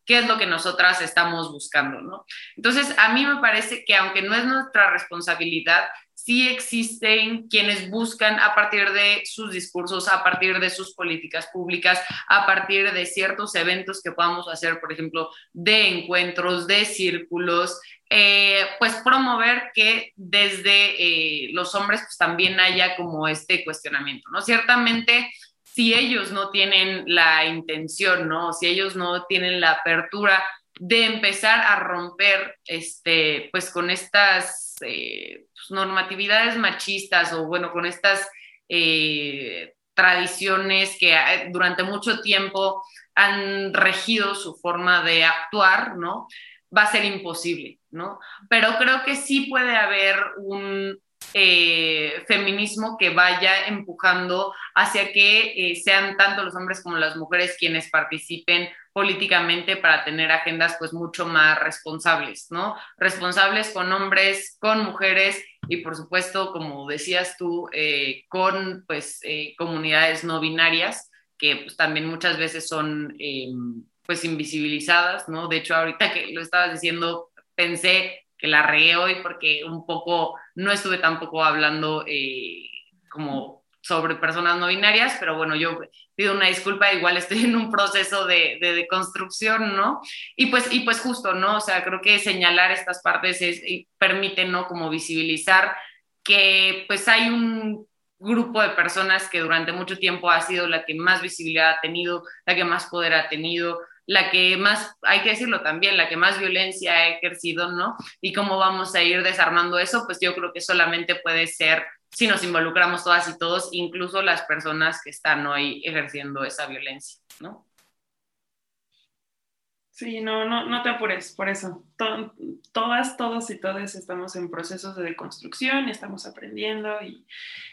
qué 0.06 0.18
es 0.18 0.26
lo 0.26 0.38
que 0.38 0.46
nosotras 0.46 1.00
estamos 1.00 1.50
buscando, 1.50 2.00
¿no? 2.00 2.24
Entonces, 2.56 2.94
a 2.98 3.12
mí 3.12 3.24
me 3.24 3.40
parece 3.40 3.84
que 3.84 3.96
aunque 3.96 4.22
no 4.22 4.34
es 4.34 4.44
nuestra 4.44 4.90
responsabilidad, 4.90 5.88
sí 6.24 6.48
existen 6.48 7.48
quienes 7.48 7.90
buscan 7.90 8.40
a 8.40 8.54
partir 8.54 8.90
de 8.92 9.22
sus 9.26 9.52
discursos, 9.52 10.08
a 10.08 10.24
partir 10.24 10.58
de 10.58 10.70
sus 10.70 10.94
políticas 10.94 11.48
públicas, 11.52 12.00
a 12.28 12.46
partir 12.46 12.92
de 12.92 13.04
ciertos 13.04 13.54
eventos 13.54 14.00
que 14.02 14.12
podamos 14.12 14.48
hacer, 14.48 14.80
por 14.80 14.90
ejemplo, 14.90 15.28
de 15.52 15.88
encuentros, 15.88 16.66
de 16.66 16.86
círculos, 16.86 17.78
eh, 18.08 18.64
pues 18.78 18.94
promover 19.04 19.64
que 19.74 20.12
desde 20.16 20.94
eh, 20.96 21.50
los 21.52 21.74
hombres 21.74 22.00
pues 22.00 22.16
también 22.16 22.58
haya 22.58 22.96
como 22.96 23.28
este 23.28 23.62
cuestionamiento, 23.62 24.30
¿no? 24.30 24.40
Ciertamente 24.40 25.30
si 25.62 25.92
ellos 25.92 26.32
no 26.32 26.50
tienen 26.50 27.04
la 27.06 27.44
intención, 27.44 28.28
¿no? 28.28 28.54
Si 28.54 28.66
ellos 28.66 28.96
no 28.96 29.26
tienen 29.26 29.60
la 29.60 29.72
apertura 29.72 30.42
de 30.80 31.04
empezar 31.04 31.60
a 31.60 31.80
romper, 31.80 32.56
este, 32.64 33.50
pues 33.52 33.70
con 33.70 33.90
estas 33.90 34.63
eh, 34.82 35.46
pues, 35.52 35.70
normatividades 35.70 36.56
machistas 36.56 37.32
o 37.32 37.46
bueno, 37.46 37.72
con 37.72 37.86
estas 37.86 38.28
eh, 38.68 39.74
tradiciones 39.94 40.96
que 40.98 41.14
eh, 41.14 41.48
durante 41.50 41.82
mucho 41.82 42.20
tiempo 42.20 42.82
han 43.14 43.72
regido 43.72 44.34
su 44.34 44.56
forma 44.56 45.02
de 45.02 45.24
actuar, 45.24 45.96
¿no? 45.96 46.26
Va 46.76 46.82
a 46.82 46.90
ser 46.90 47.04
imposible, 47.04 47.78
¿no? 47.90 48.18
Pero 48.48 48.76
creo 48.78 49.04
que 49.04 49.14
sí 49.14 49.46
puede 49.48 49.76
haber 49.76 50.16
un, 50.38 50.98
eh, 51.36 52.22
feminismo 52.28 52.96
que 52.96 53.10
vaya 53.10 53.66
empujando 53.66 54.54
hacia 54.72 55.12
que 55.12 55.72
eh, 55.72 55.74
sean 55.74 56.16
tanto 56.16 56.44
los 56.44 56.54
hombres 56.54 56.80
como 56.80 56.96
las 56.96 57.16
mujeres 57.16 57.56
quienes 57.58 57.90
participen 57.90 58.68
políticamente 58.92 59.76
para 59.76 60.04
tener 60.04 60.30
agendas 60.30 60.76
pues 60.78 60.92
mucho 60.92 61.26
más 61.26 61.58
responsables, 61.58 62.46
¿no? 62.50 62.76
Responsables 62.98 63.70
con 63.70 63.92
hombres, 63.92 64.56
con 64.60 64.84
mujeres 64.84 65.44
y 65.68 65.78
por 65.78 65.96
supuesto, 65.96 66.52
como 66.52 66.86
decías 66.86 67.36
tú, 67.36 67.68
eh, 67.72 68.24
con 68.28 68.84
pues 68.86 69.20
comunidades 69.58 70.22
no 70.22 70.38
binarias 70.38 71.10
que 71.36 71.56
pues, 71.56 71.76
también 71.76 72.06
muchas 72.06 72.38
veces 72.38 72.68
son 72.68 73.16
pues 74.06 74.24
invisibilizadas, 74.24 75.28
¿no? 75.28 75.48
De 75.48 75.56
hecho, 75.56 75.74
ahorita 75.74 76.12
que 76.12 76.28
lo 76.32 76.42
estabas 76.42 76.72
diciendo, 76.72 77.30
pensé 77.56 78.23
que 78.44 78.50
la 78.50 78.62
regué 78.62 78.94
hoy 78.94 79.22
porque 79.22 79.64
un 79.64 79.86
poco 79.86 80.38
no 80.54 80.70
estuve 80.70 80.98
tampoco 80.98 81.42
hablando 81.42 82.04
eh, 82.06 82.68
como 83.08 83.64
sobre 83.80 84.16
personas 84.16 84.58
no 84.58 84.66
binarias, 84.66 85.16
pero 85.18 85.38
bueno, 85.38 85.56
yo 85.56 85.80
pido 86.14 86.34
una 86.34 86.48
disculpa, 86.48 86.92
igual 86.92 87.16
estoy 87.16 87.44
en 87.44 87.56
un 87.56 87.70
proceso 87.70 88.26
de, 88.26 88.58
de, 88.60 88.86
construcción, 88.86 89.74
¿no? 89.74 90.02
Y 90.36 90.46
pues, 90.46 90.70
y 90.70 90.80
pues 90.80 91.00
justo, 91.00 91.32
¿no? 91.32 91.56
O 91.56 91.60
sea, 91.60 91.82
creo 91.84 92.02
que 92.02 92.18
señalar 92.18 92.70
estas 92.70 93.00
partes 93.00 93.40
es, 93.40 93.62
permite, 93.96 94.44
¿no? 94.44 94.66
Como 94.66 94.90
visibilizar 94.90 95.74
que 96.22 96.84
pues 96.86 97.08
hay 97.08 97.30
un 97.30 97.86
grupo 98.18 98.60
de 98.60 98.70
personas 98.70 99.30
que 99.30 99.40
durante 99.40 99.72
mucho 99.72 99.96
tiempo 99.96 100.30
ha 100.30 100.42
sido 100.42 100.66
la 100.66 100.84
que 100.84 100.94
más 100.94 101.22
visibilidad 101.22 101.70
ha 101.70 101.80
tenido, 101.80 102.24
la 102.44 102.54
que 102.54 102.64
más 102.64 102.86
poder 102.90 103.14
ha 103.14 103.30
tenido, 103.30 103.80
la 104.06 104.30
que 104.30 104.56
más, 104.56 104.96
hay 105.02 105.22
que 105.22 105.30
decirlo 105.30 105.62
también, 105.62 105.96
la 105.96 106.08
que 106.08 106.16
más 106.16 106.38
violencia 106.38 106.92
ha 106.92 107.08
ejercido, 107.08 107.72
¿no? 107.72 107.96
Y 108.20 108.32
cómo 108.32 108.58
vamos 108.58 108.94
a 108.94 109.02
ir 109.02 109.22
desarmando 109.22 109.78
eso, 109.78 110.04
pues 110.06 110.18
yo 110.20 110.34
creo 110.34 110.52
que 110.52 110.60
solamente 110.60 111.16
puede 111.16 111.46
ser 111.46 111.84
si 112.10 112.28
nos 112.28 112.44
involucramos 112.44 113.02
todas 113.02 113.28
y 113.28 113.38
todos, 113.38 113.70
incluso 113.72 114.22
las 114.22 114.42
personas 114.42 115.00
que 115.02 115.10
están 115.10 115.46
hoy 115.46 115.82
ejerciendo 115.84 116.44
esa 116.44 116.66
violencia, 116.66 117.20
¿no? 117.40 117.66
Sí, 119.94 120.20
no, 120.20 120.44
no, 120.44 120.66
no 120.66 120.82
te 120.82 120.88
apures, 120.88 121.32
por 121.36 121.48
eso. 121.48 121.84
todas, 122.72 123.16
todos 123.16 123.48
y 123.50 123.60
todas 123.60 123.94
estamos 123.94 124.34
en 124.34 124.50
procesos 124.50 124.96
de 124.96 125.04
deconstrucción, 125.04 125.88
estamos 125.88 126.26
aprendiendo 126.26 127.00
y, 127.00 127.24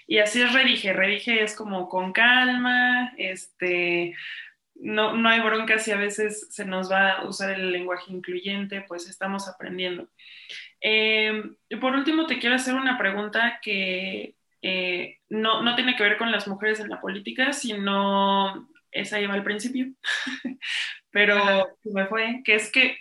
y 0.05 0.19
así 0.19 0.39
es 0.39 0.53
Redige. 0.53 0.93
Redige 0.93 1.41
es 1.41 1.55
como 1.55 1.89
con 1.89 2.13
calma, 2.13 3.11
este, 3.17 4.15
no, 4.81 5.15
no 5.15 5.29
hay 5.29 5.39
bronca 5.39 5.77
si 5.79 5.91
a 5.91 5.97
veces 5.97 6.47
se 6.49 6.65
nos 6.65 6.91
va 6.91 7.13
a 7.13 7.25
usar 7.27 7.51
el 7.51 7.71
lenguaje 7.71 8.11
incluyente, 8.11 8.83
pues 8.87 9.07
estamos 9.07 9.47
aprendiendo. 9.47 10.09
Em, 10.79 11.55
por 11.79 11.93
último, 11.93 12.25
te 12.25 12.39
quiero 12.39 12.55
hacer 12.55 12.73
una 12.73 12.97
pregunta 12.97 13.59
que 13.61 14.35
eh, 14.61 15.17
no, 15.29 15.61
no, 15.61 15.75
tiene 15.75 15.95
que 15.95 16.03
ver 16.03 16.17
con 16.17 16.31
las 16.31 16.47
mujeres 16.47 16.79
en 16.79 16.89
la 16.89 16.99
política, 16.99 17.53
sino 17.53 18.67
esa 18.91 19.19
iba 19.19 19.33
al 19.33 19.43
principio, 19.43 19.87
pero 21.11 21.67
me 21.83 22.07
fue, 22.07 22.41
que 22.43 22.55
es 22.55 22.71
que, 22.71 22.97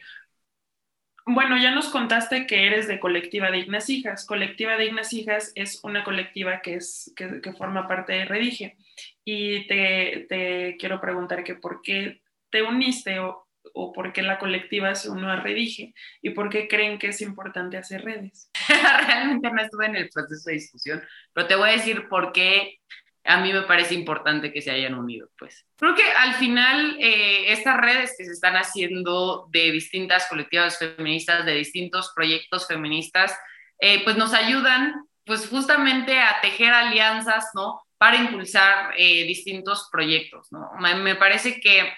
bueno, 1.34 1.56
ya 1.58 1.70
nos 1.70 1.88
contaste 1.88 2.46
que 2.46 2.66
eres 2.66 2.88
de 2.88 3.00
Colectiva 3.00 3.50
Dignas 3.50 3.88
Hijas. 3.90 4.26
Colectiva 4.26 4.76
Dignas 4.76 5.12
Hijas 5.12 5.52
es 5.54 5.80
una 5.82 6.04
colectiva 6.04 6.60
que, 6.60 6.74
es, 6.74 7.12
que, 7.16 7.52
forma 7.52 7.86
parte 7.86 8.12
de 8.12 8.24
Redige 8.24 8.76
y 9.24 9.66
te, 9.66 10.76
quiero 10.78 11.00
preguntar 11.00 11.44
que 11.44 11.54
por 11.54 11.82
qué 11.82 12.22
te 12.50 12.62
uniste 12.62 13.18
o, 13.20 13.46
por 13.94 14.12
qué 14.12 14.22
la 14.22 14.38
colectiva 14.38 14.94
se 14.94 15.10
unió 15.10 15.28
a 15.28 15.36
Redige 15.36 15.94
y 16.22 16.30
por 16.30 16.48
qué 16.48 16.66
creen 16.66 16.98
que 16.98 17.08
es 17.08 17.20
importante 17.20 17.76
hacer 17.76 18.02
redes. 18.02 18.50
Realmente 19.06 19.50
no 19.50 19.62
estuve 19.62 19.86
en 19.86 19.96
el 19.96 20.08
proceso 20.08 20.50
de 20.50 20.54
discusión, 20.54 21.02
pero 21.32 21.46
te 21.46 21.54
voy 21.54 21.70
a 21.70 21.72
decir 21.72 22.08
por 22.08 22.32
qué 22.32 22.80
a 23.24 23.40
mí 23.40 23.52
me 23.52 23.62
parece 23.62 23.94
importante 23.94 24.52
que 24.52 24.62
se 24.62 24.70
hayan 24.70 24.94
unido, 24.94 25.28
pues. 25.38 25.66
Creo 25.76 25.94
que 25.94 26.10
al 26.10 26.34
final 26.34 26.96
eh, 27.00 27.52
estas 27.52 27.76
redes 27.76 28.14
que 28.16 28.24
se 28.24 28.32
están 28.32 28.56
haciendo 28.56 29.46
de 29.50 29.70
distintas 29.72 30.26
colectivas 30.28 30.78
feministas, 30.78 31.44
de 31.44 31.54
distintos 31.54 32.12
proyectos 32.14 32.66
feministas, 32.66 33.36
eh, 33.78 34.02
pues 34.04 34.16
nos 34.16 34.32
ayudan 34.32 34.94
pues 35.24 35.48
justamente 35.48 36.18
a 36.18 36.40
tejer 36.40 36.72
alianzas, 36.72 37.50
¿no? 37.54 37.82
para 37.98 38.16
impulsar 38.16 38.94
eh, 38.96 39.24
distintos 39.24 39.88
proyectos. 39.92 40.50
¿no? 40.50 40.70
Me, 40.78 41.14
parece 41.16 41.60
que, 41.60 41.92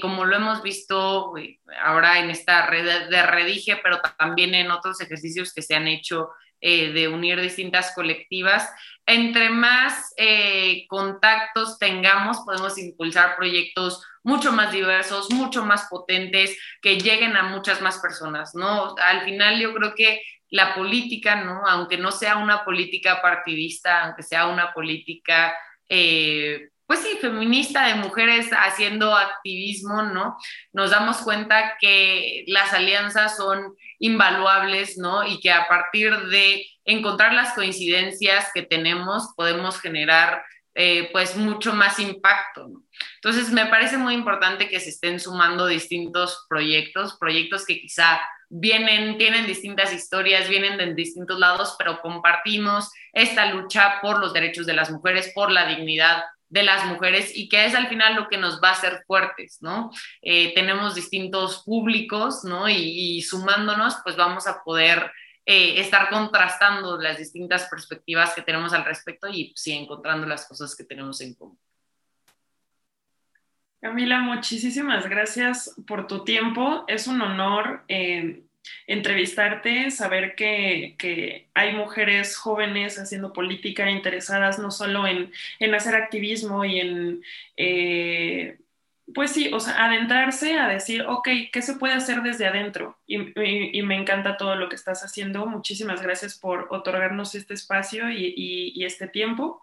como 0.00 0.24
lo 0.24 0.36
hemos 0.36 0.62
visto 0.62 1.34
ahora 1.82 2.20
en 2.20 2.30
esta 2.30 2.66
red 2.66 3.08
de 3.08 3.26
Redige, 3.26 3.76
pero 3.82 4.00
también 4.16 4.54
en 4.54 4.70
otros 4.70 5.00
ejercicios 5.00 5.52
que 5.52 5.62
se 5.62 5.74
han 5.74 5.88
hecho 5.88 6.30
eh, 6.60 6.92
de 6.92 7.08
unir 7.08 7.40
distintas 7.40 7.92
colectivas, 7.94 8.70
entre 9.06 9.50
más 9.50 10.14
contactos 10.88 11.78
tengamos, 11.78 12.38
podemos 12.44 12.78
impulsar 12.78 13.34
proyectos 13.36 14.04
mucho 14.22 14.52
más 14.52 14.72
diversos, 14.72 15.30
mucho 15.30 15.64
más 15.64 15.86
potentes, 15.88 16.56
que 16.82 16.98
lleguen 16.98 17.36
a 17.36 17.44
muchas 17.44 17.80
más 17.80 17.98
personas, 17.98 18.54
¿no? 18.54 18.94
Al 18.96 19.22
final 19.22 19.58
yo 19.58 19.74
creo 19.74 19.94
que 19.94 20.22
la 20.50 20.74
política, 20.74 21.36
¿no? 21.36 21.62
Aunque 21.66 21.96
no 21.96 22.10
sea 22.10 22.36
una 22.36 22.64
política 22.64 23.22
partidista, 23.22 24.04
aunque 24.04 24.22
sea 24.22 24.46
una 24.46 24.72
política, 24.72 25.56
eh, 25.88 26.70
pues 26.90 27.02
sí, 27.02 27.18
feminista 27.20 27.86
de 27.86 27.94
mujeres 27.94 28.50
haciendo 28.50 29.14
activismo, 29.14 30.02
¿no? 30.02 30.36
Nos 30.72 30.90
damos 30.90 31.18
cuenta 31.18 31.76
que 31.80 32.42
las 32.48 32.72
alianzas 32.72 33.36
son 33.36 33.76
invaluables, 34.00 34.98
¿no? 34.98 35.24
Y 35.24 35.38
que 35.38 35.52
a 35.52 35.68
partir 35.68 36.12
de 36.30 36.66
encontrar 36.84 37.32
las 37.32 37.52
coincidencias 37.52 38.50
que 38.52 38.62
tenemos, 38.62 39.32
podemos 39.36 39.80
generar 39.80 40.42
eh, 40.74 41.08
pues 41.12 41.36
mucho 41.36 41.74
más 41.74 42.00
impacto. 42.00 42.66
¿no? 42.66 42.82
Entonces, 43.22 43.52
me 43.52 43.66
parece 43.66 43.96
muy 43.96 44.14
importante 44.14 44.68
que 44.68 44.80
se 44.80 44.88
estén 44.88 45.20
sumando 45.20 45.68
distintos 45.68 46.44
proyectos, 46.48 47.16
proyectos 47.20 47.64
que 47.66 47.80
quizá 47.80 48.20
vienen, 48.48 49.16
tienen 49.16 49.46
distintas 49.46 49.92
historias, 49.92 50.48
vienen 50.48 50.76
de 50.76 50.92
distintos 50.94 51.38
lados, 51.38 51.76
pero 51.78 52.00
compartimos 52.00 52.90
esta 53.12 53.46
lucha 53.46 54.00
por 54.02 54.18
los 54.18 54.32
derechos 54.32 54.66
de 54.66 54.74
las 54.74 54.90
mujeres, 54.90 55.30
por 55.32 55.52
la 55.52 55.66
dignidad 55.66 56.24
de 56.50 56.64
las 56.64 56.84
mujeres 56.86 57.32
y 57.34 57.48
que 57.48 57.64
es 57.64 57.74
al 57.74 57.88
final 57.88 58.16
lo 58.16 58.28
que 58.28 58.36
nos 58.36 58.60
va 58.62 58.70
a 58.70 58.72
hacer 58.72 59.04
fuertes, 59.06 59.58
¿no? 59.62 59.90
Eh, 60.20 60.52
tenemos 60.54 60.94
distintos 60.94 61.62
públicos, 61.64 62.44
¿no? 62.44 62.68
Y, 62.68 63.22
sumándonos, 63.22 63.96
pues 64.02 64.16
vamos 64.16 64.46
a 64.46 64.62
poder 64.62 65.10
eh, 65.46 65.80
estar 65.80 66.10
contrastando 66.10 67.00
las 67.00 67.18
distintas 67.18 67.68
perspectivas 67.68 68.34
que 68.34 68.42
tenemos 68.42 68.72
al 68.72 68.84
respecto 68.84 69.28
y 69.28 69.52
sí, 69.56 69.72
encontrando 69.72 70.26
las 70.26 70.46
cosas 70.46 70.74
que 70.76 70.84
tenemos 70.84 71.20
en 71.20 71.34
común. 71.34 71.58
Camila, 73.80 74.20
muchísimas 74.20 75.08
gracias 75.08 75.74
por 75.86 76.06
tu 76.06 76.22
tiempo. 76.24 76.84
Es 76.86 77.06
un 77.06 77.22
honor 77.22 77.84
eh, 77.88 78.42
entrevistarte, 78.86 79.90
saber 79.90 80.34
que, 80.34 80.94
que, 80.98 81.48
hay 81.54 81.74
mujeres 81.74 82.36
jóvenes 82.36 82.98
haciendo 82.98 83.32
política 83.32 83.90
interesadas 83.90 84.58
no 84.58 84.70
solo 84.70 85.06
en, 85.06 85.32
en 85.58 85.74
hacer 85.74 85.94
activismo 85.94 86.64
y 86.64 86.80
en... 86.80 87.22
Eh, 87.56 88.58
pues 89.14 89.32
sí, 89.32 89.50
o 89.52 89.60
sea, 89.60 89.84
adentrarse 89.84 90.58
a 90.58 90.68
decir, 90.68 91.02
ok, 91.02 91.28
¿qué 91.52 91.62
se 91.62 91.74
puede 91.74 91.94
hacer 91.94 92.22
desde 92.22 92.46
adentro? 92.46 92.98
Y, 93.06 93.18
me 93.82 93.96
encanta 93.96 94.36
todo 94.36 94.54
lo 94.56 94.68
que 94.68 94.76
estás 94.76 95.02
haciendo. 95.02 95.46
Muchísimas 95.46 96.02
gracias 96.02 96.38
por 96.38 96.68
otorgarnos 96.70 97.34
este 97.34 97.54
espacio 97.54 98.10
y, 98.10 98.84
este 98.84 99.08
tiempo. 99.08 99.62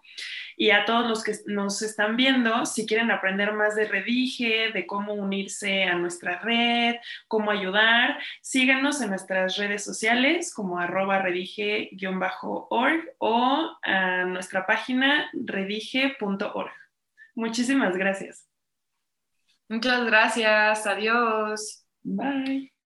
Y 0.60 0.70
a 0.70 0.84
todos 0.84 1.08
los 1.08 1.22
que 1.22 1.32
nos 1.46 1.80
están 1.82 2.16
viendo, 2.16 2.66
si 2.66 2.84
quieren 2.84 3.12
aprender 3.12 3.52
más 3.52 3.76
de 3.76 3.86
Redige, 3.86 4.72
de 4.72 4.86
cómo 4.86 5.14
unirse 5.14 5.84
a 5.84 5.94
nuestra 5.94 6.40
red, 6.40 6.96
cómo 7.28 7.52
ayudar, 7.52 8.18
síganos 8.42 9.00
en 9.00 9.10
nuestras 9.10 9.56
redes 9.56 9.84
sociales 9.84 10.52
como 10.52 10.80
arroba 10.80 11.22
redige-org 11.22 11.94
o 13.18 13.78
a 13.82 14.24
nuestra 14.24 14.66
página 14.66 15.30
redige.org. 15.32 16.72
Muchísimas 17.36 17.96
gracias. 17.96 18.48
Muchas 19.68 20.04
gracias. 20.04 20.86
Adiós. 20.86 21.84
Bye. 22.02 22.72